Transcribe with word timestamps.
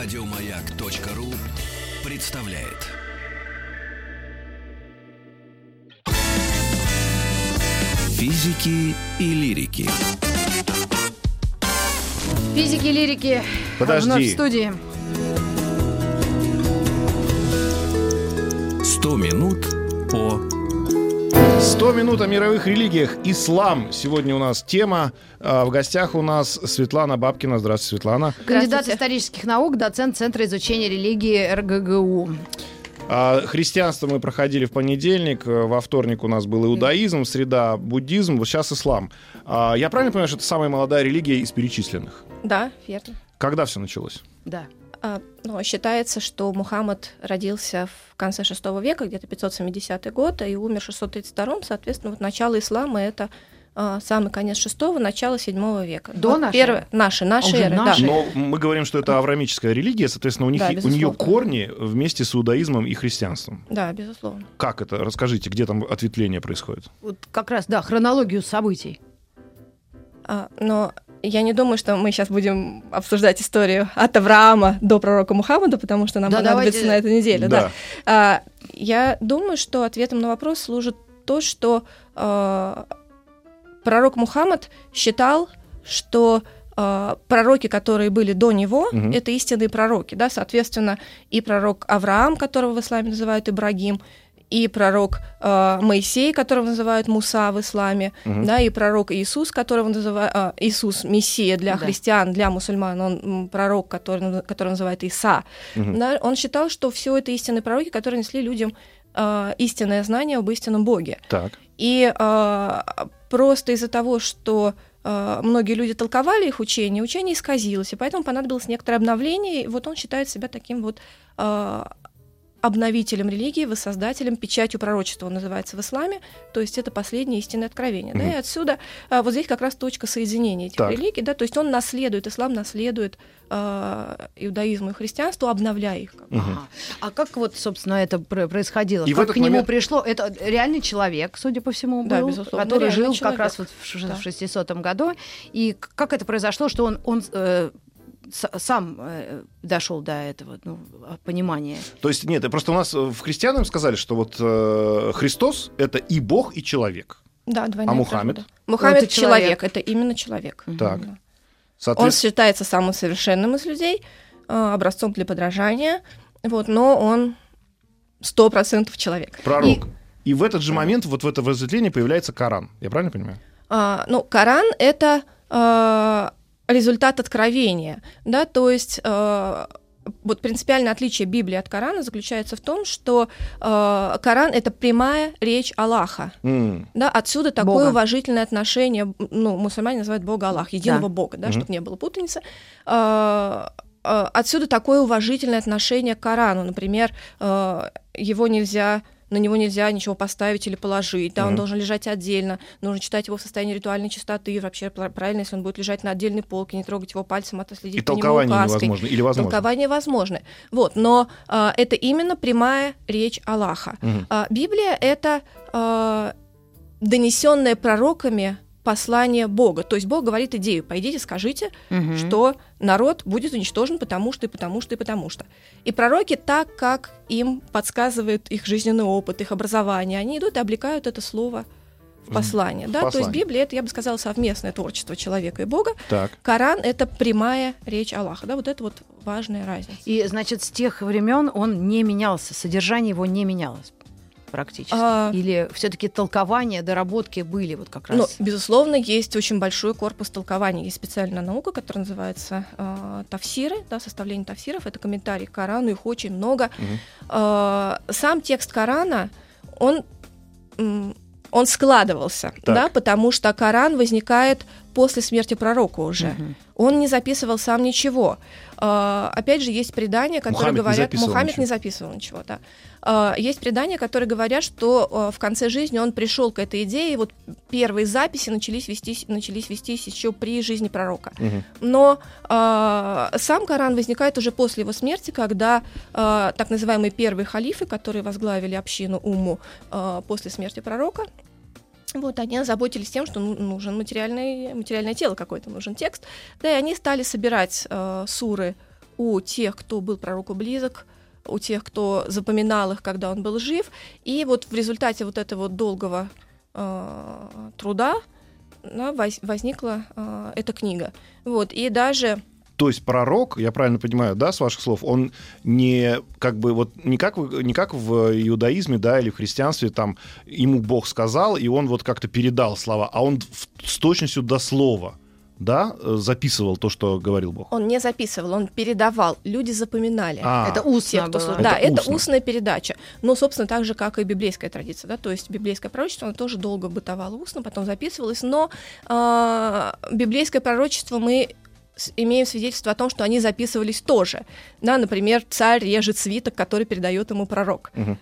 Радиомаяк.ру 0.00 1.34
представляет. 2.08 2.86
Физики 8.10 8.94
и 9.18 9.34
лирики. 9.34 9.90
Физики, 12.54 12.86
лирики. 12.86 13.42
Подожди. 13.80 14.08
Вновь 14.08 14.24
в 14.24 14.32
студии. 14.34 14.72
100 18.84 19.16
минут 19.16 19.66
по 20.08 20.57
100 21.60 21.92
минут 21.92 22.20
о 22.20 22.26
мировых 22.26 22.66
религиях. 22.66 23.16
Ислам. 23.24 23.92
Сегодня 23.92 24.34
у 24.34 24.38
нас 24.38 24.62
тема. 24.62 25.12
А, 25.40 25.64
В 25.64 25.70
гостях 25.70 26.14
у 26.14 26.22
нас 26.22 26.52
Светлана 26.64 27.16
Бабкина. 27.16 27.58
Здравствуйте, 27.58 27.96
Светлана. 28.02 28.34
Кандидат 28.46 28.88
исторических 28.88 29.44
наук, 29.44 29.76
доцент 29.76 30.16
Центра 30.16 30.44
изучения 30.44 30.88
религии 30.88 31.46
РГГУ. 31.52 32.30
А, 33.08 33.40
Христианство 33.46 34.06
мы 34.06 34.20
проходили 34.20 34.66
в 34.66 34.70
понедельник. 34.72 35.46
э, 35.46 35.62
Во 35.66 35.80
вторник 35.80 36.22
у 36.24 36.28
нас 36.28 36.46
был 36.46 36.64
иудаизм, 36.66 37.24
среда 37.24 37.76
буддизм, 37.76 38.36
вот 38.36 38.46
сейчас 38.46 38.72
ислам. 38.72 39.10
А, 39.44 39.74
Я 39.74 39.90
правильно 39.90 40.12
понимаю, 40.12 40.28
что 40.28 40.36
это 40.36 40.46
самая 40.46 40.68
молодая 40.68 41.02
религия 41.02 41.38
из 41.38 41.50
перечисленных? 41.52 42.24
Да, 42.44 42.70
верно. 42.86 43.14
Когда 43.38 43.64
все 43.64 43.80
началось? 43.80 44.22
Да. 44.44 44.64
А, 45.00 45.20
ну, 45.44 45.62
считается, 45.62 46.20
что 46.20 46.52
Мухаммад 46.52 47.12
родился 47.22 47.88
в 48.10 48.16
конце 48.16 48.42
VI 48.42 48.82
века, 48.82 49.06
где-то 49.06 49.26
570 49.26 50.12
год, 50.12 50.42
и 50.42 50.56
умер 50.56 50.80
в 50.80 50.84
632, 50.84 51.62
соответственно, 51.62 52.10
вот 52.10 52.20
начало 52.20 52.58
ислама 52.58 53.00
это 53.00 53.30
а, 53.76 54.00
самый 54.00 54.32
конец 54.32 54.56
шестого, 54.56 54.98
начало 54.98 55.38
седьмого 55.38 55.86
века. 55.86 56.10
До 56.12 56.30
Вот 56.30 56.40
нашей 56.40 56.52
первое- 56.52 56.88
наши, 56.90 57.24
наши 57.24 57.48
уже 57.54 57.56
эры, 57.58 57.76
наши? 57.76 58.00
да. 58.02 58.06
Но 58.08 58.24
мы 58.34 58.58
говорим, 58.58 58.84
что 58.84 58.98
это 58.98 59.18
аврамическая 59.18 59.72
религия, 59.72 60.08
соответственно, 60.08 60.48
у, 60.48 60.50
них, 60.50 60.60
Да, 60.62 60.70
у 60.82 60.88
нее 60.88 61.12
корни 61.12 61.70
вместе 61.78 62.24
с 62.24 62.34
иудаизмом 62.34 62.84
и 62.86 62.94
христианством. 62.94 63.64
Да, 63.70 63.92
безусловно. 63.92 64.44
Как 64.56 64.82
это? 64.82 64.96
Расскажите, 64.98 65.48
где 65.48 65.64
там 65.64 65.84
ответвление 65.84 66.40
происходит? 66.40 66.86
Вот 67.02 67.18
как 67.30 67.52
раз, 67.52 67.66
да, 67.68 67.80
хронологию 67.82 68.42
событий. 68.42 69.00
А, 70.24 70.48
но 70.58 70.92
я 71.22 71.42
не 71.42 71.52
думаю, 71.52 71.78
что 71.78 71.96
мы 71.96 72.12
сейчас 72.12 72.28
будем 72.28 72.84
обсуждать 72.90 73.40
историю 73.40 73.88
от 73.94 74.16
Авраама 74.16 74.76
до 74.80 74.98
пророка 75.00 75.34
Мухаммада, 75.34 75.78
потому 75.78 76.06
что 76.06 76.20
нам 76.20 76.30
Да, 76.30 76.38
понадобится 76.38 76.82
давайте. 76.82 76.86
на 76.86 76.96
этой 77.08 77.18
неделе. 77.18 77.48
Да. 77.48 77.60
Да. 77.60 77.70
А, 78.06 78.42
я 78.72 79.16
думаю, 79.20 79.56
что 79.56 79.82
ответом 79.84 80.20
на 80.20 80.28
вопрос 80.28 80.60
служит 80.60 80.96
то, 81.26 81.40
что 81.40 81.82
а, 82.14 82.86
пророк 83.84 84.16
Мухаммад 84.16 84.70
считал, 84.92 85.48
что 85.84 86.42
а, 86.76 87.18
пророки, 87.28 87.66
которые 87.66 88.10
были 88.10 88.32
до 88.32 88.52
него, 88.52 88.88
Мгм. 88.92 89.10
это 89.12 89.30
истинные 89.32 89.68
пророки, 89.68 90.14
да, 90.14 90.30
соответственно, 90.30 90.98
и 91.30 91.40
пророк 91.40 91.84
Авраам, 91.88 92.36
которого 92.36 92.72
в 92.74 92.80
исламе 92.80 93.10
называют 93.10 93.48
Ибрагим, 93.48 94.00
и 94.50 94.68
пророк 94.68 95.18
а, 95.40 95.80
Моисей, 95.82 96.32
которого 96.32 96.64
называют 96.64 97.08
Муса 97.08 97.52
в 97.52 97.60
исламе, 97.60 98.12
Мгм. 98.24 98.44
да, 98.46 98.60
и 98.60 98.70
пророк 98.70 99.10
Иисус, 99.12 99.50
которого 99.50 99.88
называют 99.88 100.32
а, 100.34 100.54
Иисус 100.56 101.04
Мессия 101.04 101.56
для 101.56 101.72
Да. 101.72 101.78
христиан, 101.78 102.32
для 102.32 102.50
мусульман, 102.50 103.00
он 103.00 103.48
пророк, 103.48 103.88
который, 103.88 104.42
который 104.42 104.70
называют 104.70 105.02
Иса. 105.02 105.44
Мгм. 105.76 105.98
Да, 105.98 106.18
он 106.22 106.36
считал, 106.36 106.68
что 106.70 106.90
все 106.90 107.16
это 107.18 107.30
истинные 107.30 107.62
пророки, 107.62 107.90
которые 107.90 108.18
несли 108.18 108.40
людям 108.42 108.72
а, 109.14 109.54
истинное 109.58 110.02
знание 110.04 110.38
об 110.38 110.50
истинном 110.50 110.84
Боге. 110.84 111.18
Так. 111.28 111.52
И 111.76 112.12
а, 112.14 112.84
просто 113.30 113.72
из-за 113.72 113.88
того, 113.88 114.18
что 114.18 114.74
а, 115.04 115.40
многие 115.42 115.74
люди 115.74 115.94
толковали 115.94 116.48
их 116.48 116.60
учение, 116.60 117.02
учение 117.02 117.34
исказилось, 117.34 117.92
и 117.92 117.96
поэтому 117.96 118.24
понадобилось 118.24 118.68
некоторое 118.68 118.96
обновление. 118.96 119.64
И 119.64 119.66
вот 119.66 119.86
он 119.86 119.96
считает 119.96 120.28
себя 120.28 120.48
таким 120.48 120.82
вот 120.82 120.98
а, 121.36 121.92
обновителем 122.60 123.28
религии, 123.28 123.64
воссоздателем, 123.64 124.36
печатью 124.36 124.80
пророчества 124.80 125.26
он 125.26 125.34
называется 125.34 125.76
в 125.76 125.80
исламе, 125.80 126.20
то 126.52 126.60
есть 126.60 126.76
это 126.78 126.90
последнее 126.90 127.38
истинное 127.38 127.68
откровение. 127.68 128.14
Да, 128.14 128.20
Мгм. 128.20 128.30
и 128.30 128.34
отсюда 128.34 128.78
а, 129.10 129.22
вот 129.22 129.30
здесь 129.32 129.46
как 129.46 129.60
раз 129.60 129.74
точка 129.76 130.06
соединения 130.06 130.66
этих 130.66 130.76
Так. 130.76 130.90
религий, 130.90 131.22
да, 131.22 131.34
то 131.34 131.42
есть 131.44 131.56
он 131.56 131.70
наследует, 131.70 132.26
ислам 132.26 132.52
наследует 132.52 133.16
а, 133.50 134.28
иудаизму 134.36 134.90
и 134.90 134.92
христианству, 134.92 135.48
обновляя 135.48 135.98
их. 135.98 136.14
Ага. 136.30 136.68
А 137.00 137.10
как 137.10 137.34
вот, 137.38 137.56
собственно, 137.56 137.94
это 137.94 138.18
про- 138.18 138.46
происходило? 138.46 139.06
И 139.06 139.14
как 139.14 139.30
к 139.32 139.36
нему 139.36 139.46
момент- 139.46 139.66
пришло? 139.66 140.00
Это 140.02 140.34
реальный 140.40 140.82
человек, 140.82 141.38
судя 141.38 141.62
по 141.62 141.72
всему, 141.72 142.06
Да, 142.06 142.20
был, 142.20 142.28
безусловно, 142.28 142.64
который 142.66 142.88
реальный 142.90 142.94
жил 143.04 143.14
человек. 143.14 143.38
как 143.38 143.46
раз 143.46 143.58
вот 143.58 143.68
в 143.80 143.86
ш- 143.86 144.06
Да. 144.06 144.16
в 144.16 144.22
600 144.22 144.70
году. 144.82 145.12
И 145.54 145.74
как 145.94 146.12
это 146.12 146.26
произошло, 146.26 146.68
что 146.68 146.84
он, 146.84 147.00
он 147.04 147.22
э, 147.32 147.70
сам 148.32 148.96
э, 149.00 149.42
дошел 149.62 150.00
до 150.00 150.12
этого 150.12 150.58
ну, 150.64 150.78
понимания? 151.24 151.78
То 152.00 152.08
есть 152.08 152.24
нет, 152.24 152.48
просто 152.50 152.72
у 152.72 152.74
нас 152.74 152.94
э, 152.94 152.98
в 152.98 153.18
христианам 153.20 153.64
сказали, 153.64 153.96
что 153.96 154.14
вот 154.16 154.36
э, 154.38 155.12
Христос 155.14 155.70
это 155.78 155.98
и 155.98 156.20
Бог, 156.20 156.56
и 156.56 156.62
человек. 156.62 157.22
Да, 157.46 157.66
двойная 157.66 157.92
А 157.92 157.96
Мухаммед? 157.96 158.36
правда. 158.36 158.52
Мухаммед 158.66 159.02
это 159.04 159.12
человек. 159.12 159.58
человек, 159.58 159.64
это 159.64 159.80
именно 159.80 160.14
человек. 160.14 160.64
Так. 160.78 161.00
Да. 161.00 161.08
Он 161.08 161.18
Соответственно, 161.78 162.30
считается 162.30 162.64
самым 162.64 162.92
совершенным 162.92 163.54
из 163.56 163.64
людей, 163.64 164.02
э, 164.48 164.72
образцом 164.74 165.12
для 165.12 165.24
подражания, 165.24 166.02
вот, 166.42 166.68
но 166.68 166.98
он 166.98 167.36
сто 168.20 168.50
процентов 168.50 168.96
человек. 168.96 169.40
пророк. 169.42 169.88
И... 170.24 170.34
в 170.34 170.42
этот 170.42 170.62
же 170.62 170.72
момент, 170.72 171.06
вот 171.06 171.22
в 171.22 171.28
это 171.28 171.40
разветвление 171.40 171.90
появляется 171.90 172.32
Коран. 172.32 172.70
Я 172.80 172.90
правильно 172.90 173.10
понимаю? 173.10 173.38
А, 173.68 174.04
ну, 174.08 174.22
Коран— 174.22 174.64
это 174.78 175.22
а, 175.50 176.34
результат 176.68 177.18
откровения, 177.20 178.02
да, 178.24 178.44
то 178.44 178.70
есть 178.70 179.00
а, 179.02 179.68
вот 180.22 180.40
принципиальное 180.40 180.92
отличие 180.92 181.26
Библии 181.26 181.56
от 181.56 181.68
Корана 181.68 182.02
заключается 182.02 182.56
в 182.56 182.60
том, 182.60 182.84
что 182.84 183.28
а, 183.60 184.18
Коран— 184.22 184.52
это 184.54 184.70
прямая 184.70 185.32
речь 185.40 185.72
Аллаха, 185.76 186.32
М, 186.42 186.88
да, 186.94 187.08
отсюда 187.08 187.50
такое 187.50 187.74
Бога. 187.74 187.88
уважительное 187.90 188.42
отношение, 188.42 189.12
ну, 189.30 189.56
мусульмане 189.56 189.98
называют 189.98 190.24
Бога 190.24 190.50
Аллах, 190.50 190.72
единого 190.72 191.08
Да. 191.08 191.08
Бога, 191.08 191.38
да, 191.38 191.48
Мгм. 191.48 191.52
чтобы 191.60 191.72
не 191.72 191.80
было 191.80 191.96
путаницы. 191.96 192.40
А, 192.86 193.72
а, 194.04 194.30
Отсюда 194.32 194.66
такое 194.66 195.00
уважительное 195.00 195.58
отношение 195.58 196.14
к 196.14 196.20
Корану. 196.20 196.64
Например, 196.64 197.12
а, 197.40 197.90
его 198.14 198.46
нельзя 198.46 199.02
на 199.30 199.36
него 199.36 199.56
нельзя 199.56 199.90
ничего 199.92 200.14
поставить 200.14 200.66
или 200.66 200.74
положить, 200.74 201.34
да, 201.34 201.42
он 201.42 201.48
Мгм. 201.50 201.56
должен 201.56 201.78
лежать 201.78 202.06
отдельно, 202.06 202.58
нужно 202.80 202.98
читать 203.00 203.26
его 203.28 203.36
в 203.36 203.42
состоянии 203.42 203.74
ритуальной 203.74 204.08
чистоты, 204.08 204.58
вообще 204.60 204.90
пра- 204.90 205.10
правильно, 205.10 205.40
если 205.40 205.56
он 205.56 205.62
будет 205.62 205.78
лежать 205.78 206.02
на 206.04 206.10
отдельной 206.12 206.42
полке, 206.42 206.76
не 206.76 206.84
трогать 206.84 207.12
его 207.12 207.24
пальцем, 207.24 207.60
а 207.60 207.64
то 207.64 207.74
следить 207.74 208.00
И 208.00 208.02
по 208.02 208.12
нему 208.12 208.20
указкой. 208.34 208.46
невозможно. 208.88 209.06
Или 209.06 209.20
возможно. 209.20 209.50
Толкование 209.50 209.88
возможно. 209.88 210.40
Вот, 210.70 210.96
но 210.96 211.28
а, 211.46 211.72
это 211.76 211.94
именно 211.96 212.36
прямая 212.36 212.94
речь 213.06 213.40
Аллаха. 213.44 213.96
А, 214.30 214.46
Библия 214.50 214.96
это 215.00 215.42
а, 215.72 216.34
донесенное 217.00 217.76
пророками 217.76 218.58
послание 218.88 219.48
Бога. 219.48 219.82
То 219.82 219.96
есть 219.96 220.06
Бог 220.08 220.24
говорит 220.24 220.54
идею: 220.54 220.82
пойдите, 220.82 221.18
скажите, 221.18 221.70
Мгм. 221.90 222.16
что 222.16 222.54
народ 222.80 223.20
будет 223.26 223.52
уничтожен, 223.52 223.98
потому 223.98 224.32
что 224.32 224.46
и 224.46 224.48
потому 224.48 224.80
что 224.80 224.94
и 224.94 224.98
потому 224.98 225.28
что. 225.28 225.44
И 225.84 225.92
пророки, 225.92 226.36
так 226.36 226.74
как 226.76 227.10
им 227.28 227.60
подсказывает 227.70 228.50
их 228.50 228.64
жизненный 228.64 229.04
опыт, 229.04 229.42
их 229.42 229.52
образование, 229.52 230.18
они 230.18 230.38
идут 230.38 230.56
и 230.56 230.60
облекают 230.60 231.06
это 231.06 231.20
слово 231.20 231.66
в 232.26 232.30
В 232.30 232.32
послание. 232.32 232.88
Да? 232.88 233.00
То 233.00 233.06
есть 233.06 233.18
послание. 233.18 233.44
Библия 233.44 233.62
это, 233.64 233.76
я 233.76 233.82
бы 233.82 233.88
сказала, 233.88 234.16
совместное 234.16 234.72
творчество 234.72 235.14
человека 235.16 235.60
и 235.60 235.66
Бога. 235.66 235.90
Так. 236.08 236.30
Коран 236.40 236.78
это 236.82 237.06
прямая 237.06 237.74
речь 237.84 238.14
Аллаха. 238.14 238.46
Да? 238.46 238.56
Вот 238.56 238.68
это 238.68 238.82
вот 238.82 238.94
важная 239.22 239.66
разница. 239.66 240.00
И, 240.06 240.26
значит, 240.26 240.62
с 240.62 240.70
тех 240.70 241.02
времен 241.02 241.50
он 241.52 241.88
не 241.88 242.02
менялся, 242.02 242.54
содержание 242.54 243.10
его 243.10 243.26
не 243.26 243.44
менялось 243.44 243.92
практически. 244.48 244.94
А. 244.96 245.30
Или 245.32 245.68
все-таки 245.72 246.08
толкования, 246.08 246.82
доработки 246.82 247.40
были 247.40 247.74
вот 247.74 247.88
как 247.88 248.08
раз. 248.08 248.18
Ну, 248.18 248.44
безусловно, 248.44 248.96
есть 248.96 249.36
очень 249.36 249.58
большой 249.58 249.94
корпус 249.94 250.30
толкований. 250.30 250.84
Есть 250.84 250.96
специальная 250.96 251.42
наука, 251.42 251.72
которая 251.72 252.04
называется 252.04 252.64
э, 252.76 253.24
тавсиры, 253.30 253.76
да, 253.90 254.00
составление 254.00 254.44
тавсиров. 254.44 254.86
Это 254.86 254.98
комментарии 254.98 255.46
к 255.46 255.52
Корану, 255.52 255.88
их 255.88 256.06
очень 256.06 256.32
много. 256.32 256.70
Мгм. 256.78 256.98
Э, 257.30 257.98
сам 258.10 258.40
текст 258.40 258.72
Корана, 258.72 259.30
он, 259.78 260.02
он 260.78 261.66
складывался, 261.66 262.52
Так. 262.64 262.74
да, 262.74 262.88
потому 262.88 263.32
что 263.32 263.52
Коран 263.52 263.96
возникает 263.96 264.64
после 264.94 265.22
смерти 265.22 265.54
пророка 265.54 266.00
уже. 266.00 266.28
Мгм. 266.28 266.54
Он 266.74 266.98
не 266.98 267.06
записывал 267.06 267.58
сам 267.58 267.82
ничего. 267.82 268.38
Э, 268.80 269.30
опять 269.32 269.62
же, 269.62 269.70
есть 269.70 269.94
предания, 269.94 270.40
которые 270.40 270.54
Мухаммед 270.58 270.74
не 270.74 270.80
говорят... 270.80 270.98
записывал 270.98 271.28
Мухаммед 271.28 271.48
ничего. 271.48 271.62
не 271.62 271.66
записывал 271.66 272.12
ничего, 272.14 272.42
да. 272.46 272.58
Э, 273.08 273.34
есть 273.38 273.60
предания, 273.60 273.96
которые 273.96 274.28
говорят, 274.28 274.62
что 274.62 275.08
э, 275.10 275.34
в 275.34 275.38
конце 275.38 275.70
жизни 275.70 275.98
он 275.98 276.12
пришел 276.12 276.52
к 276.52 276.58
этой 276.58 276.82
идее, 276.82 277.14
и 277.14 277.16
вот 277.16 277.32
первые 277.70 278.04
записи 278.06 278.50
начались 278.50 278.88
вестись, 278.88 279.24
начались 279.28 279.70
вестись 279.70 280.06
еще 280.06 280.32
при 280.32 280.60
жизни 280.62 280.88
пророка. 280.88 281.32
Мгм. 281.38 281.64
Но 281.80 282.18
э, 282.48 283.38
сам 283.38 283.66
Коран 283.66 283.94
возникает 283.94 284.36
уже 284.36 284.52
после 284.52 284.82
его 284.82 284.92
смерти, 284.92 285.30
когда 285.30 285.82
так 286.12 286.70
называемые 286.70 287.10
первые 287.10 287.46
халифы, 287.46 287.86
которые 287.86 288.22
возглавили 288.22 288.74
общину 288.74 289.18
Умму 289.18 289.58
э, 289.90 290.22
после 290.26 290.50
смерти 290.50 290.80
пророка, 290.80 291.24
вот, 292.14 292.38
они 292.38 292.58
озаботились 292.58 293.10
тем, 293.10 293.26
что 293.26 293.40
ну- 293.40 293.54
нужен 293.54 293.96
материальный, 293.96 294.74
материальное 294.74 295.14
тело 295.14 295.34
какое-то, 295.34 295.70
нужен 295.70 295.94
текст. 295.94 296.24
Да, 296.60 296.70
и 296.70 296.74
они 296.74 296.94
стали 296.94 297.22
собирать 297.22 297.86
э, 297.88 298.24
суры 298.26 298.74
у 299.16 299.40
тех, 299.40 299.76
кто 299.76 300.00
был 300.00 300.16
пророку 300.16 300.54
близок, 300.54 301.06
у 301.46 301.58
тех, 301.58 301.84
кто 301.84 302.24
запоминал 302.28 302.92
их, 302.92 303.02
когда 303.02 303.30
он 303.30 303.42
был 303.42 303.58
жив. 303.58 303.90
И 304.24 304.44
вот 304.44 304.64
в 304.64 304.72
результате 304.74 305.24
вот 305.24 305.38
этого 305.38 305.68
долгого 305.68 306.28
э, 306.74 307.70
труда 307.76 308.14
да, 308.82 309.12
воз- 309.12 309.40
возникла 309.42 310.04
э, 310.16 310.52
эта 310.56 310.72
книга. 310.72 311.12
Вот, 311.44 311.72
и 311.72 311.88
даже 311.90 312.42
То 312.76 312.88
есть 312.88 313.04
пророк, 313.04 313.58
я 313.58 313.72
правильно 313.72 313.98
понимаю, 313.98 314.36
да, 314.36 314.52
с 314.52 314.60
ваших 314.60 314.80
слов, 314.80 315.02
он 315.02 315.32
не 315.64 316.20
как 316.38 316.58
бы 316.58 316.72
вот 316.72 317.04
не 317.04 317.16
как, 317.16 317.36
не 317.36 317.72
как 317.72 317.92
в 317.92 318.30
иудаизме, 318.32 318.98
да, 318.98 319.18
или 319.18 319.30
в 319.30 319.36
христианстве, 319.36 319.90
там 319.90 320.16
ему 320.46 320.80
Бог 320.80 321.06
сказал, 321.06 321.56
и 321.56 321.66
он 321.68 321.88
вот 321.88 322.02
как-то 322.02 322.28
передал 322.28 322.76
слова, 322.76 323.08
а 323.12 323.22
он 323.22 323.40
с 323.84 323.98
точностью 323.98 324.42
до 324.42 324.58
слова, 324.58 325.18
да, 325.58 325.94
э, 326.00 326.16
записывал 326.18 326.76
то, 326.76 326.88
что 326.88 327.18
говорил 327.18 327.52
Бог. 327.52 327.72
он 327.72 327.86
не 327.88 327.98
записывал, 328.00 328.52
он 328.52 328.66
передавал, 328.68 329.36
люди 329.44 329.72
запоминали. 329.72 330.40
А, 330.42 330.68
Это 330.70 330.82
устно 330.82 331.10
Те, 331.10 331.28
кто 331.28 331.38
было. 331.38 331.40
слуш- 331.56 331.62
Да, 331.62 331.76
Это 331.78 331.92
это 331.92 332.00
устно. 332.02 332.14
устная 332.14 332.40
передача. 332.40 332.96
Но, 333.22 333.34
собственно, 333.34 333.66
так 333.66 333.84
же, 333.84 333.94
как 333.94 334.18
и 334.18 334.22
библейская 334.24 334.68
традиция. 334.70 335.08
Да? 335.08 335.16
То 335.16 335.30
есть 335.30 335.50
библейское 335.50 335.90
пророчество, 335.90 336.28
оно 336.28 336.34
тоже 336.36 336.58
долго 336.58 336.88
бытовало 336.88 337.34
устно, 337.36 337.62
потом 337.62 337.84
записывалось. 337.84 338.42
Но 338.42 338.70
а, 339.06 339.96
библейское 340.12 340.60
пророчество 340.60 341.18
мы 341.18 341.48
имеем 342.16 342.46
свидетельство 342.46 342.92
о 342.92 342.94
том, 342.94 343.10
что 343.10 343.24
они 343.24 343.40
записывались 343.40 344.00
тоже. 344.00 344.42
Да, 344.80 344.98
например, 344.98 345.42
царь 345.50 345.82
режет 345.84 346.16
свиток, 346.16 346.54
который 346.54 346.86
передает 346.86 347.30
ему 347.30 347.46
пророк. 347.46 347.90
Мгм. 347.94 348.18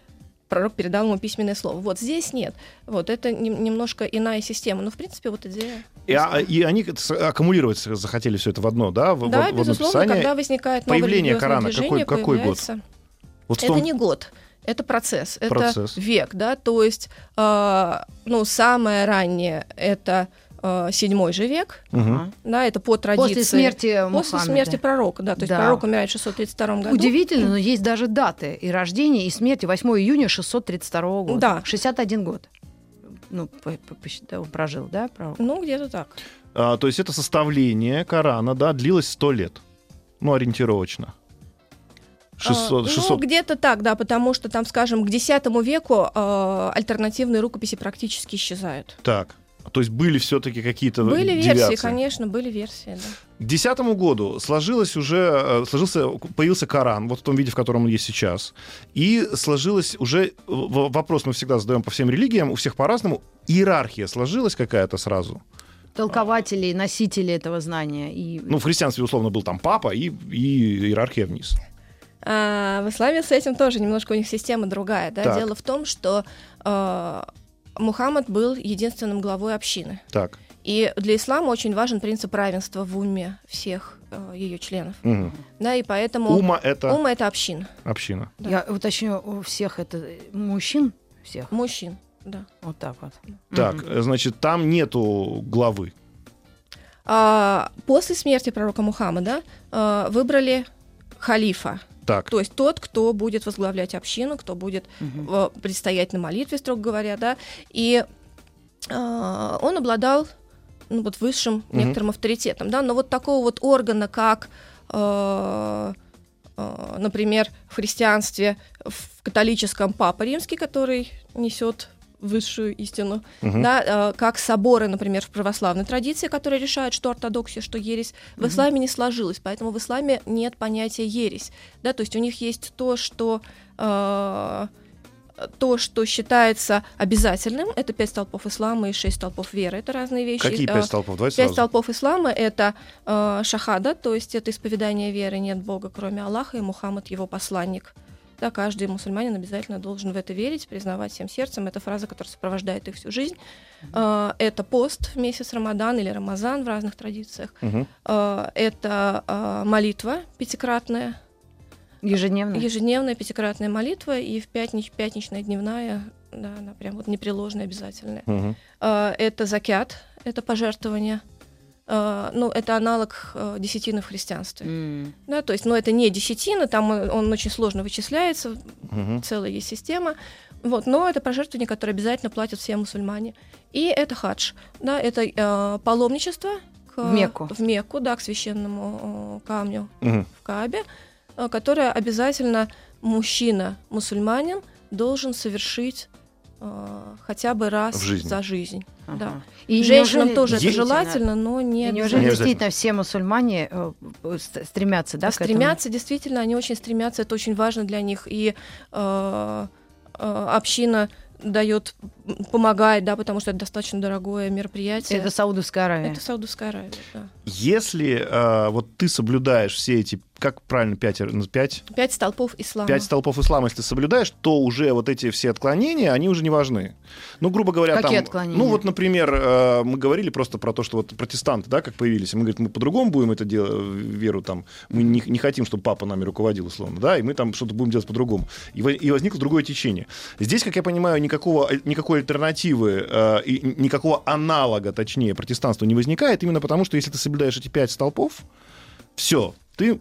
Пророк 0.49 0.75
передал 0.75 1.07
ему 1.07 1.19
письменное 1.19 1.57
слово. 1.57 1.79
Вот 1.79 1.99
здесь 1.99 2.33
нет. 2.33 2.55
Вот 2.87 3.11
это 3.11 3.33
нем- 3.33 3.65
немножко 3.65 4.05
иная 4.05 4.41
система. 4.41 4.81
Но, 4.83 4.91
в 4.91 4.95
принципе, 4.95 5.31
вот 5.31 5.45
идея. 5.47 5.83
И, 6.07 6.13
а- 6.15 6.39
и 6.39 6.63
они 6.63 6.85
аккумулировать 7.21 7.79
захотели 7.79 8.37
все 8.37 8.51
это 8.51 8.61
в 8.61 8.67
одно, 8.67 8.93
да, 8.93 9.15
в, 9.15 9.25
в- 9.27 9.31
Да, 9.31 9.43
в 9.43 9.47
одно 9.49 9.59
безусловно, 9.61 9.93
писание. 10.03 10.15
когда 10.23 10.35
возникает 10.37 10.87
новое 10.87 11.01
Появление 11.01 11.35
Корана, 11.37 11.63
движение, 11.69 12.05
какой- 12.05 12.19
какой 12.19 12.39
год? 12.39 12.59
Вот 13.49 13.59
в 13.61 13.63
Это 13.65 13.73
том- 13.73 13.83
не 13.83 13.93
год, 13.93 14.33
это 14.65 14.85
процесс, 14.85 15.39
Процесс. 15.49 15.93
это 15.93 16.01
век, 16.01 16.31
да, 16.35 16.55
то 16.57 16.83
есть, 16.85 17.09
э, 17.37 17.99
ну, 18.25 18.45
самое 18.45 19.05
раннее 19.05 19.67
это 19.77 20.29
седьмой 20.93 21.33
же 21.33 21.47
век. 21.47 21.85
Ага. 21.93 22.31
да, 22.45 22.65
это 22.65 22.81
по 22.81 22.97
традиции. 22.97 23.29
После 23.29 23.45
смерти 23.45 24.01
После 24.13 24.39
Мухаммеда. 24.39 24.45
смерти 24.45 24.77
пророка, 24.77 25.23
да, 25.23 25.35
то 25.35 25.43
есть 25.43 25.51
Да. 25.51 25.59
пророк 25.59 25.83
умирает 25.85 26.09
в 26.09 26.13
632 26.13 26.77
году. 26.83 26.95
Удивительно, 26.95 27.49
но 27.51 27.57
есть 27.57 27.83
даже 27.83 28.07
даты 28.07 28.55
и 28.55 28.71
рождения, 28.71 29.27
и 29.27 29.31
смерти 29.31 29.67
8 29.67 29.89
июня 29.99 30.29
632 30.29 31.23
года. 31.25 31.39
Да. 31.41 31.61
61 31.65 32.25
год. 32.25 32.49
Ну, 33.31 33.47
по- 33.47 33.73
по- 33.73 33.95
посчитал, 33.97 34.45
прожил, 34.45 34.89
да, 34.91 35.09
пророк? 35.09 35.39
Ну, 35.39 35.63
где-то 35.63 35.89
так. 35.89 36.09
А, 36.55 36.77
то 36.77 36.87
есть 36.87 36.99
это 37.01 37.13
составление 37.13 38.05
Корана, 38.05 38.55
да, 38.55 38.73
длилось 38.73 39.09
100 39.09 39.33
лет. 39.33 39.61
Ну, 40.21 40.33
ориентировочно. 40.33 41.13
600, 42.39 42.87
А, 42.87 42.89
600 42.91 43.11
Ну, 43.11 43.27
где-то 43.27 43.57
так, 43.57 43.83
да, 43.83 43.95
потому 43.95 44.35
что 44.35 44.49
там, 44.51 44.67
скажем, 44.67 45.05
к 45.07 45.09
X 45.11 45.29
веку 45.65 46.09
э, 46.15 46.71
альтернативные 46.75 47.41
рукописи 47.41 47.77
практически 47.77 48.37
исчезают. 48.37 48.97
Так. 49.03 49.35
То 49.73 49.81
есть 49.81 49.91
были 49.91 50.19
все-таки 50.19 50.63
какие-то 50.63 51.05
Были 51.05 51.33
версии, 51.33 51.51
девиации. 51.51 51.77
конечно, 51.77 52.27
были 52.27 52.51
версии, 52.51 52.97
да. 52.97 53.45
К 53.45 53.49
десятому 53.49 53.95
году 53.95 54.39
сложилось 54.41 54.97
уже, 54.97 55.31
э, 55.45 55.65
сложился, 55.69 56.09
появился 56.37 56.67
Коран, 56.67 57.09
вот 57.09 57.21
в 57.21 57.23
том 57.23 57.37
виде, 57.37 57.51
в 57.51 57.55
котором 57.55 57.83
он 57.85 57.89
есть 57.89 58.05
сейчас. 58.05 58.55
И 58.95 59.27
сложилась 59.35 59.97
уже, 59.99 60.33
вопрос 60.47 61.27
мы 61.27 61.33
всегда 61.33 61.59
задаем 61.59 61.83
по 61.83 61.91
всем 61.91 62.11
религиям, 62.11 62.51
у 62.51 62.55
всех 62.55 62.77
по-разному, 62.77 63.23
иерархия 63.47 64.07
сложилась 64.07 64.57
какая-то 64.57 64.97
сразу. 64.97 65.43
Толкователи, 65.95 66.73
носители 66.73 67.33
этого 67.33 67.61
знания. 67.61 68.13
И... 68.13 68.41
Ну, 68.41 68.59
в 68.59 68.65
христианстве, 68.65 69.03
условно, 69.03 69.31
был 69.31 69.43
там 69.43 69.59
папа 69.59 69.95
и, 69.95 70.11
и 70.31 70.87
иерархия 70.89 71.27
вниз. 71.27 71.57
А, 72.29 72.83
в 72.83 72.89
исламе 72.89 73.23
с 73.23 73.31
этим 73.31 73.55
тоже 73.55 73.81
немножко 73.81 74.13
у 74.13 74.15
них 74.15 74.27
система 74.27 74.67
другая. 74.67 75.11
Да? 75.11 75.23
Так. 75.23 75.39
Дело 75.39 75.55
в 75.55 75.63
том, 75.63 75.85
что 75.85 76.25
э, 76.65 77.23
Мухаммад 77.79 78.29
был 78.29 78.55
единственным 78.55 79.21
главой 79.21 79.55
общины. 79.55 80.01
Так. 80.11 80.39
И 80.65 80.93
для 80.97 81.17
ислама 81.17 81.51
очень 81.51 81.75
важен 81.75 82.01
принцип 82.01 82.35
равенства 82.35 82.85
в 82.85 82.99
уме 82.99 83.39
всех 83.47 83.99
ее 84.35 84.59
членов. 84.59 84.95
Мгм. 85.03 85.33
Да, 85.59 85.75
и 85.75 85.83
поэтому 85.83 86.31
Ума— 86.31 86.59
это 86.63 86.93
ума 86.93 87.13
это 87.13 87.27
община. 87.27 87.69
община. 87.85 88.31
Да. 88.39 88.51
Я 88.51 88.67
уточню, 88.69 89.21
у 89.25 89.43
всех 89.43 89.79
это 89.79 90.03
мужчин 90.33 90.93
всех? 91.23 91.51
Мужчин. 91.51 91.97
Да. 92.25 92.45
Вот 92.63 92.79
так 92.79 92.97
вот. 93.01 93.13
Так, 93.55 93.85
э, 93.87 94.03
значит, 94.03 94.41
там 94.41 94.69
нету 94.71 95.43
главы. 95.47 95.93
А, 97.05 97.71
после 97.87 98.17
смерти 98.17 98.51
пророка 98.51 98.83
Мухаммада 98.83 99.43
э, 99.71 100.07
выбрали 100.11 100.67
халифа, 101.19 101.81
Так. 102.07 102.31
то 102.31 102.39
есть 102.39 102.53
тот, 102.55 102.81
кто 102.81 103.13
будет 103.13 103.47
возглавлять 103.47 103.95
общину, 103.95 104.37
кто 104.37 104.55
будет 104.55 104.85
э, 105.01 105.49
предстоять 105.61 106.13
на 106.13 106.19
молитве, 106.19 106.59
строго 106.59 106.81
говоря, 106.81 107.17
да, 107.17 107.37
и 107.71 108.05
э, 108.89 109.59
он 109.63 109.77
обладал 109.77 110.27
ну, 110.89 111.03
вот 111.03 111.21
высшим 111.21 111.65
Мгм. 111.69 111.79
некоторым 111.79 112.11
авторитетом, 112.11 112.71
да, 112.71 112.83
но 112.83 112.95
вот 112.95 113.09
такого 113.09 113.43
вот 113.43 113.59
органа, 113.61 114.09
как, 114.09 114.49
э, 114.91 115.93
э, 116.57 116.97
например, 116.99 117.49
в 117.69 117.75
христианстве, 117.75 118.57
в 118.85 119.23
католическом 119.23 119.93
Папа 119.93 120.23
Римский, 120.23 120.57
который 120.57 121.11
несет 121.35 121.89
высшую 122.21 122.75
истину, 122.77 123.23
Мгм. 123.43 123.63
да, 123.63 123.83
э, 124.11 124.13
как 124.17 124.39
соборы, 124.39 124.89
например, 124.89 125.23
в 125.23 125.29
православной 125.31 125.85
традиции, 125.85 126.29
которые 126.29 126.61
решают, 126.61 126.95
что 126.95 127.11
ортодоксия, 127.11 127.63
что 127.63 127.79
ересь, 127.79 128.15
в 128.37 128.47
исламе 128.47 128.81
не 128.81 128.89
сложилось, 128.89 129.41
поэтому 129.43 129.71
в 129.71 129.79
исламе 129.79 130.23
нет 130.27 130.57
понятия 130.57 131.07
ересь, 131.07 131.53
да, 131.83 131.93
то 131.93 132.01
есть 132.03 132.17
у 132.17 132.19
них 132.19 132.41
есть 132.41 132.73
то, 132.77 132.97
что 132.97 133.43
э, 133.79 134.67
то, 135.59 135.77
что 135.77 136.07
считается 136.07 136.83
обязательным, 136.97 137.69
это 137.77 137.93
пять 137.93 138.09
столпов 138.09 138.47
ислама 138.47 138.89
и 138.89 138.93
шесть 138.93 139.17
столпов 139.17 139.53
веры, 139.53 139.79
это 139.79 139.93
разные 139.93 140.25
вещи. 140.25 140.43
Какие 140.43 140.65
Э, 140.71 140.73
пять 140.75 140.87
столпов? 140.87 141.17
Давайте 141.19 141.37
Пять 141.37 141.47
сразу. 141.49 141.55
столпов 141.55 141.91
ислама 141.91 142.31
это 142.31 142.75
э, 143.05 143.43
шахада, 143.45 143.95
то 143.95 144.15
есть 144.15 144.35
это 144.35 144.51
исповедание 144.51 145.13
веры, 145.13 145.39
нет 145.39 145.59
Бога, 145.59 145.91
кроме 145.95 146.23
Аллаха, 146.23 146.57
и 146.57 146.61
Мухаммад 146.63 147.09
его 147.09 147.27
посланник. 147.27 147.95
Да, 148.41 148.51
каждый 148.51 148.87
мусульманин 148.89 149.35
обязательно 149.35 149.79
должен 149.79 150.13
в 150.13 150.17
это 150.17 150.33
верить, 150.33 150.69
признавать 150.69 151.13
всем 151.13 151.29
сердцем. 151.29 151.67
Это 151.67 151.81
фраза, 151.81 152.07
которая 152.07 152.31
сопровождает 152.31 152.89
их 152.89 152.97
всю 152.97 153.11
жизнь. 153.11 153.37
Э, 153.95 154.33
это 154.39 154.65
пост 154.65 155.15
в 155.15 155.17
месяц 155.17 155.53
Рамадан 155.53 155.99
или 155.99 156.09
Рамазан 156.09 156.65
в 156.65 156.69
разных 156.69 156.97
традициях. 156.97 157.55
Э, 158.05 158.49
это 158.55 159.25
э, 159.27 159.63
молитва 159.65 160.21
пятикратная, 160.39 161.21
Ежедневно? 162.03 162.57
ежедневная 162.57 163.15
пятикратная 163.15 163.69
молитва, 163.69 164.19
и 164.19 164.41
в 164.41 164.49
пятнич, 164.49 164.91
пятничная 164.91 165.43
дневная, 165.43 166.03
да, 166.31 166.55
она 166.59 166.75
прям 166.75 166.97
вот 166.97 167.07
непреложная, 167.07 167.65
обязательная. 167.65 168.23
Э, 168.81 169.15
это 169.19 169.47
закят, 169.47 170.05
это 170.25 170.43
пожертвование. 170.43 171.21
Э, 171.89 172.31
ну, 172.35 172.51
это 172.51 172.77
аналог 172.77 173.31
э, 173.35 173.57
десятины 173.61 174.01
в 174.01 174.07
христианстве. 174.07 174.67
М. 174.67 175.15
Да, 175.27 175.43
то 175.43 175.53
есть, 175.53 175.65
но 175.65 175.77
это 175.77 175.93
не 175.93 176.11
десятина, 176.11 176.67
там 176.67 176.91
он, 176.91 177.11
он 177.11 177.33
очень 177.33 177.51
сложно 177.51 177.83
вычисляется, 177.85 178.57
Мгм. 178.91 179.23
целая 179.23 179.51
есть 179.51 179.69
система. 179.69 180.15
Вот, 180.63 180.87
но 180.87 181.09
это 181.09 181.21
пожертвование, 181.21 181.69
которое 181.69 181.93
обязательно 181.93 182.31
платят 182.31 182.59
все 182.59 182.77
мусульмане. 182.77 183.35
И 183.73 183.85
это 183.85 184.15
хадж. 184.17 184.53
Да, 184.81 184.99
это 184.99 185.23
э, 185.25 185.79
паломничество 185.85 186.51
к, 186.93 186.99
В 187.05 187.13
Мекку. 187.13 187.49
в 187.51 187.61
Мекку, 187.61 188.01
да, 188.01 188.17
к 188.17 188.21
священному 188.21 189.41
э, 189.45 189.47
камню 189.47 189.89
Мгм. 190.01 190.27
в 190.41 190.43
Каабе, 190.43 190.83
э, 191.37 191.49
которое 191.49 191.93
обязательно 191.93 192.69
мужчина, 193.01 193.77
мусульманин, 193.91 194.61
должен 194.91 195.35
совершить 195.35 196.09
э, 196.13 196.17
хотя 197.27 197.55
бы 197.55 197.71
раз 197.71 197.97
В 197.97 198.03
жизни. 198.03 198.29
за 198.29 198.43
жизнь. 198.43 198.85
Ага. 199.07 199.19
Да. 199.19 199.43
И 199.69 199.83
Женщинам 199.83 200.29
неужели 200.29 200.35
тоже 200.35 200.57
это 200.57 200.71
желательно, 200.73 201.35
но 201.35 201.61
не 201.61 201.89
И 201.89 201.93
неужели 201.93 202.21
Не 202.25 202.31
действительно 202.31 202.71
все 202.71 202.93
мусульмане 202.93 203.69
э, 203.71 203.93
э, 204.25 204.39
ст- 204.39 204.65
стремятся, 204.67 205.19
да, 205.19 205.31
к 205.31 205.35
этому? 205.41 205.47
стремятся, 205.49 205.89
действительно, 205.91 206.41
они 206.41 206.57
очень 206.57 206.75
стремятся, 206.77 207.23
это 207.23 207.35
очень 207.35 207.55
важно 207.55 207.85
для 207.85 208.01
них. 208.01 208.27
И 208.31 208.55
э, 208.93 209.67
э, 210.19 210.47
община 210.51 211.09
дает, 211.43 211.95
помогает, 212.51 213.05
да, 213.05 213.15
потому 213.15 213.41
что 213.41 213.51
это 213.51 213.61
достаточно 213.61 214.01
дорогое 214.01 214.49
мероприятие. 214.49 215.19
Это 215.19 215.31
Саудовская 215.31 215.85
Аравия. 215.85 216.13
Это 216.13 216.21
Саудовская 216.21 216.71
Аравия, 216.71 216.91
да. 217.13 217.29
Если 217.45 218.27
э, 218.27 218.69
вот 218.71 218.97
ты 218.97 219.09
соблюдаешь 219.09 219.75
все 219.75 220.01
эти, 220.01 220.19
как 220.39 220.61
правильно, 220.63 220.97
пять, 220.97 221.21
ну, 221.21 221.45
пять, 221.47 221.83
Пять 221.95 222.13
столпов 222.13 222.55
ислама. 222.59 222.87
пять 222.89 223.03
столпов 223.03 223.39
ислама, 223.39 223.67
если 223.67 223.79
ты 223.79 223.83
соблюдаешь, 223.83 224.33
то 224.43 224.59
уже 224.61 224.93
вот 224.93 225.09
эти 225.09 225.31
все 225.31 225.51
отклонения, 225.51 226.13
они 226.13 226.29
уже 226.29 226.43
не 226.43 226.51
важны. 226.51 226.95
Ну, 227.41 227.51
грубо 227.51 227.73
говоря, 227.73 227.97
Какие 227.97 228.19
там... 228.19 228.25
отклонения? 228.25 228.59
Ну, 228.59 228.69
вот, 228.69 228.85
например, 228.85 229.33
э, 229.33 229.83
мы 229.85 229.97
говорили 229.97 230.29
просто 230.31 230.59
про 230.59 230.73
то, 230.73 230.83
что 230.83 230.99
вот 230.99 231.17
протестанты, 231.17 231.71
да, 231.71 231.81
как 231.81 231.95
появились, 231.95 232.35
и 232.35 232.37
мы, 232.37 232.43
говорим, 232.45 232.65
мы 232.65 232.69
по-другому 232.71 233.11
будем 233.11 233.31
это 233.31 233.45
делать, 233.45 233.73
веру 233.73 234.43
там, 234.43 234.67
мы 234.91 235.03
не, 235.03 235.23
не 235.27 235.39
хотим, 235.39 235.65
чтобы 235.65 235.83
папа 235.83 236.05
нами 236.07 236.25
руководил, 236.25 236.67
условно, 236.67 237.01
да, 237.01 237.19
и 237.19 237.23
мы 237.23 237.33
там 237.35 237.55
что-то 237.55 237.75
будем 237.75 237.91
делать 237.91 238.07
по-другому. 238.07 238.47
И, 238.75 238.81
и 238.81 239.11
возникло 239.11 239.41
другое 239.41 239.63
течение. 239.63 240.07
Здесь, 240.39 240.63
как 240.63 240.77
я 240.77 240.83
понимаю, 240.83 241.21
никакого, 241.23 241.69
аль- 241.71 241.81
никакой 241.85 242.21
альтернативы, 242.21 243.07
э, 243.09 243.43
и 243.45 243.75
никакого 243.81 244.23
аналога, 244.27 244.93
точнее, 244.93 245.35
протестанству 245.35 245.87
не 245.87 245.95
возникает, 245.95 246.43
именно 246.43 246.61
потому, 246.61 246.85
что 246.85 246.97
если 246.97 247.11
ты 247.11 247.19
соблюдаешь 247.19 247.57
эти 247.57 247.69
пять 247.69 247.91
столпов, 247.91 248.43
все, 249.15 249.55
ты 249.77 249.99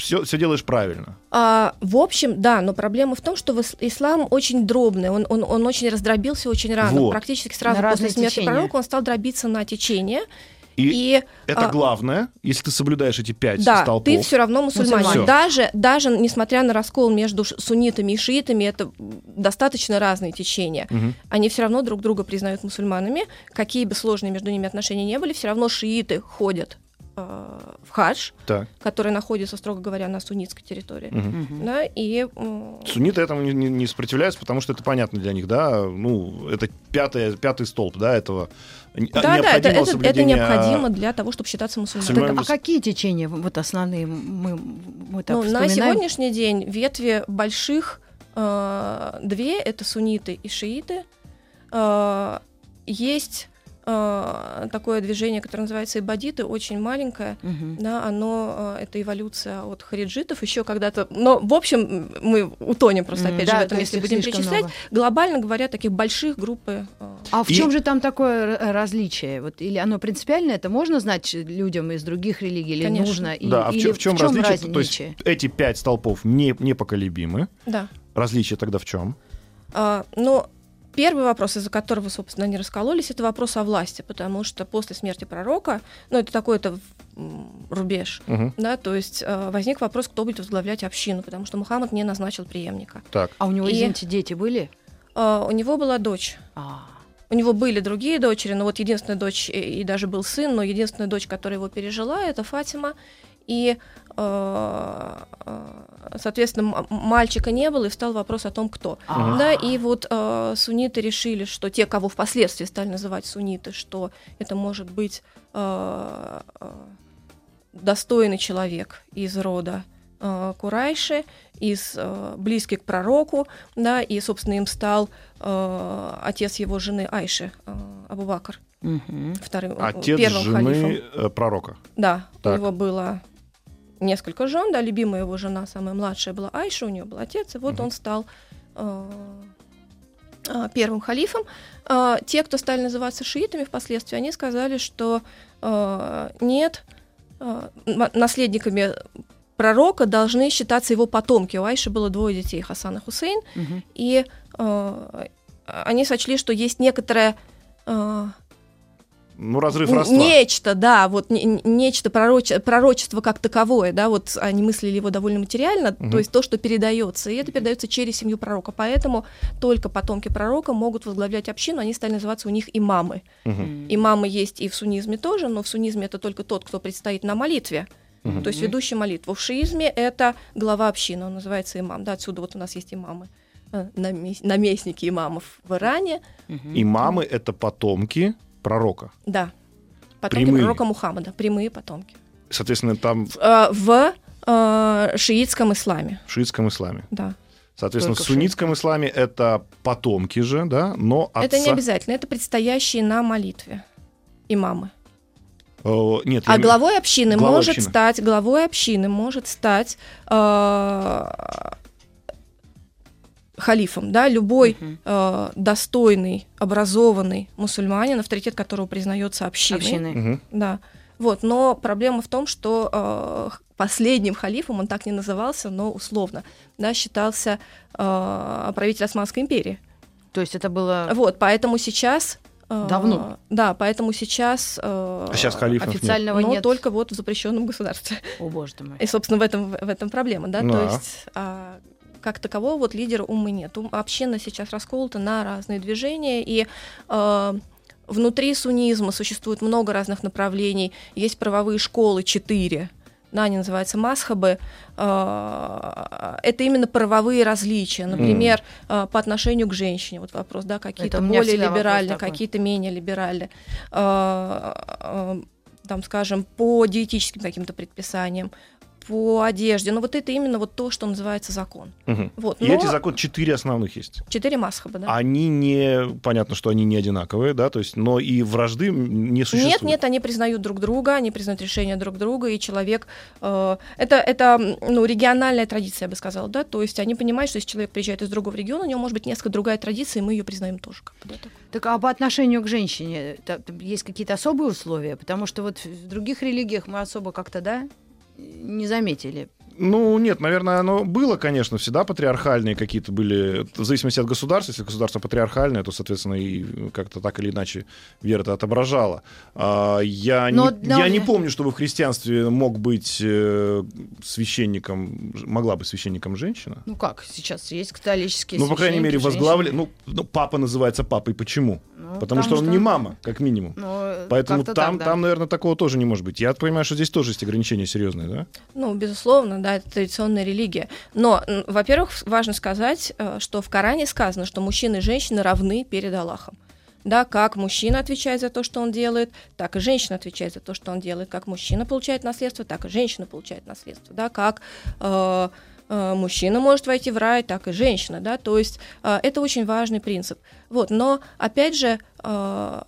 все, 0.00 0.24
все 0.24 0.38
делаешь 0.38 0.64
правильно. 0.64 1.16
А, 1.30 1.74
в 1.80 1.96
общем, 1.96 2.40
да, 2.40 2.60
но 2.60 2.72
проблема 2.72 3.14
в 3.14 3.20
том, 3.20 3.36
что 3.36 3.58
ислам 3.80 4.26
очень 4.30 4.66
дробный, 4.66 5.10
он, 5.10 5.26
он, 5.28 5.44
он 5.44 5.66
очень 5.66 5.88
раздробился 5.88 6.48
очень 6.48 6.74
рано. 6.74 7.00
Вот. 7.00 7.10
Практически 7.10 7.54
сразу 7.54 7.82
На 7.82 7.90
после 7.90 8.10
смерти 8.10 8.36
течения. 8.36 8.52
пророка 8.52 8.76
он 8.76 8.82
стал 8.82 9.02
дробиться 9.02 9.48
на 9.48 9.64
течение. 9.64 10.22
И, 10.76 11.16
И, 11.16 11.22
это 11.48 11.66
а, 11.66 11.70
главное, 11.70 12.28
если 12.44 12.62
ты 12.62 12.70
соблюдаешь 12.70 13.18
эти 13.18 13.32
пять 13.32 13.64
да, 13.64 13.82
столпов. 13.82 14.14
ты 14.14 14.22
все 14.22 14.36
равно 14.36 14.62
мусульманин. 14.62 15.10
Всё. 15.10 15.26
Даже, 15.26 15.70
даже 15.72 16.16
несмотря 16.16 16.62
на 16.62 16.72
раскол 16.72 17.10
между 17.10 17.44
суннитами 17.44 18.12
и 18.12 18.16
шиитами, 18.16 18.62
это 18.64 18.92
достаточно 18.98 19.98
разные 19.98 20.30
течения. 20.30 20.86
Мгм. 20.88 21.14
Они 21.30 21.48
все 21.48 21.62
равно 21.62 21.82
друг 21.82 22.00
друга 22.00 22.22
признают 22.22 22.62
мусульманами. 22.62 23.22
Какие 23.52 23.86
бы 23.86 23.96
сложные 23.96 24.30
между 24.30 24.52
ними 24.52 24.66
отношения 24.68 25.04
не 25.04 25.18
были, 25.18 25.32
все 25.32 25.48
равно 25.48 25.68
шииты 25.68 26.20
ходят 26.20 26.78
э, 27.18 27.74
в 27.84 27.90
хадж, 27.90 28.30
Так. 28.46 28.68
который 28.80 29.10
находится, 29.12 29.56
строго 29.56 29.80
говоря, 29.80 30.08
на 30.08 30.20
суннитской 30.20 30.62
территории. 30.62 31.08
Мгм. 31.10 31.64
Да, 31.64 31.82
и 31.84 32.26
м, 32.36 32.80
Сунниты 32.86 33.20
этому 33.20 33.42
не, 33.42 33.52
не- 33.52 33.68
не 33.68 33.86
сопротивляются, 33.86 34.38
потому 34.40 34.60
что 34.60 34.72
это 34.72 34.82
понятно 34.82 35.18
для 35.18 35.32
них, 35.32 35.46
да, 35.46 35.82
ну, 35.84 36.48
это 36.48 36.68
пятый, 36.92 37.36
пятый 37.36 37.66
столб, 37.66 37.96
да, 37.96 38.14
этого 38.16 38.48
да, 38.94 39.20
да, 39.22 39.36
это, 39.56 39.70
необходимого 39.72 40.00
это- 40.00 40.08
это 40.10 40.24
необходимо 40.24 40.88
для 40.90 41.12
того, 41.12 41.32
чтобы 41.32 41.48
считаться 41.48 41.80
мусульманином. 41.80 42.36
Мусульман- 42.36 42.36
Так, 42.36 42.44
а 42.44 42.58
какие 42.58 42.80
течения 42.80 43.28
вот 43.28 43.58
основные 43.58 44.06
мы, 44.06 44.56
мы 45.10 45.22
так 45.22 45.36
Ну, 45.36 45.42
на 45.44 45.68
сегодняшний 45.68 46.30
день 46.30 46.64
ветви 46.68 47.24
больших 47.28 48.00
э, 48.40 49.18
две 49.22 49.58
это 49.60 49.84
сунниты 49.84 50.38
и 50.42 50.48
шииты. 50.48 51.02
Э, 51.72 52.38
есть 52.86 53.48
э, 53.88 54.68
такое 54.70 55.00
движение, 55.00 55.40
которое 55.40 55.62
называется 55.62 55.98
ибадиты, 55.98 56.44
очень 56.44 56.78
маленькое. 56.78 57.36
Мгм. 57.42 57.76
Да, 57.80 58.04
оно 58.04 58.76
э, 58.78 58.82
это 58.84 59.00
эволюция 59.00 59.62
от 59.62 59.82
хариджитов 59.82 60.42
еще 60.42 60.62
когда-то. 60.64 61.06
Но 61.10 61.38
в 61.38 61.54
общем 61.54 62.10
мы 62.22 62.52
утонем 62.60 63.04
просто 63.04 63.28
опять 63.28 63.46
да, 63.46 63.52
же 63.52 63.56
в 63.56 63.60
то 63.60 63.64
этом, 63.66 63.78
если 63.78 64.00
будем 64.00 64.20
перечислять. 64.22 64.60
много. 64.60 64.72
Глобально 64.90 65.38
говоря, 65.38 65.68
таких 65.68 65.92
больших 65.92 66.38
группы. 66.38 66.86
э, 67.00 67.16
А 67.30 67.42
в 67.44 67.50
И- 67.50 67.54
чем 67.54 67.70
же 67.70 67.80
там 67.80 68.00
такое 68.00 68.58
различие? 68.72 69.40
Вот, 69.42 69.60
или 69.60 69.78
оно 69.78 69.98
принципиально? 69.98 70.52
Это 70.52 70.68
можно 70.68 71.00
знать 71.00 71.32
людям 71.34 71.90
из 71.92 72.02
других 72.02 72.42
религий? 72.42 72.74
Или 72.74 72.84
Конечно. 72.84 73.06
нужно? 73.06 73.34
И- 73.34 73.48
Да, 73.48 73.66
а 73.68 73.70
в 73.72 73.74
или 73.74 73.82
чё- 73.82 73.92
в 73.94 73.98
чем 73.98 74.16
чём 74.16 74.36
различие? 74.36 74.72
То 74.72 74.80
есть 74.80 75.02
эти 75.24 75.46
пять 75.48 75.78
столпов 75.78 76.24
не, 76.24 76.54
непоколебимы. 76.58 77.48
да. 77.66 77.88
Различие 78.14 78.56
тогда 78.56 78.78
в 78.78 78.84
чем? 78.84 79.16
А, 79.72 80.04
но 80.16 80.50
первый 80.98 81.22
вопрос, 81.22 81.56
из-за 81.56 81.70
которого, 81.70 82.08
собственно, 82.08 82.44
они 82.46 82.56
раскололись, 82.56 83.12
это 83.12 83.22
вопрос 83.22 83.56
о 83.56 83.62
власти, 83.62 84.02
потому 84.02 84.42
что 84.42 84.64
после 84.64 84.96
смерти 84.96 85.24
пророка, 85.24 85.80
ну, 86.10 86.18
это 86.18 86.32
такой-то 86.32 86.80
рубеж, 87.70 88.20
да, 88.56 88.76
то 88.76 88.96
есть 88.96 89.22
э, 89.24 89.50
возник 89.50 89.80
вопрос, 89.80 90.08
кто 90.08 90.24
будет 90.24 90.40
возглавлять 90.40 90.82
общину, 90.82 91.22
потому 91.22 91.46
что 91.46 91.56
Мухаммад 91.56 91.92
не 91.92 92.02
назначил 92.02 92.44
преемника. 92.44 93.02
Так. 93.12 93.30
А 93.38 93.46
у 93.46 93.52
него, 93.52 93.68
И- 93.68 93.74
извините, 93.74 94.06
дети 94.06 94.34
были? 94.34 94.70
А, 95.14 95.44
у 95.46 95.52
него 95.52 95.76
была 95.76 95.98
дочь. 95.98 96.36
А, 96.56 96.80
У 97.30 97.34
него 97.34 97.52
были 97.52 97.78
другие 97.78 98.18
дочери, 98.18 98.54
но 98.54 98.64
вот 98.64 98.80
единственная 98.80 99.18
дочь, 99.18 99.48
и, 99.50 99.80
и 99.80 99.84
даже 99.84 100.08
был 100.08 100.24
сын, 100.24 100.56
но 100.56 100.64
единственная 100.64 101.08
дочь, 101.08 101.28
которая 101.28 101.58
его 101.58 101.68
пережила, 101.68 102.24
это 102.24 102.42
Фатима. 102.42 102.94
И, 103.46 103.76
э, 104.16 105.18
э, 105.46 105.66
соответственно, 106.16 106.86
мальчика 106.90 107.50
не 107.50 107.70
было, 107.70 107.86
и 107.86 107.88
встал 107.88 108.12
вопрос 108.12 108.46
о 108.46 108.50
том, 108.50 108.68
кто. 108.68 108.98
А. 109.06 109.36
Да, 109.38 109.52
и 109.52 109.78
вот 109.78 110.06
э, 110.08 110.54
сунниты 110.56 111.00
решили, 111.00 111.44
что 111.44 111.70
те, 111.70 111.86
кого 111.86 112.08
впоследствии 112.08 112.64
стали 112.64 112.88
называть 112.88 113.26
сунниты, 113.26 113.72
что 113.72 114.10
это 114.38 114.54
может 114.54 114.90
быть 114.90 115.22
э, 115.54 116.40
э, 116.60 116.70
достойный 117.72 118.38
человек 118.38 119.02
из 119.12 119.36
рода 119.36 119.84
э, 120.20 120.54
Курайши, 120.58 121.24
из 121.60 121.94
э, 121.96 122.34
близкий 122.36 122.76
к 122.76 122.84
пророку, 122.84 123.46
да, 123.76 124.00
и, 124.02 124.20
собственно, 124.20 124.54
им 124.54 124.66
стал 124.66 125.08
э, 125.40 126.14
отец 126.22 126.56
его 126.56 126.78
жены 126.78 127.06
Айши, 127.10 127.52
э, 127.66 127.74
Абу 128.08 128.22
Бакр, 128.22 128.58
мгм. 128.80 129.34
вторым, 129.34 129.72
э, 129.72 129.76
Отец 129.80 130.18
первым 130.18 130.42
жены 130.42 130.64
халифом. 130.74 131.24
э, 131.24 131.28
пророка. 131.30 131.76
Да, 131.96 132.26
Так. 132.42 132.54
у 132.54 132.56
него 132.58 132.72
было 132.72 133.20
несколько 134.00 134.46
жен, 134.46 134.72
да, 134.72 134.80
любимая 134.80 135.22
его 135.22 135.36
жена, 135.36 135.66
самая 135.66 135.94
младшая 135.94 136.34
была 136.34 136.50
Айша, 136.52 136.86
у 136.86 136.88
нее 136.88 137.04
был 137.04 137.18
отец, 137.18 137.54
и 137.54 137.58
вот 137.58 137.74
Мгм. 137.74 137.84
он 137.84 137.90
стал 137.90 138.26
э, 138.76 139.10
э, 140.48 140.68
первым 140.74 141.00
халифом. 141.00 141.42
Э, 141.86 142.16
те, 142.26 142.42
кто 142.42 142.58
стали 142.58 142.82
называться 142.82 143.24
шиитами 143.24 143.64
впоследствии, 143.64 144.16
они 144.16 144.32
сказали, 144.32 144.78
что 144.78 145.22
э, 145.62 146.30
нет, 146.40 146.84
э, 147.40 147.68
наследниками 148.14 148.94
пророка 149.56 150.06
должны 150.06 150.50
считаться 150.50 150.92
его 150.92 151.06
потомки. 151.06 151.56
У 151.56 151.64
Айши 151.64 151.90
было 151.90 152.10
двое 152.10 152.42
детей, 152.42 152.60
Хасан 152.62 152.96
и 152.98 153.00
Хусейн, 153.00 153.40
Мгм. 153.56 153.82
и 153.94 154.24
они 155.66 156.04
сочли, 156.04 156.38
что 156.38 156.52
есть 156.52 156.78
некоторое 156.80 157.36
э, 157.86 158.26
Ну, 159.40 159.60
разрыв 159.60 159.90
родства. 159.92 160.16
Нечто, 160.16 160.74
да, 160.74 161.06
вот 161.08 161.30
не- 161.30 161.44
не- 161.44 161.60
нечто 161.64 162.10
пророч- 162.10 162.58
пророчество 162.58 163.20
как 163.20 163.38
таковое, 163.38 163.92
да, 163.92 164.08
вот 164.08 164.36
они 164.40 164.62
мыслили 164.64 164.96
его 164.96 165.10
довольно 165.10 165.38
материально, 165.38 165.94
Мгм. 165.96 166.10
то 166.10 166.18
есть 166.18 166.32
то, 166.32 166.42
что 166.42 166.58
передается, 166.58 167.30
и 167.30 167.36
это 167.36 167.52
передается 167.52 167.86
через 167.86 168.16
семью 168.16 168.36
пророка, 168.36 168.72
поэтому 168.72 169.24
только 169.60 169.88
потомки 169.88 170.28
пророка 170.28 170.72
могут 170.72 171.06
возглавлять 171.06 171.48
общину, 171.48 171.80
они 171.80 171.94
стали 171.94 172.12
называться 172.14 172.48
у 172.48 172.50
них 172.50 172.68
имамы. 172.76 173.22
Мгм. 173.44 173.86
Имамы 173.88 174.26
есть 174.28 174.60
и 174.60 174.68
в 174.68 174.74
суннизме 174.74 175.16
тоже, 175.18 175.46
но 175.46 175.62
в 175.62 175.68
суннизме 175.68 176.06
это 176.06 176.18
только 176.18 176.42
тот, 176.42 176.64
кто 176.64 176.80
предстоит 176.80 177.22
на 177.22 177.36
молитве, 177.36 177.86
Мгм. 178.24 178.42
то 178.42 178.48
есть 178.48 178.60
ведущий 178.60 178.96
молитву. 178.96 179.34
В 179.34 179.40
шиизме 179.40 179.86
это 179.88 180.34
глава 180.56 180.88
общины, 180.88 181.26
он 181.26 181.34
называется 181.34 181.78
имам, 181.78 182.02
да, 182.02 182.12
отсюда 182.14 182.40
вот 182.40 182.56
у 182.56 182.58
нас 182.58 182.74
есть 182.74 182.92
имамы, 182.92 183.28
э, 183.72 183.86
намес- 183.94 184.40
наместники 184.42 185.08
имамов 185.08 185.60
в 185.62 185.74
Иране, 185.74 186.22
Мгм. 186.48 186.72
Имамы— 186.82 187.22
это 187.30 187.52
потомки 187.52 188.34
пророка. 188.68 189.10
да, 189.26 189.50
потомки 190.20 190.44
Прямые. 190.44 190.62
пророка 190.64 190.84
Мухаммада, 190.84 191.32
прямые 191.32 191.70
потомки. 191.70 192.14
Соответственно, 192.50 192.96
там 192.96 193.26
в, 193.26 193.36
э, 193.36 193.68
в 193.72 194.12
э, 194.46 195.16
шиитском 195.16 195.72
исламе, 195.72 196.20
в 196.26 196.30
шиитском 196.32 196.68
исламе. 196.68 197.04
да. 197.10 197.34
Соответственно, 197.76 198.16
Только 198.16 198.24
в 198.24 198.32
суннитском 198.32 198.72
исламе 198.72 199.06
это 199.06 199.62
потомки 199.84 200.40
же, 200.40 200.64
да, 200.66 200.94
но 200.96 201.30
отца... 201.32 201.44
Это 201.46 201.58
не 201.60 201.70
обязательно, 201.70 202.14
это 202.14 202.26
предстоящие 202.26 203.04
на 203.04 203.22
молитве 203.22 203.84
имамы. 204.48 204.90
Э, 205.84 206.16
Нет, 206.24 206.42
А 206.46 206.58
главой 206.58 206.98
общины 206.98 207.36
Главой 207.36 207.56
может 207.58 207.76
общины. 207.76 207.88
стать, 207.88 208.20
главой 208.20 208.64
общины 208.64 209.08
может 209.08 209.46
стать 209.46 209.96
э, 210.26 211.24
халифом, 213.58 214.12
да, 214.12 214.28
любой 214.28 214.76
Мгм. 214.80 214.98
э, 215.04 215.50
достойный, 215.54 216.46
образованный 216.58 217.48
мусульманин, 217.56 218.20
авторитет 218.20 218.54
которого 218.54 218.86
признается 218.86 219.46
общиной. 219.46 219.78
Общины. 219.80 220.10
Мгм. 220.10 220.40
Да. 220.50 220.78
Вот, 221.18 221.42
но 221.42 221.74
проблема 221.74 222.22
в 222.22 222.28
том, 222.28 222.46
что 222.46 222.88
э, 222.92 223.48
последним 223.76 224.34
халифом, 224.34 224.78
он 224.80 224.86
так 224.86 225.04
не 225.06 225.12
назывался, 225.12 225.68
но 225.70 225.90
условно, 225.90 226.44
да, 226.78 226.94
считался 226.94 227.58
э, 227.96 228.72
правитель 228.74 229.04
Османской 229.04 229.42
империи. 229.42 229.78
То 230.32 230.40
есть 230.40 230.54
это 230.54 230.68
было... 230.68 231.10
Вот, 231.14 231.38
поэтому 231.40 231.78
сейчас... 231.78 232.38
э, 232.68 232.86
Давно. 232.88 233.38
Да, 233.50 233.74
поэтому 233.74 234.12
сейчас... 234.12 234.78
э, 234.80 235.26
А 235.28 235.32
сейчас 235.34 235.56
халифов 235.56 235.88
нет. 235.88 235.96
Официального 235.96 236.38
но 236.38 236.48
нет. 236.52 236.62
только 236.62 236.90
вот 236.90 237.10
в 237.10 237.14
запрещенном 237.16 237.66
государстве. 237.66 238.18
О, 238.38 238.48
боже 238.48 238.74
ты 238.74 238.84
мой. 238.84 238.98
И, 238.98 239.06
собственно, 239.06 239.38
в 239.38 239.42
этом, 239.42 239.70
в 239.70 239.88
этом 239.88 240.10
проблема, 240.10 240.46
да, 240.48 240.62
Ну 240.62 240.72
то 240.74 240.84
есть 240.84 241.26
а, 241.34 241.78
как 242.20 242.38
такового 242.38 242.76
вот 242.78 242.94
лидера 242.94 243.22
умы 243.24 243.50
нет. 243.50 243.76
Ум- 243.78 243.88
Община 243.92 244.38
сейчас 244.38 244.70
расколота 244.70 245.18
на 245.18 245.44
разные 245.44 245.78
движения, 245.80 246.42
и 246.42 246.66
а, 247.08 247.56
внутри 248.06 248.54
суннизма 248.54 249.12
существует 249.12 249.60
много 249.62 249.92
разных 249.92 250.22
направлений. 250.22 250.92
Есть 251.14 251.38
правовые 251.38 251.78
школы, 251.78 252.22
четыре, 252.22 252.90
да, 253.32 253.42
они 253.44 253.58
называются 253.58 253.98
масхабы. 253.98 254.58
А, 254.96 256.38
Это 256.42 256.64
именно 256.64 256.86
правовые 256.86 257.44
различия. 257.44 258.06
Например, 258.06 258.62
а, 258.88 259.06
по 259.06 259.18
отношению 259.18 259.68
к 259.68 259.74
женщине. 259.74 260.20
Вот 260.20 260.32
вопрос, 260.32 260.64
да, 260.64 260.78
какие-то 260.78 261.18
более 261.28 261.56
либеральные, 261.74 262.08
какие-то 262.30 262.58
менее 262.58 262.90
либеральные. 262.90 263.50
А, 263.90 265.38
Там, 265.86 266.02
скажем, 266.02 266.44
по 266.56 266.84
диетическим 266.86 267.40
каким-то 267.40 267.72
предписаниям, 267.72 268.50
по 269.08 269.42
одежде. 269.42 269.90
Но 269.90 270.00
вот 270.00 270.14
это 270.14 270.30
именно 270.30 270.58
вот 270.58 270.74
то, 270.74 270.90
что 270.90 271.06
называется 271.06 271.52
закон. 271.52 271.92
Мгм. 272.06 272.30
Вот. 272.36 272.60
И 272.60 272.66
Но 272.66 272.74
эти 272.74 272.86
законы, 272.86 273.16
четыре 273.16 273.54
основных 273.54 273.96
есть. 273.96 274.22
четыре 274.28 274.58
масхаба, 274.58 274.98
да? 274.98 275.16
Они 275.16 275.48
не... 275.48 276.14
Понятно, 276.22 276.54
что 276.54 276.70
они 276.70 276.84
не 276.84 276.96
одинаковые, 276.96 277.54
да, 277.54 277.70
то 277.70 277.78
есть, 277.78 277.96
но 277.96 278.20
и 278.20 278.42
вражды 278.42 278.90
не 278.90 279.44
существует. 279.44 279.82
Нет, 279.82 279.82
нет, 279.82 280.04
они 280.04 280.20
признают 280.20 280.60
друг 280.60 280.78
друга, 280.78 281.14
они 281.14 281.30
признают 281.30 281.62
решения 281.62 281.96
друг 281.96 282.18
друга, 282.18 282.48
и 282.48 282.58
человек... 282.58 283.06
э, 283.40 283.76
это, 283.96 284.16
это 284.16 284.76
ну, 284.86 285.04
региональная 285.04 285.66
традиция, 285.66 286.06
я 286.06 286.10
бы 286.10 286.16
сказала, 286.16 286.48
да, 286.48 286.64
то 286.64 286.82
есть 286.82 287.00
они 287.00 287.14
понимают, 287.14 287.48
что 287.48 287.56
если 287.56 287.68
человек 287.68 287.90
приезжает 287.90 288.22
из 288.22 288.28
другого 288.28 288.54
региона, 288.54 288.84
у 288.84 288.86
него 288.86 289.00
может 289.00 289.14
быть 289.14 289.26
несколько 289.26 289.48
другая 289.48 289.78
традиция, 289.78 290.20
и 290.20 290.24
мы 290.24 290.32
ее 290.32 290.44
признаем 290.44 290.78
тоже. 290.78 291.00
Как 291.02 291.14
бы, 291.22 291.34
да, 291.34 291.34
так. 291.42 291.52
Так 291.70 291.86
а 291.86 291.98
по 291.98 292.10
отношению 292.10 292.62
к 292.62 292.68
женщине 292.68 293.36
есть 293.80 294.02
какие-то 294.02 294.34
особые 294.34 294.70
условия? 294.70 295.16
Потому 295.16 295.46
что 295.46 295.62
вот 295.62 295.78
в 295.84 296.08
других 296.08 296.42
религиях 296.42 296.86
мы 296.86 297.00
особо 297.00 297.32
как-то, 297.32 297.60
да, 297.60 297.88
не 298.38 298.86
заметили. 298.86 299.48
Ну, 299.78 300.18
нет, 300.18 300.40
наверное, 300.40 300.78
оно 300.78 301.04
было, 301.04 301.36
конечно, 301.36 301.78
всегда 301.78 302.04
патриархальные 302.04 302.74
какие-то 302.74 303.12
были, 303.12 303.66
в 303.76 303.84
зависимости 303.84 304.20
от 304.20 304.26
государства. 304.26 304.72
Если 304.72 304.82
государство 304.82 305.20
патриархальное, 305.20 305.82
то, 305.82 305.92
соответственно, 305.92 306.34
и 306.34 306.90
как-то 306.90 307.20
так 307.20 307.38
или 307.40 307.50
иначе 307.50 307.86
вера 308.22 308.42
это 308.42 308.52
отображала. 308.54 309.22
А, 309.54 310.00
я, 310.00 310.50
Но- 310.50 310.70
не, 310.70 310.88
но- 310.88 310.98
я 310.98 311.08
не 311.08 311.20
помню, 311.20 311.50
чтобы 311.50 311.70
в 311.70 311.74
христианстве 311.74 312.50
мог 312.50 312.78
быть 312.78 313.18
э, 313.22 313.82
священником, 314.24 315.32
могла 315.44 315.76
быть 315.76 315.86
священником 315.86 316.36
женщина. 316.36 316.82
Ну 316.86 316.96
как, 316.96 317.24
сейчас 317.28 317.70
есть 317.72 317.92
католические 317.92 318.60
Ну, 318.60 318.68
по 318.68 318.76
крайней 318.76 319.00
мере, 319.00 319.18
возглавля... 319.18 319.72
Ну, 319.72 319.88
ну, 320.06 320.24
папа 320.24 320.58
называется 320.58 321.04
папой. 321.04 321.34
Почему? 321.34 321.80
Ну, 321.96 322.20
потому 322.20 322.42
что 322.42 322.56
он 322.56 322.70
не 322.70 322.78
мама, 322.78 323.16
как 323.22 323.40
минимум. 323.40 323.74
Ну, 323.76 324.14
Поэтому 324.30 324.64
там, 324.64 324.74
так, 324.74 324.98
да. 324.98 325.04
там, 325.04 325.20
наверное, 325.20 325.46
такого 325.46 325.76
тоже 325.76 325.98
не 325.98 326.04
может 326.04 326.24
быть. 326.24 326.40
Я 326.40 326.54
понимаю, 326.54 326.84
что 326.84 326.94
здесь 326.94 327.10
тоже 327.10 327.30
есть 327.30 327.42
ограничения 327.42 327.86
серьезные, 327.86 328.28
да? 328.28 328.46
Ну, 328.74 328.94
безусловно, 328.94 329.62
да, 329.62 329.67
это 329.76 329.90
традиционная 329.90 330.44
религия. 330.44 330.88
Но, 331.14 331.42
во-первых, 331.66 332.10
важно 332.26 332.52
сказать, 332.52 333.12
э, 333.18 333.38
что 333.40 333.62
в 333.62 333.68
Коране 333.68 334.06
сказано, 334.06 334.46
что 334.46 334.60
мужчины 334.60 334.96
и 334.96 335.00
женщины 335.00 335.42
равны 335.42 335.84
перед 335.84 336.14
Аллахом. 336.14 336.56
Да, 337.04 337.24
как 337.24 337.56
мужчина 337.56 338.00
отвечает 338.00 338.40
за 338.40 338.50
то, 338.50 338.62
что 338.62 338.80
он 338.80 338.92
делает, 338.92 339.30
так 339.56 339.76
и 339.76 339.80
женщина 339.80 340.16
отвечает 340.16 340.52
за 340.52 340.60
то, 340.60 340.74
что 340.74 340.92
он 340.92 341.00
делает. 341.00 341.30
Как 341.30 341.46
мужчина 341.46 341.86
получает 341.86 342.24
наследство, 342.24 342.64
так 342.64 342.84
и 342.84 342.88
женщина 342.88 343.26
получает 343.26 343.66
наследство. 343.66 344.14
Да, 344.14 344.28
как 344.28 344.60
э, 345.00 345.48
э, 345.88 346.14
мужчина 346.14 346.60
может 346.60 346.86
войти 346.86 347.10
в 347.10 347.16
рай, 347.16 347.42
так 347.42 347.68
и 347.68 347.72
женщина. 347.72 348.20
Да, 348.20 348.36
то 348.36 348.58
есть 348.58 348.78
э, 349.02 349.20
это 349.22 349.40
очень 349.40 349.64
важный 349.64 350.00
принцип. 350.00 350.38
Вот, 350.68 350.90
но 350.90 351.20
опять 351.38 351.76
же 351.76 351.98
э, 352.22 352.82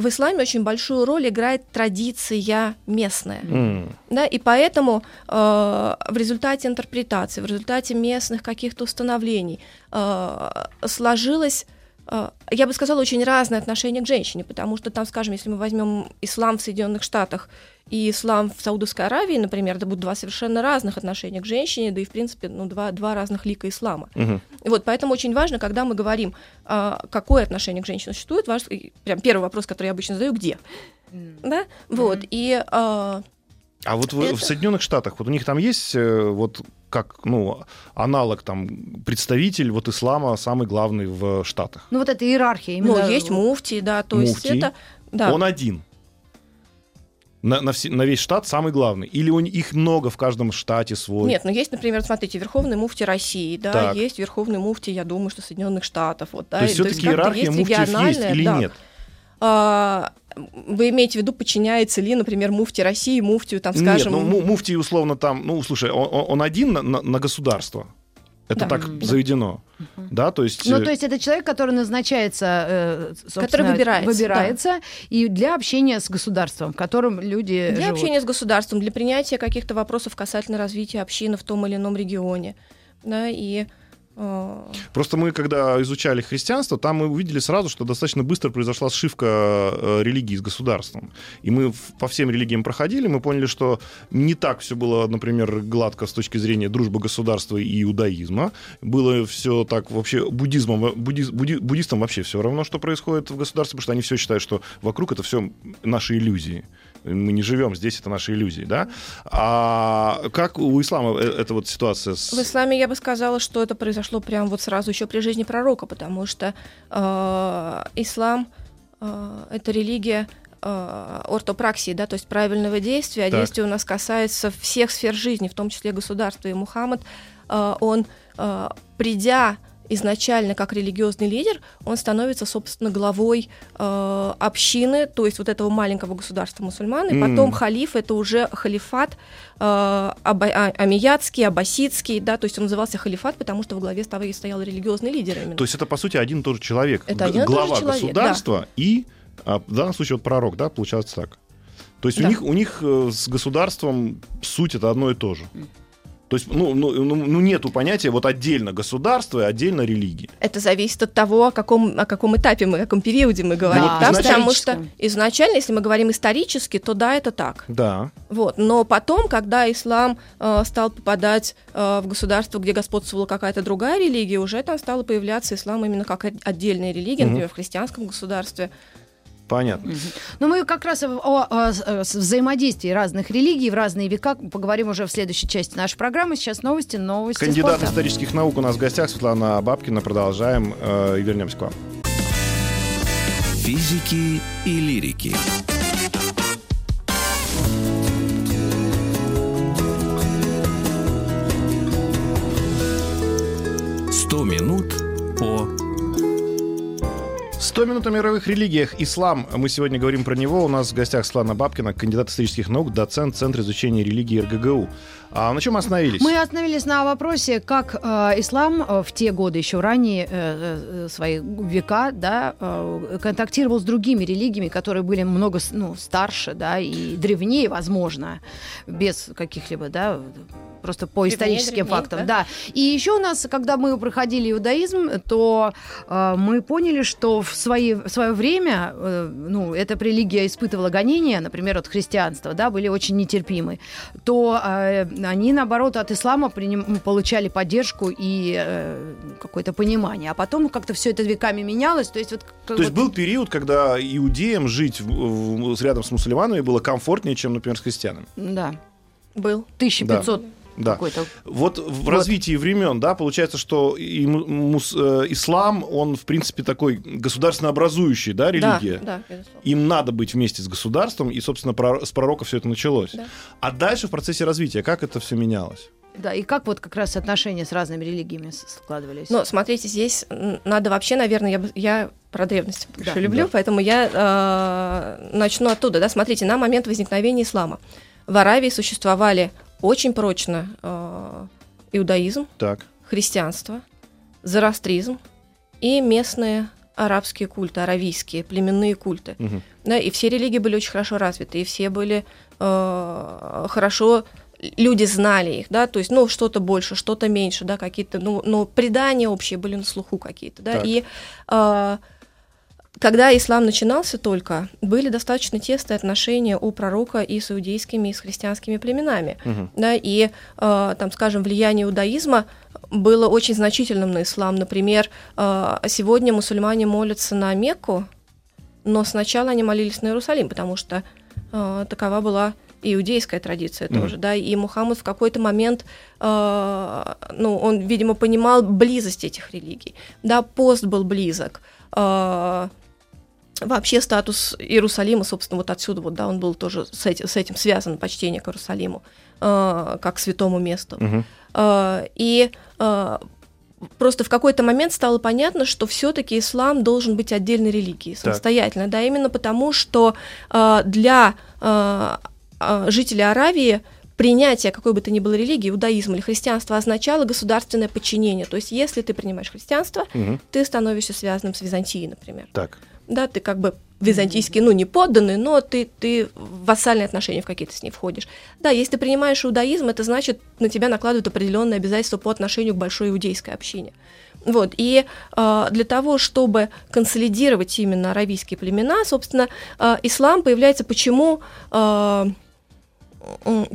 в 0.00 0.08
исламе 0.08 0.42
очень 0.42 0.62
большую 0.62 1.04
роль 1.04 1.28
играет 1.28 1.62
традиция 1.70 2.74
местная. 2.86 3.40
М. 3.42 3.96
Да, 4.08 4.26
и 4.26 4.38
поэтому 4.38 5.02
э, 5.28 5.32
в 5.32 6.16
результате 6.16 6.68
интерпретации, 6.68 7.40
в 7.40 7.46
результате 7.46 7.94
местных 7.94 8.42
каких-то 8.42 8.84
установлений 8.84 9.60
э, 9.92 10.50
сложилось, 10.86 11.66
э, 12.06 12.30
я 12.50 12.66
бы 12.66 12.72
сказала, 12.72 13.00
очень 13.00 13.22
разное 13.24 13.58
отношение 13.58 14.02
к 14.02 14.06
женщине, 14.06 14.44
потому 14.44 14.76
что 14.76 14.90
там, 14.90 15.06
скажем, 15.06 15.32
если 15.32 15.50
мы 15.50 15.56
возьмем 15.56 16.06
ислам 16.22 16.56
в 16.56 16.62
Соединенных 16.62 17.02
Штатах 17.02 17.48
и 17.90 18.08
ислам 18.10 18.50
в 18.56 18.62
Саудовской 18.62 19.06
Аравии, 19.06 19.36
например, 19.36 19.76
это 19.76 19.84
будут 19.84 20.00
два 20.00 20.14
совершенно 20.14 20.62
разных 20.62 20.96
отношения 20.96 21.40
к 21.40 21.44
женщине, 21.46 21.90
да 21.90 22.00
и, 22.00 22.04
в 22.04 22.10
принципе, 22.10 22.48
ну, 22.48 22.66
два, 22.66 22.92
два 22.92 23.14
разных 23.14 23.44
лика 23.44 23.68
ислама. 23.68 24.08
И 24.14 24.68
Вот, 24.68 24.84
поэтому 24.84 25.12
очень 25.12 25.34
важно, 25.34 25.58
когда 25.58 25.84
мы 25.84 25.94
говорим, 25.94 26.34
а, 26.64 27.02
какое 27.10 27.42
отношение 27.42 27.82
к 27.82 27.86
женщине 27.86 28.14
существует, 28.14 28.46
и 28.70 28.92
прям 29.04 29.20
первый 29.20 29.42
вопрос, 29.42 29.66
который 29.66 29.86
я 29.86 29.92
обычно 29.92 30.14
задаю, 30.14 30.32
где? 30.32 30.58
Да, 31.42 31.64
вот, 31.88 32.20
и 32.30 32.62
а, 32.68 33.22
А 33.84 33.96
вот 33.96 34.12
в, 34.12 34.20
Это- 34.20 34.36
в 34.36 34.44
Соединенных 34.44 34.82
Штатах, 34.82 35.18
вот 35.18 35.26
у 35.26 35.30
них 35.30 35.44
там 35.44 35.58
есть 35.58 35.94
э, 35.96 36.28
вот 36.28 36.60
как, 36.90 37.24
ну, 37.24 37.64
аналог 37.94 38.42
там 38.42 39.02
представитель 39.06 39.70
вот 39.70 39.88
ислама 39.88 40.36
самый 40.36 40.66
главный 40.66 41.06
в 41.06 41.44
Штатах. 41.44 41.86
Ну 41.90 41.98
вот 41.98 42.08
эта 42.08 42.24
иерархия. 42.24 42.76
Именно... 42.76 43.04
ну, 43.04 43.08
есть 43.08 43.30
муфти, 43.30 43.80
да, 43.80 44.02
то 44.02 44.20
есть 44.20 44.34
Муфтий. 44.34 44.58
это, 44.58 44.74
да, 45.12 45.32
Он 45.32 45.42
один. 45.42 45.82
На, 47.42 47.62
на, 47.62 47.72
все- 47.72 47.88
на 47.90 48.02
весь 48.02 48.18
штат 48.18 48.46
самый 48.46 48.70
главный. 48.70 49.06
Или 49.06 49.30
у 49.30 49.40
них 49.40 49.54
их 49.54 49.72
много 49.72 50.10
в 50.10 50.16
каждом 50.18 50.52
штате 50.52 50.94
свой. 50.94 51.28
Нет, 51.28 51.42
ну 51.44 51.50
есть, 51.50 51.72
например, 51.72 52.02
смотрите, 52.02 52.38
Верховный 52.38 52.76
муфти 52.76 53.02
России, 53.02 53.56
да, 53.56 53.72
Так. 53.72 53.96
есть 53.96 54.18
Верховный 54.18 54.58
муфти, 54.58 54.90
я 54.90 55.04
думаю, 55.04 55.30
что 55.30 55.40
Соединенных 55.40 55.84
Штатов, 55.84 56.30
вот, 56.32 56.48
да. 56.50 56.58
То 56.58 56.64
есть 56.64 56.74
все-таки 56.74 57.06
иерархия 57.06 57.44
есть 57.44 57.56
муфтиев 57.56 57.88
есть 58.06 58.20
или 58.20 58.44
да. 58.44 58.58
нет? 58.58 58.72
А, 59.40 60.12
вы 60.36 60.90
имеете 60.90 61.18
в 61.18 61.22
виду, 61.22 61.32
подчиняется 61.32 62.00
ли, 62.02 62.14
например, 62.14 62.52
муфти 62.52 62.82
России, 62.82 63.20
муфтию, 63.20 63.60
там, 63.60 63.74
скажем... 63.74 64.12
Нет, 64.12 64.22
ну 64.22 64.28
му- 64.28 64.42
муфтий 64.42 64.76
условно 64.76 65.16
там, 65.16 65.46
ну 65.46 65.62
слушай, 65.62 65.90
он, 65.90 66.08
он- 66.28 66.42
один 66.42 66.72
на- 66.74 66.82
на 66.82 67.18
государство. 67.18 67.86
Это 68.50 68.66
Да. 68.66 68.68
так 68.68 69.02
заведено. 69.02 69.62
Да, 69.96 70.32
то 70.32 70.42
есть... 70.42 70.68
Ну, 70.68 70.78
э, 70.78 70.84
то 70.84 70.90
есть 70.90 71.04
это 71.04 71.20
человек, 71.20 71.46
который 71.46 71.72
назначается, 71.72 72.66
э, 72.68 73.14
Который 73.32 73.64
выбирается, 73.64 74.10
выбирается 74.10 74.80
и 75.08 75.28
для 75.28 75.54
общения 75.54 76.00
с 76.00 76.10
государством, 76.10 76.72
в 76.72 76.76
котором 76.76 77.20
люди 77.20 77.70
Для 77.70 77.86
живут. 77.86 78.00
общения 78.00 78.20
с 78.20 78.24
государством, 78.24 78.80
для 78.80 78.90
принятия 78.90 79.38
каких-то 79.38 79.74
вопросов 79.74 80.16
касательно 80.16 80.58
развития 80.58 81.00
общины 81.00 81.36
в 81.36 81.44
том 81.44 81.64
или 81.64 81.76
ином 81.76 81.96
регионе. 81.96 82.56
Да, 83.04 83.28
и 83.28 83.66
Просто 84.92 85.16
мы, 85.16 85.32
когда 85.32 85.80
изучали 85.82 86.20
христианство, 86.20 86.78
там 86.78 86.96
мы 86.96 87.08
увидели 87.08 87.38
сразу, 87.38 87.68
что 87.68 87.84
достаточно 87.84 88.22
быстро 88.22 88.50
произошла 88.50 88.90
сшивка 88.90 89.26
э, 89.26 90.02
религии 90.02 90.36
с 90.36 90.42
государством. 90.42 91.10
И 91.42 91.50
мы 91.50 91.72
по 91.98 92.06
всем 92.06 92.30
религиям 92.30 92.62
проходили, 92.62 93.06
мы 93.06 93.20
поняли, 93.20 93.46
что 93.46 93.80
не 94.10 94.34
так 94.34 94.60
все 94.60 94.76
было, 94.76 95.06
например, 95.06 95.60
гладко 95.60 96.06
с 96.06 96.12
точки 96.12 96.38
зрения 96.38 96.68
дружбы 96.68 97.00
государства 97.00 97.56
и 97.56 97.82
иудаизма. 97.82 98.52
Было 98.82 99.24
все 99.24 99.64
так 99.64 99.90
вообще 99.90 100.28
буддизмом, 100.30 100.92
буддиз- 100.92 101.32
будди- 101.32 101.58
буддистам 101.58 102.00
вообще 102.00 102.22
все 102.22 102.42
равно, 102.42 102.64
что 102.64 102.78
происходит 102.78 103.30
в 103.30 103.36
государстве, 103.36 103.76
потому 103.76 103.82
что 103.82 103.92
они 103.92 104.02
все 104.02 104.16
считают, 104.16 104.42
что 104.42 104.60
вокруг 104.82 105.12
это 105.12 105.22
все 105.22 105.50
наши 105.82 106.18
иллюзии. 106.18 106.64
Мы 107.04 107.32
не 107.32 107.42
живем 107.42 107.74
здесь, 107.74 107.98
это 108.00 108.10
наши 108.10 108.32
иллюзии, 108.32 108.64
да? 108.64 108.88
А 109.24 110.20
как 110.32 110.58
у 110.58 110.80
ислама 110.80 111.18
э- 111.20 111.40
эта 111.40 111.54
вот 111.54 111.66
ситуация 111.66 112.14
с... 112.14 112.32
в 112.32 112.40
исламе 112.40 112.78
я 112.78 112.88
бы 112.88 112.94
сказала, 112.94 113.40
что 113.40 113.62
это 113.62 113.74
произошло 113.74 114.20
прямо 114.20 114.48
вот 114.48 114.60
сразу 114.60 114.90
еще 114.90 115.06
при 115.06 115.20
жизни 115.20 115.44
пророка, 115.44 115.86
потому 115.86 116.26
что 116.26 116.54
э, 116.90 117.82
ислам 117.96 118.48
э, 119.00 119.44
это 119.50 119.70
религия 119.70 120.28
э, 120.62 121.20
ортопраксии, 121.28 121.92
да, 121.92 122.06
то 122.06 122.14
есть 122.14 122.26
правильного 122.26 122.80
действия, 122.80 123.26
а 123.26 123.30
Так. 123.30 123.40
действие 123.40 123.64
у 123.66 123.68
нас 123.68 123.84
касается 123.84 124.50
всех 124.50 124.90
сфер 124.90 125.14
жизни, 125.14 125.48
в 125.48 125.54
том 125.54 125.70
числе 125.70 125.92
государства. 125.92 126.48
И 126.48 126.52
Мухаммад, 126.52 127.00
э, 127.48 127.74
он, 127.80 128.06
э, 128.36 128.68
придя 128.98 129.56
изначально 129.90 130.54
как 130.54 130.72
религиозный 130.72 131.28
лидер, 131.28 131.60
он 131.84 131.96
становится, 131.96 132.46
собственно, 132.46 132.90
главой 132.90 133.48
э, 133.78 134.32
общины, 134.38 135.06
то 135.06 135.26
есть 135.26 135.38
вот 135.38 135.48
этого 135.48 135.68
маленького 135.68 136.14
государства 136.14 136.64
мусульман, 136.64 137.08
и 137.08 137.12
М. 137.14 137.20
потом 137.30 137.52
халиф 137.52 137.96
это 137.96 138.14
уже 138.14 138.48
халифат 138.52 139.16
э, 139.58 139.62
аба- 139.64 140.52
а- 140.54 140.72
амиятский, 140.78 141.46
аббасидский, 141.46 142.20
да, 142.20 142.36
то 142.38 142.46
есть 142.46 142.56
он 142.58 142.64
назывался 142.64 142.96
халифат, 142.98 143.36
потому 143.36 143.62
что 143.62 143.74
во 143.74 143.80
главе 143.82 144.04
стоял, 144.04 144.32
стоял 144.32 144.62
религиозный 144.62 145.10
лидер 145.10 145.36
именно. 145.38 145.56
То 145.56 145.64
есть 145.64 145.74
это, 145.74 145.84
по 145.86 145.96
сути, 145.96 146.16
один 146.16 146.40
и 146.40 146.42
тот 146.42 146.56
же 146.56 146.62
человек. 146.62 147.02
Это 147.06 147.26
один 147.26 147.44
тот 147.44 147.50
же 147.50 147.54
Глава 147.54 147.80
человек, 147.80 148.02
государства 148.02 148.66
и, 148.76 149.04
а, 149.44 149.58
в 149.66 149.74
данном 149.74 149.92
случае, 149.94 150.16
вот 150.16 150.22
пророк, 150.22 150.56
да, 150.56 150.68
получается 150.70 151.16
так. 151.16 151.38
То 152.00 152.08
есть 152.08 152.18
у 152.18 152.22
Да. 152.22 152.28
них, 152.28 152.42
у 152.42 152.52
них 152.54 152.78
э, 152.80 153.10
с 153.12 153.28
государством 153.28 154.22
суть 154.40 154.74
это 154.74 154.88
одно 154.90 155.10
и 155.10 155.14
то 155.14 155.34
же. 155.34 155.44
То 156.30 156.36
есть, 156.36 156.46
ну, 156.46 156.74
ну, 156.74 156.92
ну, 156.92 157.16
ну, 157.16 157.40
нету 157.40 157.70
понятия 157.70 158.08
вот 158.10 158.24
отдельно 158.24 158.72
государство 158.72 159.40
и 159.40 159.44
отдельно 159.44 159.80
религия. 159.80 160.28
Это 160.38 160.60
зависит 160.60 161.02
от 161.02 161.12
того, 161.12 161.46
о 161.46 161.50
каком, 161.50 161.98
о 161.98 162.06
каком 162.06 162.36
этапе 162.36 162.66
мы, 162.66 162.76
о 162.78 162.80
каком 162.82 163.00
периоде 163.00 163.42
мы 163.42 163.56
говорим. 163.56 163.82
Да, 163.82 163.98
да, 163.98 164.10
изначально- 164.12 164.22
потому 164.46 164.52
что 164.52 164.78
изначально, 164.98 165.56
если 165.56 165.72
мы 165.72 165.80
говорим 165.80 166.10
исторически, 166.12 166.78
то 166.78 166.94
да, 166.94 167.16
это 167.16 167.32
так. 167.32 167.64
Да. 167.66 168.12
Вот. 168.28 168.58
Но 168.58 168.84
потом, 168.84 169.26
когда 169.26 169.68
ислам 169.68 170.18
э, 170.38 170.62
стал 170.64 170.90
попадать 170.90 171.56
э, 171.74 172.00
в 172.00 172.06
государство, 172.06 172.60
где 172.60 172.72
господствовала 172.72 173.26
какая-то 173.26 173.62
другая 173.62 173.98
религия, 173.98 174.38
уже 174.38 174.62
там 174.62 174.78
стала 174.78 175.02
появляться 175.02 175.56
ислам 175.56 175.84
именно 175.84 176.04
как 176.04 176.24
от- 176.26 176.34
отдельная 176.44 176.92
религия, 176.92 177.24
Мгм. 177.24 177.32
например, 177.32 177.48
в 177.48 177.54
христианском 177.54 178.06
государстве. 178.06 178.70
Понятно. 179.50 179.92
Но 180.38 180.46
мы 180.46 180.64
как 180.64 180.84
раз 180.84 181.02
о, 181.02 181.08
о- 181.08 181.46
о 181.50 181.72
э, 181.72 182.00
взаимодействии 182.02 182.90
разных 182.90 183.30
религий 183.30 183.68
в 183.70 183.74
разные 183.74 184.06
века 184.08 184.36
поговорим 184.36 184.88
уже 184.88 185.06
в 185.06 185.10
следующей 185.10 185.48
части 185.48 185.76
нашей 185.76 185.96
программы. 185.96 186.36
Сейчас 186.36 186.62
новости, 186.62 186.96
новости 186.96 187.40
Кандидат 187.44 187.72
спорта. 187.78 187.86
исторических 187.86 188.32
наук 188.32 188.56
у 188.58 188.60
нас 188.60 188.76
в 188.76 188.78
гостях 188.78 189.10
Светлана 189.10 189.60
Бабкина. 189.60 190.00
Продолжаем 190.02 190.72
э, 190.80 191.16
и 191.18 191.22
вернемся 191.22 191.56
к 191.56 191.60
вам. 191.62 191.72
Физики 193.56 194.40
и 194.64 194.80
лирики. 194.80 195.34
100 207.70 207.84
минут 207.84 208.04
о 208.08 208.10
мировых 208.10 208.48
религиях. 208.48 209.00
Ислам. 209.00 209.46
Мы 209.54 209.68
сегодня 209.68 209.96
говорим 209.96 210.24
про 210.24 210.34
него. 210.34 210.64
У 210.64 210.68
нас 210.68 210.90
в 210.90 210.94
гостях 210.96 211.24
Светлана 211.24 211.54
Бабкина, 211.54 211.94
кандидат 211.94 212.28
исторических 212.28 212.68
наук, 212.68 212.92
доцент 212.92 213.36
Центра 213.36 213.62
изучения 213.62 214.02
религии 214.02 214.40
РГГУ. 214.40 214.88
А 215.32 215.52
на 215.52 215.60
чем 215.60 215.74
мы 215.74 215.78
остановились? 215.78 216.20
Мы 216.20 216.36
остановились 216.36 216.86
на 216.86 217.04
вопросе, 217.04 217.60
как 217.60 217.94
э, 217.94 218.40
ислам 218.40 218.82
э, 218.82 219.02
в 219.02 219.12
те 219.12 219.30
годы, 219.30 219.58
еще 219.58 219.80
ранее 219.80 220.24
э, 220.24 220.26
э, 220.30 221.08
свои 221.08 221.40
века, 221.40 222.10
да, 222.12 222.54
э, 222.58 223.18
контактировал 223.22 223.78
с 223.78 223.84
другими 223.84 224.24
религиями, 224.24 224.68
которые 224.68 225.02
были 225.02 225.22
много 225.22 225.60
ну, 225.70 225.94
старше, 225.94 226.54
да, 226.54 226.78
и 226.78 227.16
древнее, 227.16 227.68
возможно, 227.68 228.40
без 228.86 229.30
каких-либо, 229.36 229.88
да, 229.88 230.20
просто 230.80 231.06
по 231.06 231.22
Древнее, 231.22 231.34
историческим 231.34 231.84
древнее, 231.84 231.94
фактам. 231.94 232.18
да. 232.20 232.26
Да. 232.40 232.46
И 232.74 232.80
еще 232.80 233.12
у 233.12 233.18
нас, 233.18 233.46
когда 233.50 233.76
мы 233.76 233.98
проходили 233.98 234.50
иудаизм, 234.50 235.10
то 235.28 235.72
э, 236.08 236.34
мы 236.36 236.62
поняли, 236.62 237.02
что 237.02 237.42
в, 237.42 237.54
свои, 237.54 237.94
в 237.94 238.08
свое 238.08 238.32
время, 238.32 238.92
э, 238.94 239.28
ну, 239.30 239.74
эта 239.74 239.94
религия 239.94 240.46
испытывала 240.46 240.88
гонения, 240.88 241.40
например, 241.40 241.78
от 241.78 241.86
христианства, 241.86 242.54
да, 242.54 242.70
были 242.70 242.88
очень 242.88 243.16
нетерпимы, 243.16 243.78
то 244.24 244.60
э, 244.64 245.04
они, 245.24 245.52
наоборот, 245.52 245.96
от 245.96 246.10
ислама 246.10 246.48
приним- 246.48 246.98
получали 247.00 247.48
поддержку 247.48 248.10
и 248.10 248.54
э, 248.58 249.14
какое-то 249.40 249.72
понимание. 249.72 250.30
А 250.30 250.34
потом 250.34 250.68
как-то 250.68 250.92
все 250.94 251.10
это 251.10 251.22
веками 251.22 251.62
менялось. 251.62 252.08
То 252.08 252.18
есть, 252.18 252.30
вот, 252.32 252.44
То 252.66 252.74
есть 252.74 252.90
вот- 252.90 252.92
был 252.94 253.10
период, 253.10 253.48
когда 253.50 253.96
иудеям 254.00 254.68
жить 254.68 255.00
в- 255.00 255.74
в- 255.74 255.82
рядом 255.82 256.02
с 256.02 256.10
мусульманами 256.10 256.60
было 256.60 256.78
комфортнее, 256.80 257.34
чем, 257.36 257.54
например, 257.54 257.76
с 257.76 257.80
христианами. 257.80 258.26
Да, 258.36 258.74
Был. 259.34 259.64
1500 259.78 260.42
Да. 260.42 260.48
Какой-то. 260.84 261.24
Вот 261.44 261.78
в 261.78 262.02
Вот. 262.04 262.08
развитии 262.12 262.56
времен, 262.56 263.00
да, 263.00 263.14
получается, 263.14 263.58
что 263.58 263.96
и 263.96 264.26
му- 264.26 264.46
мус- 264.46 264.94
э, 264.96 265.26
ислам, 265.30 265.84
он, 265.90 266.16
в 266.16 266.24
принципе, 266.24 266.62
такой 266.62 266.96
государственно 266.96 267.70
образующий, 267.70 268.32
да, 268.32 268.50
религия. 268.50 268.98
Да, 269.02 269.22
да. 269.28 269.36
Им 269.64 269.88
надо 269.88 270.12
быть 270.12 270.34
вместе 270.34 270.62
с 270.62 270.68
государством, 270.68 271.30
и, 271.30 271.40
собственно, 271.40 271.74
про- 271.74 272.04
с 272.04 272.12
пророка 272.12 272.44
все 272.44 272.56
это 272.58 272.68
началось. 272.68 273.12
Да. 273.12 273.26
А 273.60 273.70
дальше 273.72 274.06
в 274.06 274.10
процессе 274.10 274.44
развития 274.44 274.82
как 274.82 275.02
это 275.02 275.20
все 275.20 275.36
менялось? 275.36 275.90
Да, 276.18 276.34
и 276.34 276.42
как 276.42 276.66
вот 276.66 276.80
как 276.80 276.96
раз 276.96 277.16
отношения 277.16 277.64
с 277.64 277.70
разными 277.72 278.04
религиями 278.04 278.50
складывались? 278.50 279.30
Но 279.30 279.44
смотрите, 279.44 279.86
здесь 279.88 280.26
надо 280.64 280.90
вообще, 280.90 281.14
наверное, 281.16 281.50
я, 281.52 281.62
я 281.76 282.10
про 282.32 282.46
древность 282.46 282.88
больше 282.96 283.14
Да. 283.14 283.20
люблю, 283.20 283.44
Да. 283.44 283.50
поэтому 283.52 283.78
я 283.80 284.10
э, 284.12 285.36
начну 285.36 285.70
оттуда. 285.70 286.00
Да? 286.00 286.08
Смотрите, 286.08 286.44
на 286.46 286.56
момент 286.58 286.86
возникновения 286.88 287.44
ислама 287.44 287.78
в 288.26 288.36
Аравии 288.36 288.70
существовали 288.70 289.50
очень 289.82 290.12
прочно 290.12 290.68
э, 290.82 291.46
иудаизм, 291.92 292.46
Так. 292.58 292.80
христианство, 293.04 293.80
зороастризм 294.42 295.18
и 295.80 296.00
местные 296.00 296.68
арабские 296.96 297.48
культы, 297.48 297.80
аравийские, 297.80 298.44
племенные 298.44 298.94
культы. 298.94 299.36
Мгм. 299.38 299.62
Да, 299.84 299.98
и 299.98 300.10
все 300.10 300.28
религии 300.28 300.58
были 300.58 300.76
очень 300.76 300.90
хорошо 300.90 301.16
развиты, 301.18 301.60
и 301.60 301.64
все 301.64 301.88
были 301.88 302.24
э, 302.58 303.66
хорошо, 303.68 304.24
люди 304.76 305.04
знали 305.04 305.50
их, 305.52 305.66
да, 305.70 305.86
то 305.86 305.98
есть, 305.98 306.10
ну, 306.10 306.28
что-то 306.28 306.60
больше, 306.60 306.94
что-то 306.94 307.28
меньше, 307.28 307.64
да, 307.64 307.78
какие-то, 307.78 308.18
ну, 308.18 308.42
ну, 308.44 308.66
предания 308.66 309.28
общие 309.28 309.58
были 309.58 309.76
на 309.76 309.84
слуху 309.84 310.18
какие-то, 310.18 310.62
да, 310.62 310.72
Так. 310.74 310.84
и 310.84 311.04
э, 311.48 311.98
когда 313.00 313.34
ислам 313.36 313.64
начинался 313.64 314.18
только, 314.18 314.68
были 314.82 315.08
достаточно 315.08 315.58
тесные 315.58 315.96
отношения 315.96 316.56
у 316.58 316.70
пророка 316.70 317.22
и 317.22 317.40
с 317.40 317.50
иудейскими, 317.50 318.10
и 318.10 318.12
с 318.12 318.20
христианскими 318.20 318.76
племенами, 318.76 319.38
Мгм. 319.44 319.70
да, 319.74 319.94
и, 319.94 320.28
э, 320.58 320.94
там, 320.98 321.10
скажем, 321.10 321.42
влияние 321.42 321.84
иудаизма 321.86 322.44
было 322.90 323.26
очень 323.26 323.54
значительным 323.54 324.12
на 324.12 324.22
ислам. 324.22 324.54
Например, 324.56 325.08
э, 325.36 325.76
сегодня 325.88 326.32
мусульмане 326.34 326.84
молятся 326.86 327.34
на 327.34 327.54
Мекку, 327.54 328.04
но 328.84 329.02
сначала 329.04 329.50
они 329.50 329.62
молились 329.62 330.02
на 330.02 330.08
Иерусалим, 330.08 330.48
потому 330.50 330.76
что 330.76 331.02
э, 331.52 331.86
такова 331.88 332.20
была 332.20 332.52
иудейская 332.82 333.40
традиция 333.40 333.88
Мгм. 333.90 334.00
тоже, 334.02 334.16
да, 334.18 334.34
и 334.34 334.54
Мухаммад 334.56 334.98
в 334.98 335.02
какой-то 335.02 335.40
момент, 335.40 335.86
э, 336.20 337.04
ну, 337.32 337.56
он, 337.56 337.80
видимо, 337.80 338.14
понимал 338.14 338.62
близость 338.62 339.24
этих 339.24 339.52
религий, 339.52 339.94
да, 340.22 340.42
пост 340.42 340.84
был 340.84 341.04
близок, 341.04 341.60
э, 341.96 342.68
вообще 343.60 344.00
статус 344.00 344.54
Иерусалима, 344.58 345.24
собственно, 345.24 345.58
вот 345.58 345.70
отсюда 345.70 346.00
вот, 346.00 346.14
да, 346.14 346.26
он 346.28 346.38
был 346.40 346.54
тоже 346.54 346.86
с 346.90 347.06
этим, 347.06 347.28
с 347.28 347.36
этим 347.36 347.56
связан, 347.56 347.98
почтение 347.98 348.40
к 348.40 348.48
Иерусалиму, 348.48 349.02
э, 349.40 349.98
как 350.00 350.18
святому 350.18 350.58
месту. 350.58 350.96
Мгм. 351.00 351.24
Э, 351.54 352.06
И 352.14 352.50
э, 352.78 353.18
просто 353.98 354.24
в 354.24 354.28
какой-то 354.28 354.62
момент 354.62 354.92
стало 354.92 355.18
понятно, 355.18 355.64
что 355.64 355.86
все-таки 355.86 356.38
ислам 356.38 356.82
должен 356.84 357.16
быть 357.16 357.32
отдельной 357.32 357.70
религией, 357.70 358.14
самостоятельно, 358.16 358.88
да, 358.88 359.02
именно 359.02 359.30
потому, 359.30 359.72
что 359.72 360.14
э, 360.50 360.82
для 360.84 361.34
э, 361.60 362.16
жителей 362.88 363.22
Аравии 363.30 363.80
принятие 364.16 364.70
какой 364.70 364.92
бы 364.92 365.00
то 365.00 365.10
ни 365.10 365.18
было 365.18 365.32
религии, 365.32 365.70
иудаизма 365.70 366.12
или 366.14 366.20
христианства 366.20 366.76
означало 366.76 367.24
государственное 367.24 367.88
подчинение. 367.88 368.44
То 368.44 368.56
есть, 368.56 368.70
если 368.70 369.00
ты 369.00 369.14
принимаешь 369.14 369.50
христианство, 369.50 370.04
Мгм. 370.12 370.38
ты 370.50 370.62
становишься 370.66 371.14
связанным 371.14 371.54
с 371.54 371.62
Византией, 371.62 372.06
например. 372.06 372.46
Так. 372.52 372.76
Да, 373.10 373.26
ты 373.26 373.40
как 373.40 373.58
бы 373.58 373.74
византийский, 374.00 374.60
ну, 374.60 374.72
не 374.72 374.86
подданный, 374.86 375.36
но 375.36 375.60
ты, 375.60 375.90
ты 375.98 376.28
в 376.34 376.64
вассальные 376.64 377.04
отношения 377.04 377.42
в 377.42 377.44
какие-то 377.44 377.74
с 377.74 377.82
ней 377.82 377.90
входишь. 377.90 378.28
Да, 378.60 378.70
если 378.70 378.92
ты 378.92 378.98
принимаешь 378.98 379.44
иудаизм, 379.44 379.88
это 379.88 380.04
значит, 380.04 380.40
на 380.58 380.68
тебя 380.68 380.88
накладывают 380.88 381.26
определенные 381.26 381.76
обязательства 381.76 382.16
по 382.16 382.30
отношению 382.30 382.74
к 382.74 382.78
большой 382.78 383.10
иудейской 383.10 383.52
общине. 383.52 383.92
Вот, 384.46 384.72
и 384.78 385.04
э, 385.36 385.66
для 385.70 385.84
того, 385.84 386.16
чтобы 386.16 386.70
консолидировать 386.90 387.78
именно 387.78 388.12
аравийские 388.12 388.56
племена, 388.56 389.04
собственно, 389.04 389.48
э, 389.78 389.96
ислам 390.02 390.42
появляется 390.42 390.84
почему, 390.84 391.40
э, 391.70 392.26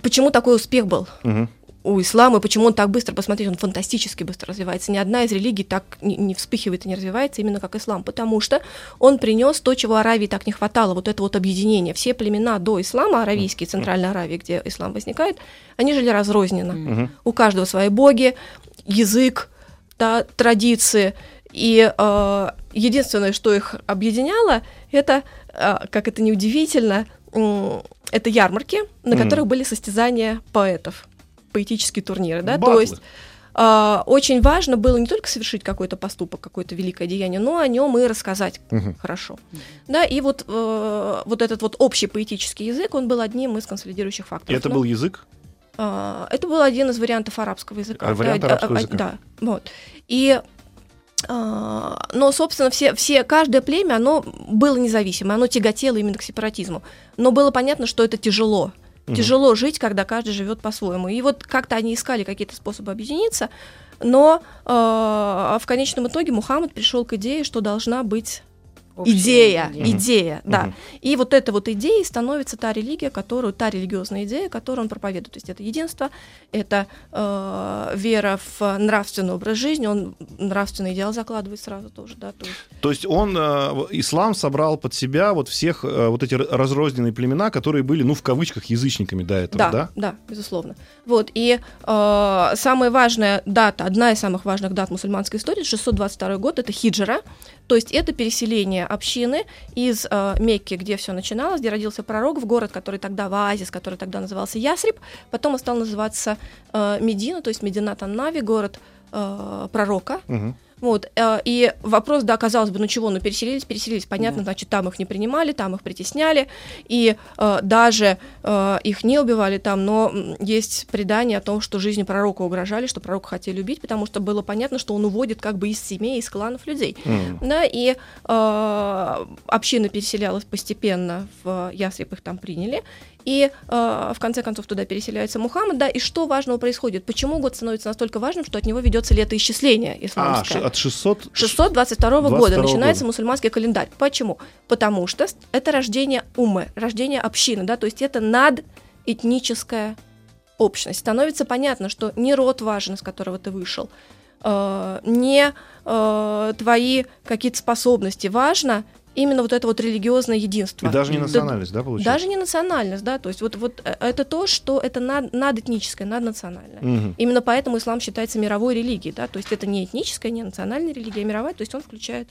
почему 0.02 0.32
такой 0.32 0.56
успех 0.56 0.88
был 0.88 1.08
Мгм. 1.21 1.50
У 1.86 2.02
ислама, 2.02 2.39
почему 2.39 2.65
он 2.65 2.74
так 2.74 2.89
быстро, 2.89 3.13
посмотрите, 3.13 3.52
он 3.52 3.58
фантастически 3.58 4.24
быстро 4.24 4.50
развивается. 4.50 4.91
Ни 4.91 4.98
одна 4.98 5.24
из 5.24 5.32
религий 5.32 5.63
так 5.63 5.84
не, 6.02 6.17
не 6.17 6.34
вспыхивает 6.34 6.86
и 6.86 6.89
не 6.89 6.95
развивается 6.95 7.41
именно 7.41 7.60
как 7.60 7.76
ислам, 7.76 8.04
потому 8.04 8.41
что 8.41 8.62
он 8.98 9.19
принес 9.19 9.62
то, 9.62 9.76
чего 9.76 9.98
Аравии 9.98 10.26
так 10.26 10.48
не 10.48 10.52
хватало, 10.52 10.95
вот 10.95 11.08
это 11.08 11.21
вот 11.21 11.36
объединение. 11.36 11.93
Все 11.93 12.15
племена 12.15 12.58
до 12.58 12.82
ислама, 12.82 13.21
аравийские, 13.21 13.67
Центральной 13.67 14.10
Аравии, 14.10 14.38
где 14.38 14.62
ислам 14.65 14.93
возникает, 14.93 15.38
они 15.78 15.93
жили 15.93 16.10
разрозненно. 16.10 16.74
Мгм. 16.74 17.12
У 17.24 17.32
каждого 17.34 17.65
свои 17.65 17.89
боги, 17.89 18.34
язык, 18.86 19.50
да, 20.00 20.26
традиции. 20.36 21.13
И 21.52 21.91
э, 21.95 22.50
единственное, 22.74 23.32
что 23.32 23.54
их 23.54 23.76
объединяло, 23.86 24.63
это, 24.91 25.24
э, 25.54 25.78
как 25.91 26.08
это 26.08 26.24
неудивительно, 26.24 27.06
м, 27.34 27.84
это 28.12 28.30
ярмарки, 28.30 28.80
на 29.04 29.15
которых 29.15 29.45
были 29.48 29.63
состязания 29.63 30.41
поэтов, 30.52 31.08
поэтические 31.56 32.04
турниры, 32.04 32.41
да, 32.44 32.58
Батлы. 32.58 32.74
то 32.74 32.82
есть 32.82 33.02
э, 33.56 33.98
очень 34.06 34.41
важно 34.41 34.76
было 34.78 34.98
не 34.98 35.06
только 35.08 35.30
совершить 35.30 35.63
какой-то 35.63 35.96
поступок, 35.96 36.41
какое-то 36.41 36.76
великое 36.76 37.08
деяние, 37.08 37.39
но 37.39 37.58
о 37.58 37.68
нем 37.68 37.98
и 37.98 38.06
рассказать 38.08 38.60
Мгм. 38.72 38.96
хорошо. 39.02 39.38
Да, 39.88 40.04
и 40.04 40.20
вот, 40.22 40.44
э, 40.48 41.22
вот 41.26 41.41
этот 41.41 41.62
вот 41.62 41.76
общий 41.80 42.08
поэтический 42.08 42.65
язык, 42.65 42.94
он 42.94 43.08
был 43.08 43.22
одним 43.22 43.58
из 43.58 43.65
консолидирующих 43.65 44.26
И 44.26 44.30
факторов. 44.30 44.60
это 44.60 44.70
да. 44.70 44.76
был 44.76 44.84
язык? 44.84 45.26
А, 45.78 46.28
Это 46.32 46.48
был 46.48 46.62
один 46.62 46.89
из 46.89 47.00
вариантов 47.00 47.39
арабского 47.39 47.80
языка. 47.80 48.08
А, 48.08 48.13
вариант 48.13 48.41
Да, 48.41 48.48
арабского 48.48 48.76
а, 48.76 48.78
а, 48.78 48.82
языка. 48.82 48.98
Да, 48.98 49.18
вот. 49.41 49.63
И 50.08 50.41
а, 51.28 52.08
но, 52.13 52.32
собственно, 52.32 52.70
все, 52.70 52.94
все, 52.94 53.24
каждое 53.24 53.62
племя, 53.62 53.96
оно 53.96 54.22
было 54.48 54.78
независимое, 54.78 55.36
оно 55.36 55.48
тяготело 55.48 55.98
именно 55.98 56.18
к 56.18 56.22
сепаратизму. 56.22 56.82
Но 57.18 57.32
было 57.32 57.52
понятно, 57.52 57.88
что 57.88 58.04
это 58.04 58.18
тяжело. 58.18 58.72
Тяжело 59.08 59.54
жить, 59.56 59.78
когда 59.78 60.04
каждый 60.04 60.34
живет 60.34 60.62
по-своему. 60.62 61.08
И 61.10 61.22
вот 61.22 61.44
как-то 61.44 61.76
они 61.76 61.94
искали 61.94 62.24
какие-то 62.24 62.56
способы 62.56 62.91
объединиться, 62.91 63.50
но 64.00 64.41
а, 64.65 65.58
в 65.62 65.65
конечном 65.68 66.08
итоге 66.08 66.32
Мухаммад 66.32 66.74
пришел 66.74 67.06
к 67.06 67.13
идее, 67.13 67.44
что 67.44 67.62
должна 67.62 68.04
быть 68.04 68.41
Общая 68.95 69.13
идея, 69.13 69.71
идея. 69.73 69.97
идея, 69.97 70.41
да. 70.45 70.63
Мгм. 70.63 70.73
И 71.01 71.15
вот 71.15 71.34
эта 71.34 71.51
вот 71.51 71.67
идея 71.67 72.03
становится 72.03 72.55
та 72.55 72.71
религия, 72.71 73.10
которую, 73.10 73.53
та 73.53 73.69
религиозная 73.69 74.23
идея, 74.23 74.49
которую 74.49 74.84
он 74.84 74.89
проповедует. 74.89 75.34
То 75.34 75.38
есть 75.38 75.49
это 75.49 75.63
единство, 75.63 76.10
это 76.53 76.88
э, 77.12 77.93
вера 77.95 78.39
в 78.60 78.77
нравственный 78.77 79.34
образ 79.34 79.58
жизни, 79.58 79.88
он 79.88 80.15
нравственный 80.38 80.93
идеал 80.93 81.13
закладывает 81.13 81.60
сразу 81.60 81.89
тоже, 81.89 82.15
да. 82.15 82.31
То 82.31 82.45
есть, 82.45 82.58
То 82.81 82.89
есть 82.89 83.05
он, 83.05 83.36
э, 83.38 83.41
ислам 83.91 84.34
собрал 84.34 84.77
под 84.77 84.93
себя 84.93 85.34
вот 85.34 85.49
всех 85.49 85.84
э, 85.84 86.08
вот 86.08 86.23
эти 86.23 86.36
разрозненные 86.36 87.12
племена, 87.12 87.49
которые 87.49 87.84
были, 87.84 88.03
ну, 88.03 88.13
в 88.13 88.21
кавычках, 88.21 88.65
язычниками 88.65 89.23
до 89.23 89.36
этого, 89.36 89.58
да, 89.58 89.71
да? 89.71 89.89
да, 89.95 90.15
безусловно. 90.29 90.75
Вот, 91.05 91.31
и 91.34 91.60
э, 91.84 92.51
самая 92.55 92.91
важная 92.91 93.41
дата, 93.45 93.84
одна 93.84 94.12
из 94.12 94.19
самых 94.19 94.45
важных 94.45 94.73
дат 94.73 94.89
мусульманской 94.89 95.39
истории, 95.39 95.63
622 95.63 96.38
год, 96.38 96.60
это 96.60 96.71
хиджра, 96.71 97.21
то 97.67 97.75
есть 97.75 97.91
это 97.91 98.13
переселение 98.13 98.85
общины 98.86 99.45
из 99.76 100.06
э, 100.10 100.36
Мекки, 100.39 100.76
где 100.76 100.98
все 100.98 101.13
начиналось, 101.13 101.60
где 101.60 101.69
родился 101.69 102.04
пророк, 102.04 102.39
в 102.39 102.45
город, 102.45 102.71
который 102.71 103.00
тогда 103.00 103.30
в 103.30 103.34
оазис, 103.34 103.71
который 103.71 103.95
тогда 103.95 104.19
назывался 104.19 104.60
Ясриб, 104.60 105.00
потом 105.32 105.54
он 105.54 105.60
стал 105.60 105.76
называться 105.78 106.38
э, 106.74 107.00
Медина, 107.02 107.41
то 107.41 107.50
есть 107.50 107.62
Мединат 107.63 108.04
Аннави, 108.04 108.41
город 108.41 108.80
э, 109.12 109.67
пророка. 109.71 110.21
Мгм. 110.28 110.56
Вот, 110.82 111.10
э, 111.16 111.40
и 111.46 111.74
вопрос, 111.82 112.24
да, 112.24 112.38
казалось 112.38 112.70
бы, 112.70 112.80
ну 112.80 112.88
чего, 112.88 113.10
ну 113.10 113.20
переселились, 113.20 113.64
переселились, 113.66 114.06
понятно, 114.06 114.44
значит, 114.44 114.70
там 114.70 114.88
их 114.90 115.00
не 115.00 115.06
принимали, 115.06 115.54
там 115.54 115.74
их 115.76 115.82
притесняли, 115.82 116.48
и 116.88 117.16
э, 117.38 117.60
даже 117.62 118.18
э, 118.44 118.78
их 118.84 119.04
не 119.04 119.20
убивали 119.20 119.58
там, 119.58 119.86
но 119.86 120.14
есть 120.40 120.88
предание 120.92 121.38
о 121.38 121.42
том, 121.42 121.62
что 121.62 121.80
жизни 121.80 122.04
пророка 122.04 122.42
угрожали, 122.42 122.88
что 122.88 123.00
пророка 123.00 123.30
хотели 123.30 123.62
убить, 123.62 123.82
потому 123.82 124.06
что 124.06 124.20
было 124.20 124.42
понятно, 124.42 124.78
что 124.78 124.94
он 124.94 125.06
уводит 125.06 125.42
как 125.42 125.58
бы 125.58 125.70
из 125.70 125.82
семей, 125.82 126.20
из 126.20 126.30
кланов 126.30 126.68
людей. 126.68 126.98
М. 127.06 127.40
Да, 127.42 127.64
и 127.64 127.96
э, 128.26 129.26
община 129.48 129.90
переселялась 129.90 130.44
постепенно 130.44 131.28
в 131.44 131.72
Ясреб, 131.74 132.14
их 132.14 132.22
там 132.22 132.38
приняли. 132.38 132.84
И 133.26 133.50
э, 133.68 134.12
в 134.16 134.20
конце 134.20 134.44
концов 134.44 134.68
туда 134.68 134.86
переселяется 134.86 135.40
Мухаммад, 135.40 135.78
да, 135.78 135.88
и 135.90 136.00
что 136.00 136.28
важного 136.28 136.58
происходит? 136.60 137.06
Почему 137.06 137.40
год 137.40 137.56
становится 137.56 137.88
настолько 137.90 138.20
важным, 138.20 138.46
что 138.46 138.58
от 138.60 138.66
него 138.66 138.80
ведется 138.80 139.14
летоисчисление 139.16 139.94
А, 140.02 140.06
исламское? 140.06 140.62
ш- 140.62 140.68
от 140.68 140.76
600... 140.76 141.28
622 141.34 142.22
года 142.22 142.30
22 142.38 142.64
начинается 142.64 143.02
года. 143.02 143.08
мусульманский 143.08 143.50
календарь. 143.50 143.90
Почему? 143.98 144.38
Потому 144.68 145.08
что 145.08 145.26
это 145.52 145.72
рождение 145.72 146.24
умы, 146.36 146.68
рождение 146.76 147.20
общины, 147.20 147.64
да, 147.64 147.78
то 147.78 147.86
есть 147.88 148.02
это 148.02 148.20
надэтническая 149.06 149.96
общность. 150.58 151.00
Становится 151.00 151.46
понятно, 151.46 151.90
что 151.90 152.14
не 152.16 152.34
род 152.36 152.62
важен, 152.62 152.94
из 152.94 153.02
которого 153.02 153.38
ты 153.40 153.52
вышел, 153.52 153.90
э, 154.44 155.00
не 155.04 155.54
э, 155.86 156.54
твои 156.58 157.04
какие-то 157.26 157.58
способности 157.58 158.28
важно, 158.28 158.84
именно 159.15 159.41
вот 159.41 159.54
это 159.54 159.65
вот 159.67 159.80
религиозное 159.80 160.38
единство. 160.38 160.88
И 160.88 160.91
даже 160.91 161.12
не 161.12 161.17
Да- 161.17 161.23
национальность, 161.23 161.71
да, 161.73 161.84
получается? 161.84 162.13
Даже 162.13 162.28
не 162.28 162.38
национальность, 162.38 163.04
да, 163.04 163.17
то 163.17 163.30
есть 163.30 163.41
вот, 163.41 163.56
вот 163.56 163.82
э, 163.84 163.95
это 163.99 164.25
то, 164.25 164.45
что 164.47 164.80
это 164.80 164.99
над, 164.99 165.34
надэтническое, 165.34 166.08
наднациональное. 166.08 166.80
Мгм. 166.82 167.15
Именно 167.17 167.41
поэтому 167.41 167.78
ислам 167.78 167.99
считается 167.99 168.39
мировой 168.39 168.75
религией, 168.75 169.13
да, 169.13 169.28
то 169.28 169.38
есть 169.38 169.51
это 169.51 169.65
не 169.67 169.86
этническая, 169.86 170.32
не 170.32 170.43
национальная 170.43 170.93
религия, 170.93 171.21
а 171.21 171.25
мировая, 171.25 171.54
то 171.54 171.62
есть 171.62 171.73
он 171.73 171.82
включает 171.82 172.28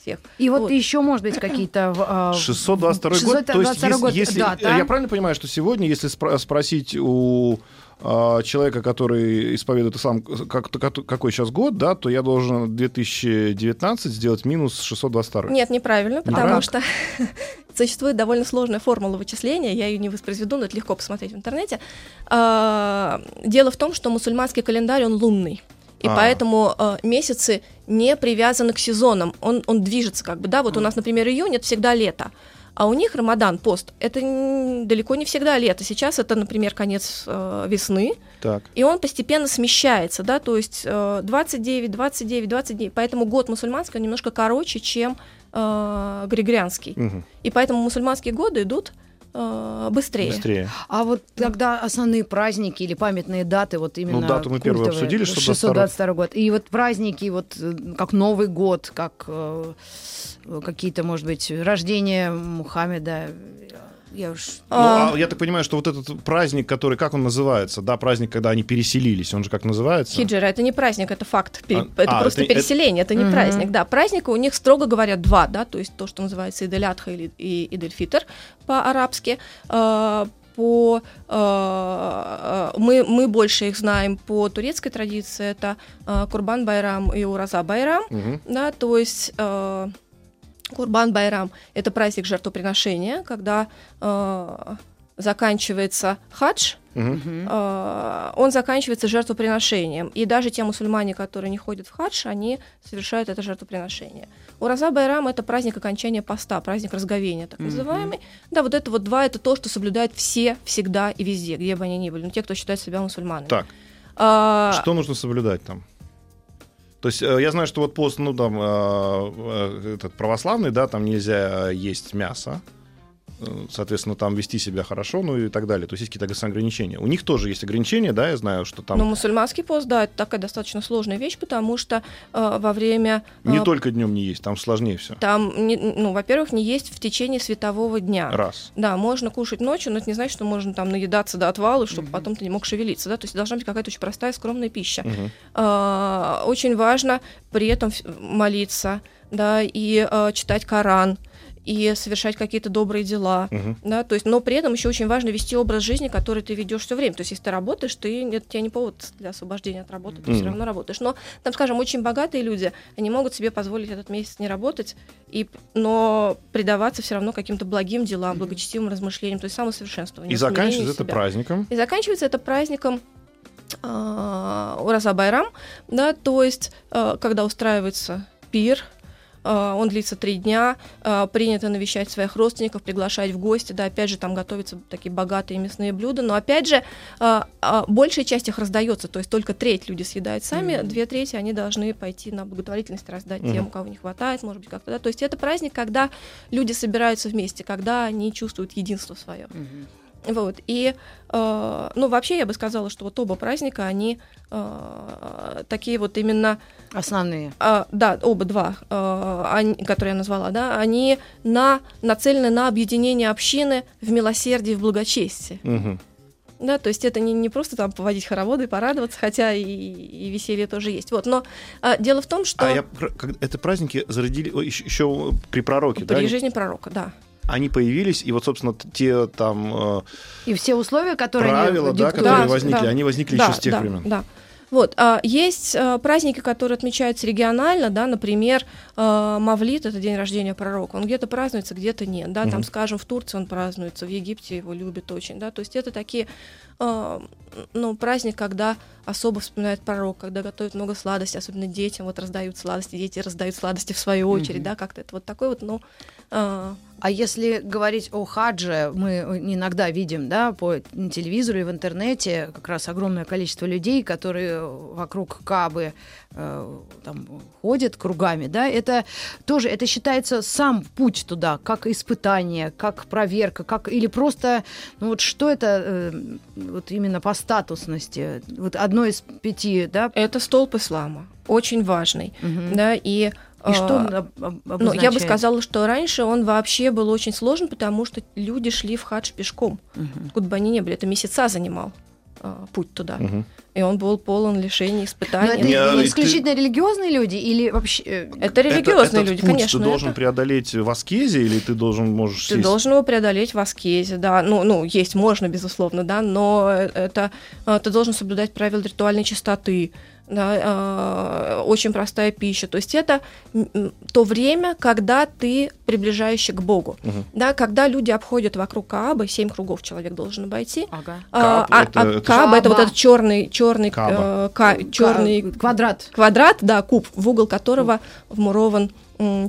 всех. 0.00 0.20
И 0.38 0.48
вот, 0.48 0.60
Вот. 0.62 0.70
еще, 0.70 1.00
может 1.00 1.24
быть, 1.24 1.38
какие-то... 1.40 1.92
а, 1.98 2.32
622 2.32 3.10
год, 3.10 3.46
то 3.46 3.60
есть 3.60 3.72
622 3.80 3.88
если, 3.88 4.00
год, 4.00 4.12
если- 4.14 4.38
дата. 4.40 4.76
я 4.76 4.84
правильно 4.84 5.08
понимаю, 5.08 5.34
что 5.34 5.48
сегодня, 5.48 5.88
если 5.88 6.08
спро- 6.08 6.38
спросить 6.38 6.94
у 6.96 7.54
а, 7.54 7.58
человека, 8.00 8.80
который 8.82 9.54
исповедует 9.54 9.96
ислам, 9.96 10.22
как, 10.22 10.70
как- 10.70 11.04
какой 11.06 11.32
сейчас 11.32 11.50
год, 11.50 11.76
да, 11.78 11.94
то 11.94 12.08
я 12.08 12.22
должен 12.22 12.76
2019 12.76 14.12
сделать 14.12 14.44
минус 14.44 14.80
622. 14.80 15.50
Нет, 15.50 15.70
неправильно, 15.70 16.22
потому 16.22 16.36
Неправильно? 16.36 16.62
что 16.62 16.80
существует 17.74 18.16
довольно 18.16 18.44
сложная 18.44 18.78
формула 18.78 19.16
вычисления, 19.16 19.74
я 19.74 19.86
ее 19.88 19.98
не 19.98 20.08
воспроизведу, 20.08 20.56
но 20.58 20.66
это 20.66 20.76
легко 20.76 20.94
посмотреть 20.94 21.32
в 21.32 21.36
интернете. 21.36 21.80
А, 22.26 23.20
Дело 23.44 23.70
в 23.70 23.76
том, 23.76 23.92
что 23.94 24.10
мусульманский 24.10 24.62
календарь, 24.62 25.04
он 25.04 25.14
лунный. 25.14 25.62
И 26.00 26.06
А. 26.06 26.14
поэтому 26.14 26.74
э, 26.78 26.98
месяцы 27.02 27.62
не 27.88 28.14
привязаны 28.16 28.72
к 28.72 28.78
сезонам. 28.78 29.34
Он, 29.40 29.64
он 29.66 29.82
движется 29.82 30.22
как 30.22 30.40
бы, 30.40 30.46
да, 30.46 30.62
вот 30.62 30.76
у 30.76 30.80
нас, 30.80 30.94
например, 30.94 31.26
июнь 31.26 31.56
это 31.56 31.64
всегда 31.64 31.92
лето. 31.96 32.30
А 32.78 32.86
у 32.86 32.94
них 32.94 33.16
Рамадан, 33.16 33.58
пост, 33.58 33.92
это 33.98 34.20
далеко 34.20 35.16
не 35.16 35.24
всегда 35.24 35.58
лето. 35.58 35.82
Сейчас 35.82 36.20
это, 36.20 36.36
например, 36.36 36.74
конец 36.74 37.24
э, 37.26 37.66
весны, 37.68 38.12
Так. 38.40 38.62
и 38.76 38.84
он 38.84 39.00
постепенно 39.00 39.48
смещается, 39.48 40.22
да, 40.22 40.38
то 40.38 40.56
есть 40.56 40.82
э, 40.84 41.20
29, 41.24 41.90
29, 41.90 42.48
29, 42.48 42.92
поэтому 42.94 43.24
год 43.24 43.48
мусульманский 43.48 43.98
немножко 43.98 44.30
короче, 44.30 44.78
чем 44.78 45.16
э, 45.52 46.26
григорианский. 46.28 46.92
Мгм. 46.94 47.24
И 47.42 47.50
поэтому 47.50 47.82
мусульманские 47.82 48.32
годы 48.32 48.62
идут 48.62 48.92
э, 49.34 49.88
быстрее. 49.90 50.30
Быстрее. 50.30 50.68
А 50.88 51.04
вот 51.04 51.22
тогда 51.34 51.80
основные 51.80 52.24
праздники 52.24 52.82
или 52.82 52.94
памятные 52.94 53.44
даты, 53.44 53.78
вот 53.78 53.98
именно 53.98 54.20
Ну, 54.20 54.26
дату 54.26 54.50
мы 54.50 54.60
первую 54.60 54.88
обсудили, 54.88 55.24
622 55.24 56.12
год. 56.14 56.30
И 56.34 56.50
вот 56.50 56.64
праздники, 56.64 57.28
вот 57.30 57.56
э, 57.60 57.74
как 57.96 58.12
Новый 58.12 58.48
год, 58.48 58.90
как 58.94 59.24
э, 59.28 59.72
какие-то, 60.64 61.04
может 61.04 61.26
быть, 61.26 61.50
рождение 61.50 62.30
Мухаммеда. 62.30 63.28
Я 64.18 64.32
уж... 64.32 64.46
Ну, 64.68 64.76
А. 64.76 65.12
а 65.14 65.16
я 65.16 65.28
так 65.28 65.38
понимаю, 65.38 65.62
что 65.62 65.76
вот 65.76 65.86
этот 65.86 66.24
праздник, 66.24 66.68
который, 66.68 66.98
как 66.98 67.14
он 67.14 67.22
называется, 67.22 67.82
да, 67.82 67.96
праздник, 67.96 68.32
когда 68.32 68.50
они 68.50 68.64
переселились, 68.64 69.32
он 69.32 69.44
же 69.44 69.50
как 69.50 69.64
называется? 69.64 70.16
Хиджра 70.16 70.46
это 70.46 70.60
не 70.62 70.72
праздник, 70.72 71.12
это 71.12 71.24
факт. 71.24 71.62
Пере- 71.68 71.86
А, 71.96 72.02
это 72.02 72.18
а, 72.18 72.20
просто 72.22 72.42
это- 72.42 72.52
переселение, 72.54 73.02
это, 73.04 73.14
не 73.14 73.22
Мгм. 73.24 73.32
праздник. 73.32 73.70
Да, 73.70 73.84
праздника 73.84 74.30
у 74.30 74.36
них, 74.36 74.54
строго 74.54 74.86
говоря, 74.86 75.16
два, 75.16 75.46
да, 75.46 75.64
то 75.64 75.78
есть 75.78 75.92
то, 75.96 76.08
что 76.08 76.22
называется 76.22 76.66
Иделятха 76.66 77.12
или 77.12 77.30
и 77.38 77.68
Идель-Фитр 77.70 78.24
по-арабски. 78.66 79.38
Э, 79.68 80.26
по 80.56 81.00
э, 81.28 82.70
мы, 82.76 83.04
мы 83.04 83.28
больше 83.28 83.68
их 83.68 83.78
знаем 83.78 84.16
по 84.16 84.48
турецкой 84.48 84.90
традиции, 84.90 85.46
это 85.46 85.76
э, 86.06 86.26
Курбан 86.32 86.64
Байрам 86.64 87.12
и 87.14 87.22
Ураза 87.24 87.62
Байрам. 87.62 88.02
Мгм. 88.10 88.40
да, 88.48 88.72
то 88.72 88.98
есть 88.98 89.32
э, 89.38 89.88
Курбан 90.74 91.12
Байрам– 91.12 91.50
это 91.74 91.90
праздник 91.90 92.26
жертвоприношения, 92.26 93.22
когда 93.22 93.68
э, 94.00 94.74
заканчивается 95.16 96.18
хадж. 96.30 96.74
Мгм. 96.94 97.46
э, 97.48 98.32
он 98.34 98.50
заканчивается 98.50 99.06
жертвоприношением. 99.06 100.08
И 100.14 100.24
даже 100.24 100.50
те 100.50 100.64
мусульмане, 100.64 101.14
которые 101.14 101.48
не 101.50 101.56
ходят 101.58 101.86
в 101.86 101.92
хадж, 101.92 102.26
они 102.26 102.58
совершают 102.84 103.28
это 103.28 103.40
жертвоприношение. 103.40 104.28
Ураза 104.58 104.90
Байрам– 104.90 105.28
это 105.28 105.42
праздник 105.44 105.76
окончания 105.76 106.22
поста, 106.22 106.60
праздник 106.60 106.92
разговения, 106.92 107.46
так 107.46 107.60
называемый. 107.60 108.18
Да, 108.50 108.62
вот 108.62 108.74
это 108.74 108.90
вот 108.90 109.04
два– 109.04 109.24
это 109.26 109.38
то, 109.38 109.54
что 109.54 109.68
соблюдают 109.68 110.12
все, 110.14 110.56
всегда 110.64 111.10
и 111.12 111.22
везде, 111.22 111.54
где 111.56 111.76
бы 111.76 111.84
они 111.84 111.98
ни 111.98 112.10
были, 112.10 112.24
ну, 112.24 112.30
те, 112.30 112.42
кто 112.42 112.54
считает 112.54 112.80
себя 112.80 113.00
мусульманами. 113.00 113.48
Так, 113.48 113.66
А, 114.16 114.72
что 114.82 114.94
нужно 114.94 115.14
соблюдать 115.14 115.62
там? 115.62 115.84
То 117.00 117.08
есть 117.08 117.22
э, 117.22 117.40
я 117.40 117.50
знаю, 117.50 117.66
что 117.66 117.82
вот 117.82 117.94
пост, 117.94 118.18
ну 118.18 118.34
там, 118.34 118.58
э, 118.60 118.64
э, 118.64 119.94
этот 119.94 120.14
православный, 120.14 120.70
да, 120.70 120.88
там 120.88 121.04
нельзя 121.04 121.70
есть 121.70 122.14
мясо, 122.14 122.60
соответственно, 123.70 124.14
там 124.16 124.34
вести 124.34 124.58
себя 124.58 124.82
хорошо, 124.82 125.22
ну 125.22 125.36
и 125.38 125.48
так 125.48 125.66
далее. 125.66 125.86
То 125.86 125.94
есть 125.94 126.02
есть 126.02 126.12
какие-то 126.12 126.46
ограничения. 126.46 126.98
У 126.98 127.06
них 127.06 127.22
тоже 127.22 127.48
есть 127.48 127.64
ограничения, 127.64 128.12
да, 128.12 128.30
я 128.30 128.36
знаю, 128.36 128.64
что 128.64 128.82
там 128.82 128.98
Но 128.98 129.04
мусульманский 129.04 129.62
пост, 129.62 129.86
да, 129.86 130.04
это 130.04 130.12
такая 130.16 130.40
достаточно 130.40 130.80
сложная 130.80 131.16
вещь, 131.18 131.38
потому 131.38 131.76
что 131.76 132.02
э, 132.32 132.58
во 132.60 132.72
время... 132.72 133.22
не 133.44 133.58
э, 133.58 133.64
только 133.64 133.90
днем 133.90 134.14
не 134.14 134.22
есть, 134.22 134.42
там 134.42 134.56
сложнее 134.56 134.96
все. 134.96 135.14
Там, 135.14 135.66
не- 135.66 135.76
ну, 135.76 136.12
во-первых, 136.12 136.52
не 136.52 136.62
есть 136.62 136.94
в 136.94 137.00
течение 137.00 137.40
светового 137.40 138.00
дня. 138.00 138.30
Раз. 138.30 138.72
Да, 138.76 138.96
можно 138.96 139.30
кушать 139.30 139.60
ночью, 139.60 139.92
но 139.92 139.98
это 139.98 140.08
не 140.10 140.14
значит, 140.14 140.32
что 140.32 140.44
можно 140.44 140.74
там 140.74 140.88
наедаться 140.90 141.38
до 141.38 141.48
отвала, 141.48 141.86
чтобы 141.86 142.04
Мгм. 142.04 142.12
потом 142.12 142.36
ты 142.36 142.44
не 142.44 142.50
мог 142.50 142.64
шевелиться, 142.64 143.08
да, 143.08 143.16
то 143.16 143.24
есть 143.24 143.34
должна 143.34 143.56
быть 143.56 143.64
какая-то 143.64 143.88
очень 143.90 144.00
простая, 144.00 144.32
скромная 144.32 144.68
пища. 144.68 145.02
Мгм. 145.04 145.30
А, 145.54 146.42
Очень 146.46 146.76
важно 146.76 147.20
при 147.50 147.66
этом 147.68 147.92
молиться, 148.20 149.00
да, 149.30 149.62
и 149.62 150.06
э, 150.10 150.32
читать 150.32 150.64
Коран, 150.64 151.18
и 151.68 151.94
совершать 151.94 152.34
какие-то 152.36 152.70
добрые 152.70 153.04
дела. 153.04 153.48
Мгм. 153.50 153.76
Да, 153.82 154.02
то 154.02 154.14
есть, 154.14 154.24
но 154.24 154.40
при 154.40 154.56
этом 154.56 154.72
еще 154.72 154.88
очень 154.88 155.06
важно 155.06 155.28
вести 155.28 155.54
образ 155.54 155.82
жизни, 155.82 156.08
который 156.08 156.42
ты 156.42 156.54
ведешь 156.54 156.82
все 156.86 156.96
время. 156.96 157.14
То 157.14 157.20
есть, 157.20 157.32
если 157.32 157.44
ты 157.44 157.50
работаешь, 157.50 157.94
ты, 157.94 158.24
это 158.26 158.46
у 158.46 158.50
тебя 158.50 158.62
не 158.62 158.70
повод 158.70 158.94
для 159.18 159.30
освобождения 159.30 159.82
от 159.82 159.90
работы, 159.90 160.22
ты 160.22 160.30
Мгм. 160.30 160.34
все 160.34 160.44
равно 160.46 160.64
работаешь. 160.64 161.00
Но, 161.00 161.14
там, 161.42 161.52
скажем, 161.52 161.78
очень 161.78 162.00
богатые 162.00 162.42
люди, 162.42 162.72
они 162.96 163.10
могут 163.10 163.34
себе 163.34 163.50
позволить 163.50 163.90
этот 163.90 164.08
месяц 164.08 164.38
не 164.38 164.48
работать, 164.48 164.96
и, 165.30 165.46
но 165.74 166.38
предаваться 166.52 167.02
все 167.02 167.16
равно 167.16 167.32
каким-то 167.34 167.66
благим 167.66 168.06
делам, 168.06 168.38
благочестивым 168.38 168.88
размышлениям, 168.88 169.38
то 169.38 169.44
есть 169.44 169.56
самосовершенствованию. 169.56 170.32
И 170.32 170.36
заканчивается 170.36 170.94
это 170.94 171.04
себя. 171.04 171.12
праздником. 171.12 171.66
И 171.68 171.76
заканчивается 171.76 172.24
это 172.24 172.38
праздником 172.38 173.00
э, 173.82 174.76
Ураза 174.80 175.12
Байрам, 175.12 175.48
да, 175.88 176.14
то 176.14 176.42
есть 176.42 176.72
э, 176.90 177.16
когда 177.20 177.44
устраивается 177.44 178.26
пир, 178.50 178.84
он 179.44 179.88
длится 179.88 180.16
три 180.16 180.36
дня, 180.36 180.76
э, 181.02 181.26
принято 181.32 181.68
навещать 181.68 182.10
своих 182.10 182.36
родственников, 182.36 182.82
приглашать 182.82 183.30
в 183.30 183.38
гости, 183.38 183.72
да, 183.72 183.84
опять 183.86 184.10
же 184.10 184.18
там 184.18 184.34
готовятся 184.34 184.78
такие 184.88 185.10
богатые 185.10 185.58
мясные 185.58 185.92
блюда, 185.92 186.22
но 186.22 186.34
опять 186.34 186.66
же 186.66 186.82
э, 187.20 187.40
э, 187.62 187.82
большая 187.88 188.24
часть 188.24 188.48
их 188.48 188.58
раздается, 188.58 189.08
то 189.08 189.18
есть 189.18 189.30
только 189.30 189.54
треть 189.54 189.88
люди 189.88 190.02
съедают 190.02 190.44
сами, 190.44 190.76
Мгм. 190.78 190.88
две 190.88 191.06
трети 191.06 191.36
они 191.36 191.52
должны 191.52 191.94
пойти 191.94 192.32
на 192.32 192.44
благотворительность 192.44 193.08
раздать 193.08 193.42
Мгм. 193.42 193.52
тем, 193.52 193.66
у 193.66 193.70
кого 193.70 193.88
не 193.88 193.96
хватает, 193.96 194.42
может 194.42 194.60
быть 194.60 194.70
как-то, 194.70 194.90
да, 194.92 194.98
то 194.98 195.08
есть 195.08 195.22
это 195.22 195.36
праздник, 195.36 195.72
когда 195.72 196.10
люди 196.50 196.72
собираются 196.72 197.28
вместе, 197.28 197.64
когда 197.64 198.04
они 198.04 198.32
чувствуют 198.32 198.72
единство 198.72 199.14
свое. 199.14 199.46
Мгм. 199.50 199.86
Вот. 200.28 200.56
И, 200.66 200.94
э, 201.30 201.90
ну, 201.94 202.08
вообще 202.08 202.38
я 202.38 202.46
бы 202.46 202.52
сказала, 202.52 202.90
что 202.90 203.04
вот 203.04 203.18
оба 203.18 203.34
праздника, 203.34 203.86
они 203.86 204.18
э, 204.50 205.62
такие 205.68 205.98
вот 205.98 206.16
именно, 206.18 206.58
Основные. 206.92 207.52
э, 207.60 207.84
да, 207.92 208.18
оба 208.22 208.44
два, 208.44 208.76
э, 208.88 209.44
они- 209.52 209.74
которые 209.84 210.12
я 210.12 210.16
назвала, 210.18 210.50
да, 210.50 210.78
они 210.78 211.18
на, 211.44 211.80
нацелены 212.02 212.50
на 212.50 212.68
объединение 212.68 213.30
общины 213.30 213.84
в 214.00 214.10
милосердии, 214.10 214.74
в 214.74 214.80
благочестии. 214.80 215.60
Мгм. 215.62 215.98
Да, 216.60 216.78
то 216.78 216.88
есть 216.88 217.04
это 217.04 217.20
не, 217.20 217.32
не 217.34 217.48
просто 217.50 217.76
там 217.76 217.92
поводить 217.92 218.24
хороводы 218.24 218.64
и 218.64 218.66
порадоваться, 218.66 219.16
хотя 219.18 219.52
и, 219.52 219.62
и 219.62 220.28
веселье 220.30 220.66
тоже 220.66 220.90
есть. 220.90 221.12
Вот, 221.12 221.24
но 221.24 221.44
э, 221.82 221.94
дело 222.02 222.20
в 222.20 222.26
том, 222.26 222.44
что 222.44 222.66
А 222.66 222.70
я, 222.70 222.84
это 223.40 223.58
праздники 223.58 224.04
зародили 224.08 224.48
еще, 224.64 224.84
еще 224.84 225.32
при 225.50 225.60
пророке, 225.60 226.04
да? 226.04 226.16
при 226.16 226.26
жизни 226.26 226.48
пророка, 226.48 226.90
да. 226.90 227.12
Они 227.48 227.70
появились, 227.70 228.22
и 228.22 228.30
вот, 228.30 228.44
собственно, 228.44 228.74
те 228.92 229.26
там 229.26 229.72
э, 229.74 230.02
И 230.44 230.54
все 230.54 230.74
условия, 230.74 231.16
которые 231.16 231.50
они 231.50 231.62
правила, 231.62 231.92
да, 231.94 232.12
которые 232.12 232.42
Да, 232.42 232.46
возникли, 232.46 232.84
да. 232.84 232.90
они 232.90 233.04
возникли 233.04 233.36
да, 233.38 233.44
еще 233.44 233.54
с 233.54 233.58
тех 233.58 233.72
да, 233.72 233.80
времен. 233.80 234.02
Да. 234.04 234.24
Вот, 234.70 234.92
а, 234.98 235.18
есть 235.22 235.74
а, 235.74 235.96
праздники, 235.96 236.40
которые 236.40 236.76
отмечаются 236.76 237.26
регионально, 237.26 237.88
да, 237.88 238.06
например, 238.06 238.66
а, 238.96 239.38
Мавлид 239.38 239.86
это 239.86 239.98
день 239.98 240.16
рождения 240.16 240.52
пророка, 240.52 240.96
он 240.96 241.06
где-то 241.06 241.26
празднуется, 241.26 241.74
где-то 241.74 242.04
нет, 242.04 242.32
да, 242.34 242.42
там, 242.42 242.56
Мгм. 242.60 242.64
скажем, 242.64 242.98
в 242.98 243.04
Турции 243.06 243.38
он 243.38 243.46
празднуется, 243.46 244.04
в 244.04 244.10
Египте 244.10 244.58
его 244.58 244.74
любят 244.74 245.10
очень, 245.10 245.38
да, 245.38 245.50
то 245.50 245.60
есть 245.60 245.74
это 245.74 245.90
такие, 245.90 246.26
а, 246.78 247.22
ну, 247.72 247.96
праздник, 247.96 248.36
когда 248.36 248.76
особо 249.06 249.40
вспоминает 249.40 249.80
пророк, 249.80 250.18
когда 250.18 250.42
готовят 250.42 250.74
много 250.74 250.94
сладостей, 250.94 251.38
особенно 251.38 251.66
детям, 251.66 252.04
вот 252.04 252.18
раздают 252.18 252.58
сладости, 252.58 252.96
дети 252.96 253.20
раздают 253.20 253.54
сладости 253.54 253.94
в 253.94 253.98
свою 253.98 254.28
очередь, 254.28 254.56
Мгм. 254.56 254.64
да, 254.64 254.76
как-то 254.76 255.00
это 255.00 255.14
вот 255.14 255.24
такой 255.24 255.48
вот, 255.48 255.62
ну, 255.62 255.80
а, 256.30 256.74
А 257.00 257.10
если 257.10 257.60
говорить 257.62 258.08
о 258.12 258.24
хадже, 258.24 258.90
мы 258.94 259.18
иногда 259.42 259.90
видим, 259.90 260.28
да, 260.28 260.52
по 260.52 260.78
телевизору 260.78 261.60
и 261.60 261.62
в 261.62 261.70
интернете 261.70 262.50
как 262.52 262.68
раз 262.68 262.88
огромное 262.88 263.24
количество 263.24 263.66
людей, 263.66 264.02
которые 264.02 264.60
вокруг 264.66 265.40
Кабы 265.44 265.92
э, 266.32 266.78
там, 267.04 267.26
ходят 267.62 267.96
кругами, 267.96 268.46
да, 268.48 268.66
это 268.66 269.04
тоже, 269.44 269.68
это 269.68 269.86
считается 269.86 270.42
сам 270.42 270.82
путь 270.96 271.24
туда, 271.28 271.58
как 271.62 271.86
испытание, 271.86 272.72
как 272.76 273.06
проверка, 273.06 273.62
как, 273.64 273.88
или 273.88 274.06
просто, 274.08 274.64
ну 275.00 275.08
вот 275.08 275.20
что 275.20 275.48
это 275.48 275.82
э, 275.84 276.36
вот 276.56 276.90
именно 276.90 277.20
по 277.20 277.32
статусности, 277.34 278.42
вот 278.48 278.74
одно 278.76 279.04
из 279.04 279.20
пяти, 279.42 279.86
да? 279.86 280.10
Это 280.14 280.40
столб 280.40 280.74
ислама, 280.74 281.26
очень 281.46 281.84
важный, 281.84 282.34
Мгм. 282.42 282.74
да, 282.74 282.94
и 282.94 283.30
И 283.66 283.72
что 283.72 283.94
он 283.96 284.14
а, 284.14 284.18
об- 284.40 284.82
Ну, 284.82 284.92
я 284.92 285.10
бы 285.10 285.18
сказала, 285.20 285.60
что 285.62 285.86
раньше 285.86 286.22
он 286.24 286.44
вообще 286.44 286.90
был 286.90 287.08
очень 287.08 287.32
сложен, 287.32 287.68
потому 287.68 288.04
что 288.04 288.22
люди 288.36 288.70
шли 288.70 288.96
в 288.96 289.02
хадж 289.02 289.32
пешком, 289.32 289.78
Мгм. 289.96 290.26
откуда 290.28 290.48
бы 290.48 290.56
они 290.56 290.70
ни 290.70 290.80
были. 290.80 290.94
Это 290.94 291.06
месяца 291.06 291.48
занимал 291.48 291.92
а, 292.40 292.66
путь 292.72 292.94
туда. 292.94 293.16
Мгм. 293.18 293.44
И 293.74 293.82
он 293.82 293.98
был 293.98 294.16
полон 294.16 294.60
лишений, 294.60 294.98
Но 294.98 295.04
испытаний. 295.04 295.48
это 295.54 295.66
Не, 295.66 295.74
а 295.74 295.92
ты- 295.96 296.04
исключительно 296.04 296.54
религиозные 296.54 297.10
люди 297.10 297.34
или 297.36 297.70
вообще... 297.70 298.02
э, 298.04 298.30
Это 298.40 298.60
религиозные 298.60 299.06
Это- 299.06 299.16
этот 299.16 299.28
люди, 299.30 299.40
путь 299.40 299.50
конечно. 299.50 299.78
Ты 299.80 299.84
должен 299.84 300.08
это- 300.10 300.16
преодолеть 300.16 300.72
в 300.74 300.88
аскезе 300.88 301.42
или 301.42 301.58
ты 301.58 301.74
должен 301.74 302.12
можешь 302.12 302.46
Ты 302.46 302.54
сесть? 302.54 302.62
должен 302.62 302.92
его 302.92 303.02
преодолеть 303.02 303.54
в 303.54 303.58
аскезе, 303.58 304.18
да. 304.18 304.42
Ну, 304.42 304.62
ну, 304.62 304.84
есть 304.84 305.16
можно, 305.16 305.48
безусловно, 305.48 306.04
да, 306.04 306.22
но 306.22 306.70
это 306.70 307.32
а, 307.66 307.80
ты 307.80 307.90
должен 307.90 308.14
соблюдать 308.14 308.52
правила 308.54 308.82
ритуальной 308.82 309.24
чистоты, 309.24 309.90
да, 310.30 310.60
а, 310.62 311.62
очень 311.66 311.92
простая 311.92 312.30
пища. 312.32 312.66
То 312.66 312.76
есть 312.76 312.94
это 312.94 313.20
м, 313.54 313.68
м, 313.74 313.92
то 314.12 314.24
время, 314.24 314.76
когда 314.78 315.26
ты 315.26 315.70
приближающий 315.86 316.54
к 316.54 316.60
Богу. 316.62 316.96
Мгм. 317.02 317.24
Да, 317.32 317.52
когда 317.54 317.88
люди 317.88 318.10
обходят 318.10 318.56
вокруг 318.56 318.86
Каабы, 318.86 319.26
семь 319.28 319.48
кругов 319.48 319.82
человек 319.82 320.14
должен 320.14 320.44
обойти. 320.44 320.86
Ага. 320.90 321.16
А, 321.32 321.40
Кааб 321.40 321.66
а- 321.70 321.82
это- 321.82 322.00
а 322.00 322.04
это 322.06 322.20
Кааба 322.20 322.56
это 322.56 322.68
вот 322.68 322.78
этот 322.78 322.94
черный 322.94 323.48
черный 323.48 323.90
Кааба. 323.90 324.52
черный 324.90 325.42
Ка- 325.42 325.58
квадрат. 325.58 326.08
квадрат, 326.12 326.58
да, 326.60 326.82
куб, 326.82 327.06
в 327.14 327.28
угол 327.28 327.46
которого 327.46 328.00
вмурован 328.28 328.90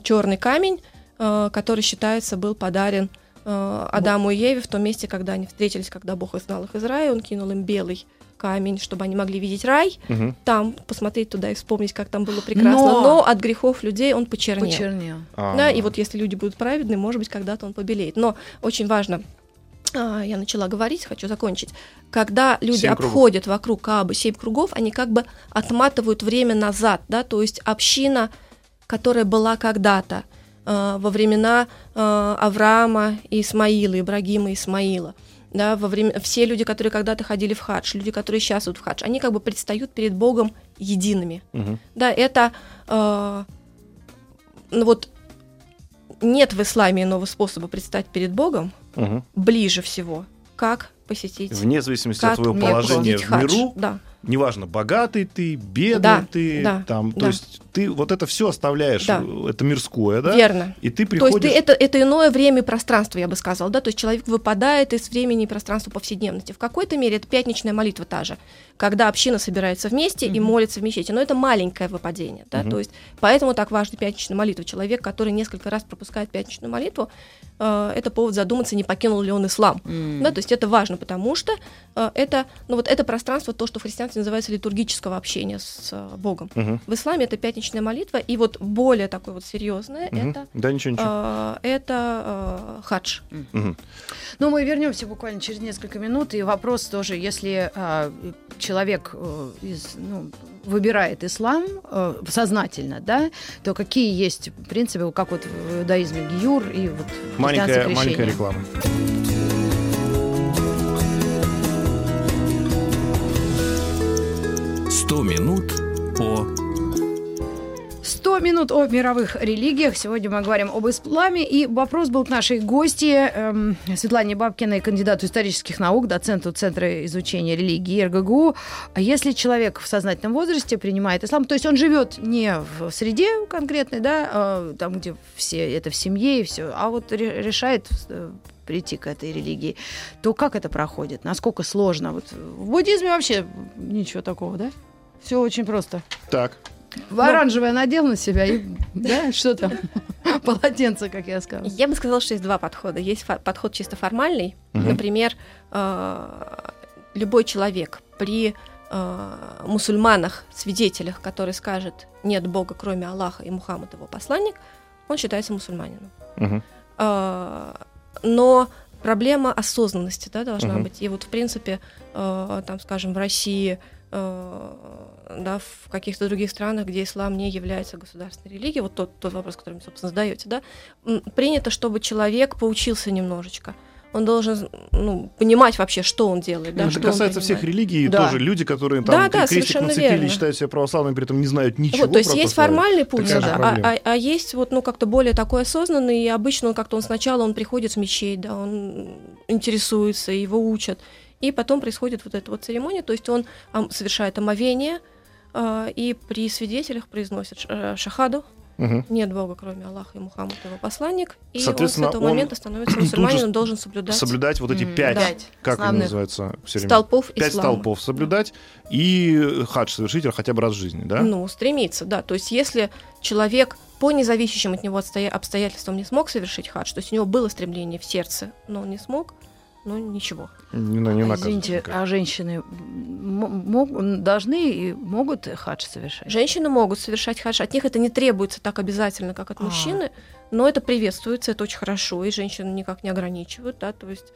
черный 0.04 0.38
камень, 0.38 0.82
э, 1.20 1.50
который 1.54 1.82
считается 1.82 2.38
был 2.38 2.56
подарен 2.56 3.10
э, 3.46 3.88
Адаму 3.92 4.30
и 4.32 4.36
Еве 4.36 4.62
в 4.62 4.68
том 4.68 4.82
месте, 4.84 5.08
когда 5.08 5.34
они 5.34 5.48
встретились, 5.48 5.90
когда 5.90 6.16
Бог 6.16 6.36
изгнал 6.36 6.66
их 6.66 6.76
из 6.76 6.84
рая, 6.84 7.12
он 7.12 7.22
кинул 7.22 7.50
им 7.52 7.64
белый 7.64 8.06
камень, 8.40 8.80
чтобы 8.80 9.04
они 9.04 9.16
могли 9.16 9.40
видеть 9.40 9.66
рай, 9.66 10.00
Мгм. 10.08 10.36
там 10.46 10.74
посмотреть 10.88 11.30
туда 11.30 11.52
и 11.52 11.54
вспомнить, 11.54 11.94
как 11.94 12.10
там 12.10 12.24
было 12.24 12.42
прекрасно. 12.42 12.72
Но- 12.72 13.02
Но, 13.02 13.24
от 13.26 13.40
грехов 13.40 13.84
людей 13.84 14.14
он 14.14 14.26
почернел. 14.26 14.66
Почернел. 14.72 15.18
А, 15.36 15.56
Да, 15.58 15.70
и 15.70 15.82
вот 15.82 15.98
если 15.98 16.18
люди 16.18 16.36
будут 16.36 16.56
праведны, 16.56 16.98
может 16.98 17.20
быть, 17.20 17.30
когда-то 17.30 17.66
он 17.66 17.74
побелеет. 17.74 18.16
Но 18.16 18.36
очень 18.62 18.88
важно, 18.88 19.22
а, 19.94 20.22
я 20.24 20.38
начала 20.38 20.68
говорить, 20.68 21.06
хочу 21.06 21.28
закончить. 21.28 21.70
Когда 22.12 22.58
люди 22.62 22.78
Семь 22.82 22.96
кругов. 22.96 23.12
обходят 23.12 23.48
вокруг 23.48 23.82
Каабы 23.82 24.14
семь 24.16 24.34
кругов, 24.34 24.72
они 24.74 24.92
как 24.92 25.10
бы 25.12 25.26
отматывают 25.52 26.24
время 26.24 26.56
назад, 26.56 27.02
да, 27.08 27.24
то 27.24 27.42
есть 27.42 27.60
община, 27.66 28.30
которая 28.88 29.26
была 29.26 29.58
когда-то 29.58 30.24
э, 30.66 30.98
во 31.00 31.10
времена 31.10 31.68
э, 31.96 32.36
Авраама 32.40 33.18
и 33.32 33.42
Исмаила, 33.42 34.00
Ибрагима 34.00 34.52
и 34.52 34.54
Исмаила, 34.54 35.14
да, 35.54 35.76
во 35.76 35.88
время, 35.88 36.20
все 36.20 36.46
люди, 36.46 36.64
которые 36.64 36.92
когда-то 36.92 37.24
ходили 37.24 37.54
в 37.54 37.60
хадж, 37.60 37.96
люди, 37.96 38.12
которые 38.12 38.40
сейчас 38.40 38.66
идут 38.66 38.78
в 38.78 38.82
хадж, 38.82 39.04
они 39.04 39.20
как 39.20 39.32
бы 39.34 39.40
предстают 39.40 39.92
перед 39.92 40.14
Богом 40.14 40.54
едиными. 40.78 41.42
Мгм. 41.54 41.80
Да, 41.96 42.12
это 42.12 42.52
э, 42.88 43.44
ну 44.72 44.86
вот 44.86 45.10
нет 46.22 46.54
в 46.54 46.62
исламе 46.62 47.04
иного 47.04 47.26
способа 47.26 47.68
предстать 47.68 48.08
перед 48.08 48.32
Богом 48.32 48.72
Мгм. 48.96 49.24
ближе 49.36 49.82
всего, 49.82 50.26
как 50.56 50.92
посетить. 51.08 51.52
Вне 51.54 51.82
зависимости 51.82 52.22
как 52.22 52.32
от 52.34 52.36
твоего 52.38 52.54
положения 52.54 53.18
в 53.18 53.26
хадж. 53.26 53.42
миру, 53.42 53.74
Да. 53.76 54.00
Неважно, 54.24 54.66
богатый 54.68 55.26
ты, 55.26 55.56
бедный 55.56 56.02
Да, 56.02 56.26
ты, 56.32 56.62
да, 56.64 56.84
там, 56.88 57.12
то 57.12 57.22
да. 57.22 57.28
есть 57.28 57.62
ты 57.72 57.90
вот 57.90 58.12
это 58.12 58.26
все 58.26 58.50
оставляешь, 58.50 59.06
Да. 59.06 59.24
э, 59.26 59.50
это 59.52 59.64
мирское, 59.64 60.22
да? 60.22 60.36
Верно. 60.36 60.76
И 60.82 60.90
ты 60.90 61.06
То 61.06 61.12
приходишь... 61.12 61.52
есть 61.52 61.66
ты, 61.66 61.72
это, 61.72 61.72
это 61.74 62.02
иное 62.02 62.30
время 62.32 62.60
и 62.60 62.66
пространство, 62.66 63.20
я 63.20 63.28
бы 63.28 63.36
сказала, 63.36 63.70
да, 63.72 63.80
то 63.80 63.90
есть 63.90 63.98
человек 63.98 64.28
выпадает 64.28 64.92
из 64.94 65.10
времени 65.10 65.44
и 65.44 65.48
пространства 65.48 65.92
повседневности. 65.92 66.52
В 66.52 66.58
какой-то 66.58 66.98
мере 66.98 67.18
это 67.18 67.28
пятничная 67.28 67.72
молитва 67.74 68.06
та 68.06 68.24
же, 68.24 68.38
когда 68.78 69.08
община 69.08 69.40
собирается 69.40 69.88
вместе 69.90 70.26
и 70.26 70.40
Мгм. 70.40 70.44
молится 70.44 70.80
в 70.80 70.84
мечети, 70.84 71.12
но 71.12 71.22
это 71.22 71.36
маленькое 71.36 71.90
выпадение, 71.90 72.46
да, 72.52 72.60
Мгм. 72.62 72.72
то 72.72 72.80
есть 72.80 72.92
поэтому 73.20 73.54
так 73.54 73.72
важна 73.72 73.98
пятничная 73.98 74.36
молитва. 74.38 74.64
Человек, 74.66 75.02
который 75.02 75.32
несколько 75.32 75.70
раз 75.70 75.84
пропускает 75.84 76.30
пятничную 76.30 76.72
молитву, 76.72 77.10
э, 77.60 77.94
это 77.96 78.10
повод 78.10 78.34
задуматься, 78.34 78.76
не 78.76 78.84
покинул 78.84 79.22
ли 79.22 79.32
он 79.32 79.46
ислам. 79.46 79.82
М. 79.86 80.24
Да, 80.24 80.32
то 80.32 80.40
есть 80.40 80.52
это 80.52 80.68
важно, 80.68 80.98
потому 80.98 81.36
что 81.36 81.54
э, 81.96 82.10
это, 82.16 82.46
ну 82.68 82.76
вот 82.78 82.88
это 82.88 83.04
пространство, 83.04 83.54
то, 83.54 83.68
что 83.68 83.80
в 83.80 83.84
христианстве 83.84 84.09
называется 84.16 84.52
литургического 84.52 85.18
общения 85.18 85.60
с 85.60 85.90
э, 85.92 86.10
Богом. 86.18 86.50
Мгм. 86.56 86.80
В 86.88 86.94
исламе 86.94 87.26
это 87.26 87.38
пятничная 87.38 87.82
молитва, 87.82 88.18
и 88.18 88.38
вот 88.38 88.58
более 88.60 89.08
такое 89.08 89.36
вот 89.36 89.46
серьезное 89.46 90.10
Мгм. 90.12 90.30
это 90.32 90.48
Да, 90.54 90.72
ничего, 90.72 90.94
ничего. 90.94 91.06
э, 91.08 91.56
это 91.64 92.24
э, 92.80 92.82
хадж. 92.84 93.20
Мгм. 93.54 93.78
Ну, 94.40 94.50
мы 94.50 94.64
вернемся 94.64 95.06
буквально 95.08 95.42
через 95.42 95.60
несколько 95.60 96.00
минут. 96.00 96.34
И 96.34 96.42
вопрос 96.44 96.86
тоже, 96.86 97.16
если 97.16 97.72
а, 97.76 98.12
человек 98.58 99.12
э, 99.14 99.50
из, 99.62 99.96
ну, 99.96 100.32
выбирает 100.66 101.24
ислам 101.24 101.66
э, 101.92 102.16
сознательно, 102.28 103.00
да, 103.00 103.30
то 103.64 103.74
какие 103.74 104.14
есть 104.14 104.52
принципы, 104.70 105.12
как 105.12 105.32
вот 105.32 105.46
в 105.46 105.80
иудаизме 105.80 106.28
гиюр 106.28 106.70
и 106.70 106.88
вот 106.90 107.08
Маленькая, 107.38 107.88
маленькая 107.90 108.26
реклама. 108.26 108.60
100 115.10 115.24
минут 115.24 115.74
по 116.16 116.46
100 118.04 118.40
минут 118.42 118.72
о 118.72 118.86
мировых 118.88 119.42
религиях. 119.42 119.98
Сегодня 119.98 120.30
мы 120.30 120.44
говорим 120.44 120.70
об 120.70 120.88
исламе. 120.88 121.44
И 121.44 121.66
вопрос 121.66 122.10
был 122.10 122.26
к 122.26 122.30
нашей 122.30 122.60
гости 122.60 123.16
эм, 123.16 123.76
Светлане 123.96 124.36
Бабкиной, 124.36 124.82
кандидату 124.82 125.26
исторических 125.26 125.80
наук, 125.80 126.06
доценту 126.06 126.52
Центра 126.52 127.04
изучения 127.08 127.56
религии 127.56 128.04
РГГУ. 128.04 128.56
А 128.94 129.02
если 129.02 129.32
человек 129.32 129.80
в 129.80 129.88
сознательном 129.88 130.34
возрасте 130.34 130.78
принимает 130.78 131.24
ислам, 131.24 131.46
то 131.46 131.56
есть 131.56 131.66
он 131.66 131.76
живет 131.76 132.20
не 132.20 132.54
в 132.78 132.92
среде 132.92 133.48
конкретной, 133.48 134.02
да, 134.02 134.30
а 134.32 134.74
там, 134.78 134.94
где 134.94 135.16
все 135.36 135.74
это 135.74 135.90
в 135.90 135.96
семье 135.96 136.42
и 136.42 136.44
все, 136.44 136.72
а 136.76 136.92
вот 136.92 137.12
ре- 137.12 137.42
решает 137.42 137.88
э, 138.10 138.30
прийти 138.68 138.98
к 138.98 139.08
этой 139.08 139.34
религии, 139.34 139.76
то 140.22 140.36
как 140.36 140.56
это 140.56 140.70
проходит? 140.70 141.24
Насколько 141.24 141.64
сложно? 141.64 142.14
Вот 142.14 142.32
в 142.32 142.70
буддизме 142.70 143.10
вообще 143.10 143.44
ничего 143.76 144.22
такого, 144.22 144.56
да? 144.56 144.72
Все 145.24 145.40
очень 145.40 145.66
просто. 145.66 146.02
Так, 146.30 146.58
В 147.10 147.20
оранжевое 147.22 147.72
надел 147.72 148.06
на 148.08 148.16
себя 148.16 148.46
и 148.46 148.64
да, 148.94 149.32
что 149.32 149.56
там? 149.56 149.72
Полотенце, 150.44 151.10
как 151.10 151.28
я 151.28 151.42
сказала. 151.42 151.68
Я 151.68 151.88
бы 151.88 151.96
сказала, 151.96 152.22
что 152.22 152.34
есть 152.34 152.44
два 152.44 152.58
подхода. 152.58 153.00
Есть 153.00 153.26
фо- 153.28 153.40
подход 153.40 153.74
чисто 153.74 153.96
формальный. 153.96 154.56
Например, 154.74 155.34
э, 155.72 156.70
любой 157.16 157.44
человек 157.44 158.02
при 158.18 158.56
э, 158.92 159.36
мусульманах, 159.66 160.46
свидетелях, 160.54 161.22
который 161.22 161.54
скажет 161.54 162.08
«нет 162.24 162.48
Бога, 162.48 162.76
кроме 162.76 163.08
Аллаха, 163.08 163.44
и 163.44 163.50
Мухаммад 163.52 163.94
его 163.94 164.08
посланник», 164.08 164.56
он 165.08 165.18
считается 165.18 165.54
мусульманином. 165.54 166.12
А, 166.98 167.76
но 168.24 168.68
проблема 169.02 169.54
осознанности 169.54 170.30
да, 170.32 170.44
должна 170.44 170.74
Мгм. 170.74 170.84
быть. 170.84 171.02
И 171.02 171.08
вот, 171.08 171.24
в 171.24 171.28
принципе, 171.30 171.80
там, 172.14 172.80
скажем, 172.82 173.14
в 173.14 173.18
России, 173.18 173.80
да, 174.12 175.60
в 175.60 175.90
каких-то 175.90 176.28
других 176.28 176.50
странах, 176.50 176.86
где 176.88 177.04
ислам 177.04 177.38
не 177.38 177.50
является 177.50 177.98
государственной 177.98 178.56
религией, 178.56 178.82
вот 178.82 178.96
тот, 178.96 179.20
тот 179.20 179.34
вопрос, 179.34 179.56
который 179.56 179.76
вы, 179.76 179.82
собственно, 179.82 180.10
задаете, 180.10 180.50
да, 180.50 180.62
принято, 181.36 181.70
чтобы 181.70 182.00
человек 182.00 182.58
поучился 182.58 183.12
немножечко. 183.12 183.76
Он 184.12 184.26
должен 184.26 184.70
ну, 184.92 185.32
понимать 185.38 185.78
вообще, 185.78 186.02
что 186.02 186.30
он 186.30 186.42
делает. 186.42 186.76
Да, 186.76 186.90
что 186.90 187.00
это 187.00 187.10
он 187.10 187.14
касается 187.14 187.42
всех 187.42 187.64
религий, 187.64 188.08
Да. 188.08 188.26
тоже 188.26 188.40
люди, 188.40 188.66
которые 188.66 189.04
Да, 189.04 189.12
там 189.12 189.22
да, 189.30 189.30
крестик 189.30 189.50
совершенно 189.68 189.88
нацепили, 189.90 190.10
верно. 190.14 190.30
считают 190.30 190.56
себя 190.58 190.68
православными, 190.68 191.14
при 191.14 191.26
этом 191.26 191.40
не 191.40 191.46
знают 191.46 191.78
ничего 191.78 192.06
Вот, 192.06 192.14
то 192.14 192.18
есть 192.18 192.34
есть 192.34 192.54
формальный 192.56 193.06
путь, 193.06 193.28
да, 193.30 193.56
а, 193.56 193.78
а- 193.84 194.00
а 194.04 194.16
есть 194.16 194.56
вот, 194.56 194.72
ну, 194.72 194.82
как-то 194.82 195.06
более 195.06 195.34
такой 195.36 195.62
осознанный, 195.62 196.24
и 196.24 196.28
обычно 196.28 196.70
он 196.70 196.74
как-то 196.74 196.96
он 196.96 197.04
сначала 197.04 197.44
он 197.44 197.54
приходит 197.54 197.92
в 197.92 197.98
мечеть, 197.98 198.42
да, 198.42 198.56
он 198.58 199.10
интересуется, 199.48 200.32
его 200.32 200.58
учат, 200.60 201.00
и 201.42 201.52
потом 201.52 201.82
происходит 201.82 202.26
вот 202.26 202.36
эта 202.36 202.52
вот 202.52 202.64
церемония, 202.64 203.02
то 203.02 203.14
есть 203.14 203.30
он 203.30 203.46
совершает 203.92 204.38
омовение, 204.38 205.00
а, 205.54 205.88
и 205.88 206.14
при 206.14 206.48
свидетелях 206.50 207.08
произносит 207.08 207.66
э, 207.68 207.96
шахаду, 207.96 208.44
Мгм. 208.78 209.06
нет 209.10 209.34
Бога, 209.34 209.56
кроме 209.56 209.86
Аллаха 209.86 210.12
и 210.18 210.20
Мухаммад 210.20 210.56
его 210.64 210.78
посланник, 210.78 211.38
и 211.52 211.58
он 211.58 211.62
с 211.62 211.66
Соответственно, 211.66 212.06
этого 212.06 212.24
он 212.24 212.30
момента 212.30 212.56
становится 212.56 212.98
мусульманином, 212.98 213.52
должен 213.52 213.76
соблюдать 213.78 214.16
Соблюдать 214.16 214.62
вот 214.62 214.72
эти 214.72 214.86
пять, 214.86 215.16
да. 215.16 215.28
как 215.62 215.82
они 215.82 216.00
называются 216.00 216.56
все 216.64 216.80
время? 216.80 216.90
столпов 216.90 217.34
Пять 217.34 217.52
ислама. 217.52 217.70
столпов 217.74 218.02
соблюдать 218.02 218.54
и 218.90 219.66
хадж 219.70 219.92
совершить 219.96 220.26
хотя 220.34 220.54
бы 220.54 220.62
раз 220.62 220.74
в 220.74 220.78
жизни, 220.78 221.04
да? 221.04 221.22
Ну, 221.22 221.46
стремиться, 221.50 222.06
да. 222.06 222.22
То 222.22 222.36
есть, 222.36 222.52
если 222.52 222.90
человек 223.20 223.76
по 224.00 224.12
независящим 224.12 224.74
от 224.74 224.82
него 224.84 224.98
обстоятельствам 224.98 225.98
не 225.98 226.06
смог 226.06 226.30
совершить 226.30 226.70
хадж, 226.70 226.94
то 226.94 227.00
есть 227.00 227.12
у 227.12 227.16
него 227.16 227.26
было 227.26 227.50
стремление 227.50 228.00
в 228.00 228.06
сердце, 228.06 228.54
но 228.70 228.82
он 228.82 228.90
не 228.92 228.98
смог, 228.98 229.34
ну 229.98 230.12
ничего. 230.14 230.50
Не, 230.74 231.00
на- 231.00 231.14
не 231.14 231.24
А, 231.24 231.36
Извините, 231.36 231.78
никак. 231.78 231.96
а 231.96 232.06
женщины 232.06 232.62
мог- 232.64 234.24
должны 234.24 234.70
и 234.72 234.94
могут 234.94 235.48
хадж 235.48 235.86
совершать? 235.86 236.30
Женщины 236.32 236.70
могут 236.70 237.00
совершать 237.00 237.40
хадж, 237.40 237.62
от 237.62 237.74
них 237.74 237.86
это 237.86 238.00
не 238.00 238.10
требуется 238.10 238.62
так 238.62 238.80
обязательно, 238.80 239.34
как 239.34 239.52
от 239.52 239.60
А. 239.60 239.64
мужчины, 239.64 240.12
но 240.52 240.68
это 240.68 240.82
приветствуется, 240.82 241.52
это 241.52 241.64
очень 241.64 241.78
хорошо, 241.80 242.24
и 242.24 242.32
женщины 242.32 242.70
никак 242.72 243.04
не 243.04 243.10
ограничивают, 243.10 243.78
да, 243.80 243.92
то 243.94 244.10
есть 244.10 244.34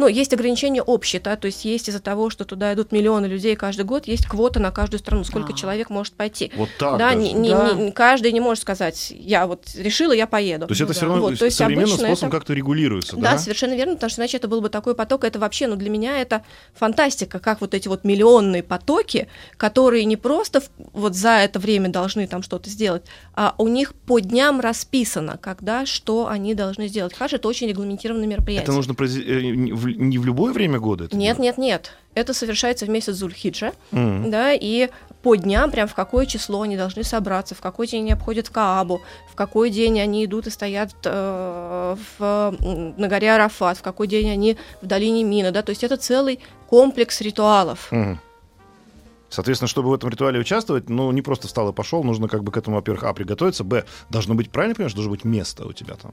ну, 0.00 0.08
есть 0.08 0.32
ограничения 0.32 0.82
общие, 0.82 1.20
да, 1.20 1.36
то 1.36 1.46
есть 1.46 1.64
есть 1.64 1.88
из-за 1.88 2.00
того, 2.00 2.30
что 2.30 2.44
туда 2.44 2.72
идут 2.74 2.90
миллионы 2.90 3.26
людей 3.26 3.54
каждый 3.54 3.84
год, 3.84 4.06
есть 4.08 4.26
квота 4.26 4.58
на 4.58 4.70
каждую 4.70 4.98
страну, 4.98 5.24
сколько 5.24 5.52
А. 5.52 5.56
человек 5.56 5.90
может 5.90 6.14
пойти. 6.14 6.50
Вот 6.56 6.68
так 6.78 6.98
да, 6.98 7.10
даже. 7.10 7.18
не, 7.18 7.32
не- 7.32 7.50
Да. 7.50 7.72
не- 7.72 7.92
каждый 7.92 8.32
не 8.32 8.40
может 8.40 8.62
сказать, 8.62 9.12
я 9.16 9.46
вот 9.46 9.66
решила, 9.76 10.12
я 10.12 10.26
поеду. 10.26 10.66
То 10.66 10.72
есть 10.72 10.80
это 10.80 10.88
Ну 10.88 10.92
все 10.94 11.00
да. 11.02 11.06
равно 11.06 11.22
Вот, 11.22 11.38
то 11.38 11.44
есть 11.44 11.56
современным 11.56 11.98
способом 11.98 12.28
это- 12.28 12.36
как-то 12.38 12.54
регулируется, 12.54 13.16
Да, 13.16 13.32
да? 13.32 13.38
совершенно 13.38 13.74
верно, 13.74 13.94
потому 13.94 14.10
что 14.10 14.20
иначе 14.22 14.38
это 14.38 14.48
был 14.48 14.60
бы 14.60 14.68
такой 14.70 14.94
поток. 14.94 15.24
Это 15.24 15.38
вообще, 15.38 15.66
ну, 15.66 15.76
для 15.76 15.90
меня 15.90 16.18
это 16.20 16.42
фантастика, 16.74 17.38
как 17.38 17.60
вот 17.60 17.74
эти 17.74 17.88
вот 17.88 18.04
миллионные 18.04 18.62
потоки, 18.62 19.28
которые 19.56 20.04
не 20.04 20.16
просто 20.16 20.60
в- 20.60 20.70
вот 20.92 21.14
за 21.14 21.38
это 21.40 21.58
время 21.58 21.88
должны 21.90 22.26
там 22.26 22.42
что-то 22.42 22.70
сделать, 22.70 23.02
а 23.34 23.54
у 23.58 23.68
них 23.68 23.94
по 23.94 24.18
дням 24.18 24.60
расписано, 24.60 25.38
когда 25.40 25.84
что 25.86 26.28
они 26.28 26.54
должны 26.54 26.88
сделать. 26.88 27.14
Хадж 27.14 27.34
это 27.34 27.48
очень 27.48 27.68
регламентированное 27.68 28.26
мероприятие. 28.26 28.64
Это 28.64 28.72
нужно 28.72 28.94
произ- 28.94 29.20
э, 29.22 29.40
не 29.42 29.72
в 29.90 30.00
не 30.00 30.18
в 30.18 30.24
любое 30.24 30.52
время 30.52 30.78
года? 30.78 31.04
это 31.04 31.16
Нет, 31.16 31.38
нет, 31.38 31.58
нет. 31.58 31.92
Это 32.14 32.34
совершается 32.34 32.86
в 32.86 32.88
месяц 32.88 33.14
Зульхиджа, 33.14 33.72
Мгм. 33.92 34.30
да, 34.30 34.52
и 34.52 34.88
по 35.22 35.36
дням, 35.36 35.70
прям 35.70 35.86
в 35.86 35.94
какое 35.94 36.26
число 36.26 36.62
они 36.62 36.76
должны 36.76 37.04
собраться, 37.04 37.54
в 37.54 37.60
какой 37.60 37.86
день 37.86 38.02
они 38.02 38.12
обходят 38.12 38.48
Каабу, 38.48 39.00
в 39.30 39.36
какой 39.36 39.70
день 39.70 40.00
они 40.00 40.24
идут 40.24 40.46
и 40.46 40.50
стоят 40.50 40.90
э, 41.04 41.96
в, 42.18 42.56
на 42.96 43.08
горе 43.08 43.32
Арафат, 43.32 43.78
в 43.78 43.82
какой 43.82 44.06
день 44.06 44.30
они 44.30 44.56
в 44.82 44.86
долине 44.86 45.22
Мина, 45.22 45.52
да, 45.52 45.62
то 45.62 45.70
есть 45.70 45.84
это 45.84 45.96
целый 45.96 46.40
комплекс 46.68 47.20
ритуалов. 47.20 47.88
Мгм. 47.92 48.18
Соответственно, 49.28 49.68
чтобы 49.68 49.90
в 49.90 49.94
этом 49.94 50.10
ритуале 50.10 50.40
участвовать, 50.40 50.88
ну, 50.88 51.12
не 51.12 51.22
просто 51.22 51.46
встал 51.46 51.68
и 51.68 51.72
пошел, 51.72 52.02
нужно 52.02 52.26
как 52.26 52.42
бы 52.42 52.50
к 52.50 52.56
этому, 52.56 52.76
во-первых, 52.76 53.04
а, 53.04 53.12
приготовиться, 53.12 53.62
б, 53.62 53.84
должно 54.08 54.34
быть, 54.34 54.50
правильно 54.50 54.74
понимаешь, 54.74 54.94
должно 54.94 55.12
быть 55.12 55.24
место 55.24 55.66
у 55.66 55.72
тебя 55.72 55.94
там. 55.94 56.12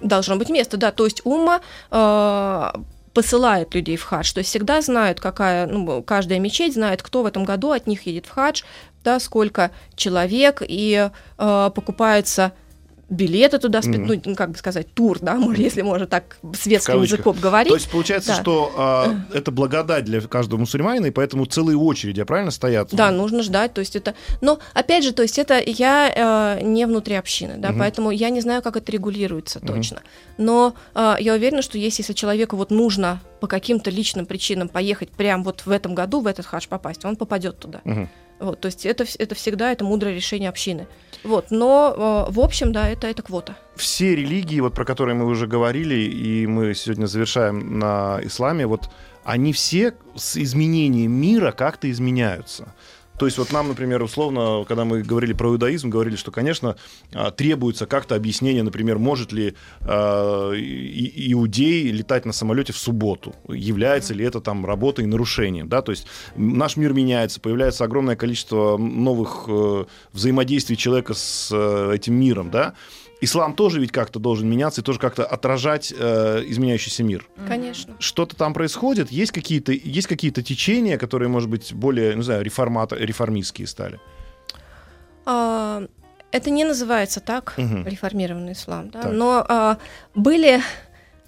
Должно 0.00 0.36
быть 0.36 0.50
место, 0.50 0.76
да, 0.76 0.92
то 0.92 1.04
есть 1.06 1.22
Умма 1.24 1.60
э, 1.90 2.70
посылает 3.14 3.74
людей 3.74 3.96
в 3.96 4.02
хадж, 4.02 4.34
то 4.34 4.38
есть 4.38 4.50
всегда 4.50 4.82
знают, 4.82 5.20
какая, 5.20 5.66
ну, 5.66 6.02
каждая 6.02 6.40
мечеть 6.40 6.74
знает, 6.74 7.02
кто 7.02 7.22
в 7.22 7.26
этом 7.26 7.44
году 7.44 7.70
от 7.70 7.86
них 7.86 8.06
едет 8.06 8.26
в 8.26 8.30
хадж, 8.30 8.62
да, 9.04 9.20
сколько 9.20 9.70
человек, 9.94 10.62
и 10.66 11.10
э, 11.38 11.70
покупается 11.74 12.52
билеты 13.08 13.58
туда, 13.58 13.80
Мгм. 13.84 14.20
ну, 14.24 14.34
как 14.34 14.52
бы 14.52 14.58
сказать, 14.58 14.92
тур, 14.94 15.18
да, 15.20 15.38
если 15.56 15.82
можно 15.82 16.06
так 16.06 16.36
светским 16.54 17.02
языком 17.02 17.36
говорить. 17.40 17.68
То 17.70 17.76
есть 17.76 17.90
получается, 17.90 18.30
Да. 18.30 18.40
что 18.42 18.72
а, 18.76 19.14
это 19.32 19.50
благодать 19.50 20.04
для 20.04 20.20
каждого 20.20 20.60
мусульманина, 20.60 21.06
и 21.06 21.10
поэтому 21.10 21.44
целые 21.46 21.76
очереди, 21.76 22.20
а 22.20 22.24
правильно, 22.24 22.50
стоят? 22.50 22.88
Да, 22.92 23.10
нужно 23.10 23.42
ждать, 23.42 23.74
то 23.74 23.80
есть 23.80 23.96
это... 23.96 24.14
Но, 24.40 24.58
опять 24.72 25.04
же, 25.04 25.12
то 25.12 25.22
есть 25.22 25.38
это 25.38 25.62
я 25.64 26.56
э, 26.58 26.62
не 26.62 26.86
внутри 26.86 27.14
общины, 27.14 27.54
да, 27.58 27.70
Мгм. 27.70 27.78
поэтому 27.80 28.10
я 28.10 28.30
не 28.30 28.40
знаю, 28.40 28.62
как 28.62 28.76
это 28.76 28.90
регулируется 28.92 29.60
точно. 29.60 30.02
Но 30.38 30.74
э, 30.94 31.16
я 31.20 31.34
уверена, 31.34 31.62
что 31.62 31.78
есть, 31.78 31.98
если 31.98 32.12
человеку 32.12 32.56
вот 32.56 32.70
нужно 32.70 33.20
по 33.40 33.46
каким-то 33.46 33.90
личным 33.90 34.26
причинам 34.26 34.68
поехать 34.68 35.10
прям 35.10 35.44
вот 35.44 35.66
в 35.66 35.70
этом 35.70 35.94
году 35.94 36.20
в 36.20 36.26
этот 36.26 36.46
хадж 36.46 36.66
попасть, 36.68 37.04
он 37.04 37.16
попадет 37.16 37.58
туда. 37.58 37.80
Мгм. 37.84 38.08
Вот, 38.44 38.60
то 38.60 38.66
есть 38.66 38.84
это, 38.84 39.06
это 39.18 39.34
всегда 39.34 39.72
это 39.72 39.84
мудрое 39.84 40.14
решение 40.14 40.50
общины. 40.50 40.86
Вот, 41.22 41.46
но 41.50 42.26
э, 42.28 42.32
в 42.32 42.40
общем, 42.40 42.72
да, 42.72 42.90
это, 42.90 43.06
это 43.06 43.22
квота. 43.22 43.56
Все 43.74 44.14
религии, 44.14 44.60
вот 44.60 44.74
про 44.74 44.84
которые 44.84 45.14
мы 45.14 45.24
уже 45.24 45.46
говорили, 45.46 45.94
и 45.94 46.46
мы 46.46 46.74
сегодня 46.74 47.06
завершаем 47.06 47.78
на 47.78 48.20
исламе, 48.22 48.66
вот 48.66 48.90
они 49.24 49.54
все 49.54 49.94
с 50.14 50.36
изменением 50.36 51.12
мира 51.12 51.52
как-то 51.52 51.90
изменяются. 51.90 52.74
То 53.18 53.26
есть 53.26 53.38
вот 53.38 53.52
нам, 53.52 53.68
например, 53.68 54.02
условно, 54.02 54.64
когда 54.66 54.84
мы 54.84 55.02
говорили 55.02 55.32
про 55.32 55.50
иудаизм, 55.50 55.90
говорили, 55.90 56.16
что, 56.16 56.30
конечно, 56.30 56.76
а, 57.12 57.30
требуется 57.30 57.86
как-то 57.86 58.14
объяснение, 58.14 58.62
например, 58.62 58.98
может 58.98 59.32
ли 59.32 59.54
и- 59.84 61.32
иудей 61.32 61.90
летать 61.90 62.24
на 62.24 62.32
самолете 62.32 62.72
в 62.72 62.78
субботу, 62.78 63.34
является 63.48 64.14
ли 64.14 64.24
это 64.24 64.40
там 64.40 64.66
работой 64.66 65.04
и 65.04 65.08
нарушением, 65.08 65.68
да, 65.68 65.82
то 65.82 65.92
есть 65.92 66.06
наш 66.36 66.76
мир 66.76 66.92
меняется, 66.92 67.40
появляется 67.40 67.84
огромное 67.84 68.16
количество 68.16 68.76
новых 68.76 69.44
э, 69.48 69.84
взаимодействий 70.12 70.76
человека 70.76 71.14
с 71.14 71.50
э, 71.52 71.92
этим 71.94 72.14
миром, 72.14 72.50
да, 72.50 72.74
Ислам 73.20 73.54
тоже 73.54 73.80
ведь 73.80 73.92
как-то 73.92 74.18
должен 74.18 74.48
меняться 74.48 74.80
и 74.80 74.84
тоже 74.84 74.98
как-то 74.98 75.24
отражать 75.24 75.92
э, 75.96 76.42
изменяющийся 76.46 77.02
мир 77.02 77.26
Конечно. 77.48 77.94
что-то 77.98 78.36
там 78.36 78.52
происходит, 78.52 79.10
есть 79.10 79.32
какие-то, 79.32 79.72
есть 79.72 80.06
какие-то 80.08 80.42
течения, 80.42 80.98
которые, 80.98 81.28
может 81.28 81.48
быть, 81.48 81.72
более, 81.72 82.14
не 82.16 82.22
знаю, 82.22 82.42
реформата, 82.44 82.96
реформистские 82.96 83.66
стали. 83.66 83.98
А, 85.26 85.84
это 86.32 86.50
не 86.50 86.64
называется 86.64 87.20
так, 87.20 87.54
Мгм. 87.56 87.86
реформированный 87.86 88.52
ислам, 88.52 88.90
да, 88.90 89.02
Так. 89.02 89.12
но 89.12 89.44
а, 89.48 89.78
были, 90.14 90.60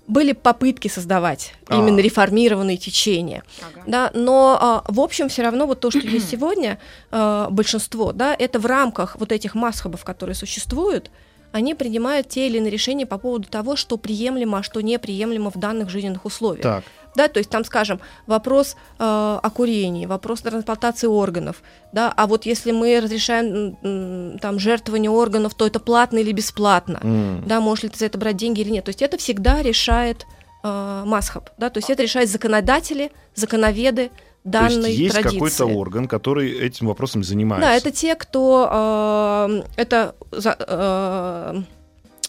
были 0.06 0.32
попытки 0.32 0.88
создавать 0.88 1.54
А. 1.68 1.76
именно 1.78 2.00
реформированные 2.00 2.76
течения. 2.76 3.42
Да, 3.86 4.10
но 4.12 4.58
а, 4.60 4.84
в 4.92 5.00
общем 5.00 5.28
все 5.28 5.42
равно 5.42 5.66
вот 5.66 5.80
то, 5.80 5.90
что 5.90 6.00
есть 6.00 6.28
сегодня, 6.30 6.78
а, 7.10 7.48
большинство, 7.50 8.12
да, 8.12 8.34
это 8.38 8.58
в 8.58 8.66
рамках 8.66 9.16
вот 9.18 9.32
этих 9.32 9.54
масхабов, 9.54 10.04
которые 10.04 10.34
существуют, 10.34 11.10
они 11.52 11.74
принимают 11.74 12.28
те 12.28 12.46
или 12.46 12.58
иные 12.58 12.70
решения 12.70 13.06
по 13.06 13.18
поводу 13.18 13.48
того, 13.48 13.76
что 13.76 13.96
приемлемо, 13.96 14.58
а 14.58 14.62
что 14.62 14.80
неприемлемо 14.80 15.50
в 15.50 15.58
данных 15.58 15.90
жизненных 15.90 16.24
условиях. 16.24 16.62
Так. 16.62 16.84
Да, 17.16 17.28
то 17.28 17.38
есть 17.38 17.48
там, 17.48 17.64
скажем, 17.64 17.98
вопрос 18.26 18.76
э, 18.98 19.04
о 19.42 19.50
курении, 19.50 20.04
вопрос 20.04 20.42
трансплантации 20.42 21.06
органов, 21.06 21.62
да, 21.90 22.12
а 22.14 22.26
вот 22.26 22.44
если 22.44 22.72
мы 22.72 23.00
разрешаем 23.00 23.78
м, 23.82 24.38
там 24.38 24.58
жертвование 24.58 25.10
органов, 25.10 25.54
то 25.54 25.66
это 25.66 25.80
платно 25.80 26.18
или 26.18 26.32
бесплатно, 26.32 27.00
М. 27.02 27.42
да, 27.46 27.60
можешь 27.60 27.84
ли 27.84 27.88
ты 27.88 27.98
за 28.00 28.06
это 28.06 28.18
брать 28.18 28.36
деньги 28.36 28.60
или 28.60 28.68
нет, 28.68 28.84
то 28.84 28.90
есть 28.90 29.00
это 29.00 29.16
всегда 29.16 29.62
решает 29.62 30.26
э, 30.62 31.02
масхаб, 31.06 31.48
да, 31.56 31.70
то 31.70 31.78
есть 31.78 31.88
это 31.88 32.02
решают 32.02 32.28
законодатели, 32.28 33.10
законоведы 33.34 34.10
То 34.46 34.52
данной 34.52 34.90
есть 34.90 34.98
есть 35.00 35.14
традиции. 35.14 35.34
какой-то 35.36 35.66
орган, 35.66 36.06
который 36.06 36.52
этим 36.52 36.86
вопросом 36.86 37.24
занимается. 37.24 37.68
Да, 37.68 37.74
это 37.76 37.90
те, 37.90 38.14
кто 38.14 38.68
э, 38.70 39.62
это 39.76 40.14
за- 40.30 40.56
э, 40.56 41.62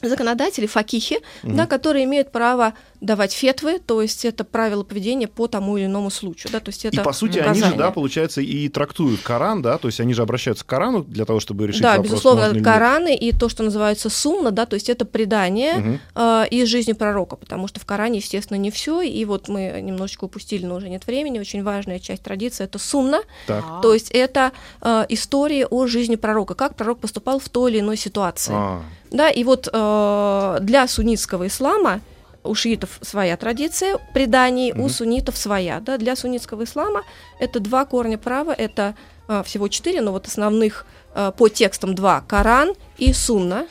законодатели, 0.01 0.65
факихи, 0.65 1.19
Мгм. 1.43 1.55
да, 1.57 1.65
которые 1.65 2.05
имеют 2.05 2.31
право 2.31 2.73
давать 3.01 3.31
фетвы, 3.33 3.79
то 3.79 4.01
есть 4.01 4.25
это 4.25 4.43
правила 4.43 4.83
поведения 4.83 5.27
по 5.27 5.47
тому 5.47 5.77
или 5.77 5.85
иному 5.85 6.09
случаю, 6.09 6.51
да, 6.51 6.59
то 6.59 6.69
есть 6.69 6.83
это 6.85 7.01
И 7.01 7.03
по 7.03 7.13
сути 7.13 7.37
они 7.39 7.61
же, 7.61 7.75
да, 7.75 7.91
получается, 7.91 8.41
и 8.41 8.69
трактуют 8.69 9.21
Коран, 9.21 9.61
да, 9.61 9.77
то 9.77 9.87
есть 9.87 9.99
они 9.99 10.13
же 10.13 10.23
обращаются 10.23 10.65
к 10.65 10.67
Корану 10.67 11.03
для 11.03 11.25
того, 11.25 11.39
чтобы 11.39 11.67
решить 11.67 11.83
да, 11.83 11.91
вопрос. 11.97 12.07
безусловно, 12.11 12.41
можно 12.41 12.53
или 12.53 12.59
нет. 12.59 12.65
Кораны 12.73 13.15
и 13.15 13.31
то, 13.33 13.49
что 13.49 13.63
называется 13.63 14.09
сунна, 14.09 14.51
да, 14.51 14.65
то 14.65 14.73
есть 14.73 14.89
это 14.89 15.05
предание 15.05 15.75
Мгм. 15.75 15.99
э, 16.15 16.45
из 16.49 16.67
жизни 16.69 16.93
пророка, 16.93 17.35
потому 17.35 17.67
что 17.67 17.79
в 17.79 17.85
Коране, 17.85 18.17
естественно, 18.17 18.57
не 18.57 18.71
все, 18.71 19.01
и 19.01 19.25
вот 19.25 19.47
мы 19.47 19.79
немножечко 19.81 20.25
упустили, 20.25 20.65
но 20.65 20.75
уже 20.75 20.89
нет 20.89 21.05
времени, 21.05 21.39
очень 21.39 21.63
важная 21.63 21.99
часть 21.99 22.23
традиции 22.23 22.63
это 22.63 22.79
сунна, 22.79 23.21
Так. 23.45 23.63
то 23.81 23.93
есть 23.93 24.09
это 24.11 24.51
э, 24.81 25.05
история 25.09 25.67
о 25.67 25.85
жизни 25.87 26.15
пророка, 26.15 26.55
как 26.55 26.75
пророк 26.75 26.99
поступал 26.99 27.39
в 27.39 27.47
той 27.49 27.71
или 27.71 27.79
иной 27.79 27.97
ситуации. 27.97 28.53
А, 28.55 28.81
Да, 29.11 29.29
и 29.29 29.43
вот 29.43 29.67
э, 29.71 30.57
для 30.61 30.87
суннитского 30.87 31.47
ислама 31.47 32.01
у 32.43 32.55
шиитов 32.55 32.99
своя 33.01 33.35
традиция 33.37 33.97
преданий, 34.13 34.71
у 34.71 34.83
Мгм. 34.83 34.89
суннитов 34.89 35.37
своя. 35.37 35.79
Да, 35.79 35.97
для 35.97 36.15
суннитского 36.15 36.63
ислама 36.63 37.03
это 37.39 37.59
два 37.59 37.85
корня 37.85 38.17
права, 38.17 38.51
это 38.51 38.95
э, 39.27 39.43
всего 39.45 39.67
четыре, 39.67 40.01
но 40.01 40.11
вот 40.11 40.27
основных 40.27 40.85
э, 41.15 41.31
по 41.37 41.49
текстам 41.49 41.95
два– 41.95 42.21
Коран 42.27 42.73
и 42.97 43.13
Сунна. 43.13 43.67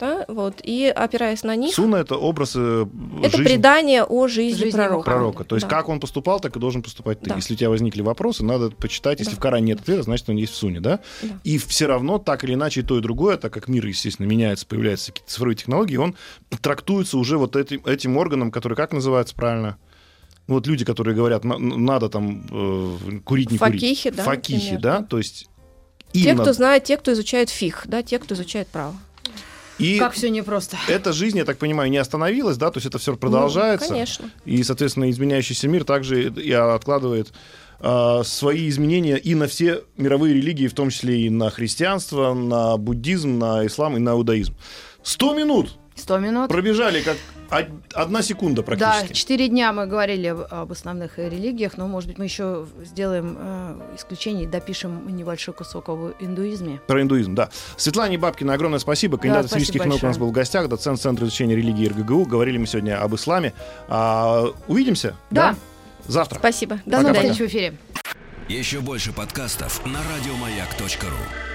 Да, 0.00 0.24
вот, 0.26 0.60
и 0.64 0.86
опираясь 0.86 1.44
на 1.44 1.54
них, 1.54 1.72
Сунна 1.72 1.96
это 1.96 2.16
образ 2.16 2.54
э, 2.56 2.84
это 3.22 3.36
жизни 3.36 3.44
предание 3.44 4.02
о 4.02 4.26
жизни, 4.26 4.58
Жизни 4.58 4.76
пророка. 4.76 5.04
пророка. 5.04 5.44
То 5.44 5.54
есть 5.54 5.68
Да. 5.68 5.76
как 5.76 5.88
он 5.88 6.00
поступал, 6.00 6.40
так 6.40 6.56
и 6.56 6.58
должен 6.58 6.82
поступать 6.82 7.20
ты. 7.20 7.30
Да. 7.30 7.36
Если 7.36 7.54
у 7.54 7.56
тебя 7.56 7.70
возникли 7.70 8.02
вопросы, 8.02 8.44
надо 8.44 8.70
почитать. 8.70 9.20
Если 9.20 9.34
Да. 9.34 9.36
в 9.36 9.40
Коране 9.40 9.66
нет 9.68 9.80
ответа, 9.80 10.02
значит 10.02 10.28
он 10.28 10.34
есть 10.36 10.52
в 10.52 10.56
Суне, 10.56 10.80
да? 10.80 10.98
Да. 11.22 11.28
И 11.44 11.58
все 11.58 11.86
равно 11.86 12.18
так 12.18 12.42
или 12.42 12.54
иначе 12.54 12.80
и 12.80 12.82
то, 12.82 12.98
и 12.98 13.00
другое, 13.00 13.36
так 13.36 13.52
как 13.52 13.68
мир, 13.68 13.86
естественно, 13.86 14.26
меняется, 14.26 14.66
появляются 14.66 15.12
какие-то 15.12 15.30
цифровые 15.30 15.56
технологии, 15.56 15.96
он 15.96 16.16
трактуется 16.60 17.16
уже 17.16 17.38
вот 17.38 17.54
этим, 17.54 17.80
этим 17.86 18.16
органом, 18.16 18.50
который 18.50 18.74
как 18.74 18.92
называется 18.92 19.34
правильно? 19.36 19.76
Вот 20.48 20.66
люди, 20.66 20.84
которые 20.84 21.14
говорят, 21.14 21.44
«На- 21.44 21.56
надо 21.58 22.08
там 22.08 22.44
э, 22.50 23.18
курить, 23.24 23.50
не 23.52 23.58
Факихи, 23.58 24.10
курить. 24.10 24.16
да, 24.16 24.22
Факихи, 24.24 24.54
например, 24.72 24.80
да? 24.80 24.98
да. 24.98 25.04
То 25.06 25.18
есть 25.18 25.46
Те, 26.12 26.18
именно- 26.20 26.42
кто 26.42 26.52
знает, 26.52 26.82
те, 26.84 26.96
кто 26.96 27.12
изучает 27.12 27.48
фих, 27.48 27.84
да, 27.86 28.02
те, 28.02 28.18
кто 28.18 28.34
изучает 28.34 28.66
право. 28.68 28.94
И 29.78 29.98
Как 29.98 30.12
все 30.12 30.30
непросто. 30.30 30.76
эта 30.88 31.12
жизнь, 31.12 31.38
я 31.38 31.44
так 31.44 31.58
понимаю, 31.58 31.90
не 31.90 31.96
остановилась, 31.98 32.56
да? 32.56 32.70
То 32.70 32.78
есть 32.78 32.86
это 32.86 32.98
все 32.98 33.16
продолжается. 33.16 33.88
Ну, 33.88 33.94
конечно. 33.94 34.30
И, 34.44 34.62
соответственно, 34.62 35.10
изменяющийся 35.10 35.68
мир 35.68 35.84
также 35.84 36.30
и 36.30 36.52
откладывает 36.52 37.32
э, 37.80 38.22
свои 38.24 38.68
изменения 38.68 39.16
и 39.16 39.34
на 39.34 39.46
все 39.48 39.82
мировые 39.96 40.34
религии, 40.34 40.68
в 40.68 40.74
том 40.74 40.90
числе 40.90 41.22
и 41.22 41.30
на 41.30 41.50
христианство, 41.50 42.34
на 42.34 42.76
буддизм, 42.76 43.38
на 43.38 43.66
ислам 43.66 43.96
и 43.96 44.00
на 44.00 44.10
иудаизм. 44.10 44.54
Сто 45.02 45.34
минут 45.34 45.76
100 45.96 46.18
минут. 46.18 46.48
пробежали, 46.48 47.00
как 47.02 47.16
одна 47.94 48.22
секунда 48.22 48.62
Да, 48.62 48.66
практически. 48.66 49.12
четыре 49.12 49.48
дня 49.48 49.72
мы 49.72 49.86
говорили 49.86 50.28
об, 50.28 50.40
об 50.50 50.72
основных 50.72 51.18
религиях, 51.18 51.76
но, 51.76 51.86
может 51.88 52.08
быть, 52.08 52.18
мы 52.18 52.24
еще 52.24 52.66
сделаем 52.84 53.36
э, 53.38 53.96
исключение 53.96 54.44
и 54.44 54.46
допишем 54.46 55.14
небольшой 55.16 55.54
кусок 55.54 55.88
об 55.88 56.12
индуизме. 56.20 56.80
Про 56.86 57.02
индуизм, 57.02 57.34
да. 57.34 57.50
Светлане 57.76 58.18
Бабкиной 58.18 58.54
огромное 58.54 58.78
спасибо. 58.78 59.18
Кандидат 59.18 59.46
спасибо 59.46 59.62
исторических 59.62 59.86
наук 59.86 60.02
у 60.02 60.06
нас 60.06 60.18
был 60.18 60.28
в 60.28 60.32
гостях, 60.32 60.68
доцент 60.68 61.00
Центра 61.00 61.24
изучения 61.24 61.56
религии 61.56 61.86
РГГУ. 61.86 62.26
Говорили 62.26 62.58
мы 62.58 62.66
сегодня 62.66 63.00
об 63.00 63.14
исламе. 63.14 63.52
А, 63.88 64.46
увидимся? 64.68 65.16
Да. 65.30 65.54
Завтра. 66.06 66.38
Спасибо. 66.38 66.80
До 66.86 67.00
новых 67.00 67.16
встреч 67.16 67.36
в 67.38 67.46
эфире. 67.46 67.76
Еще 68.48 68.80
больше 68.80 69.12
подкастов 69.12 69.84
на 69.86 70.00
радиомаяк.ру. 70.16 71.53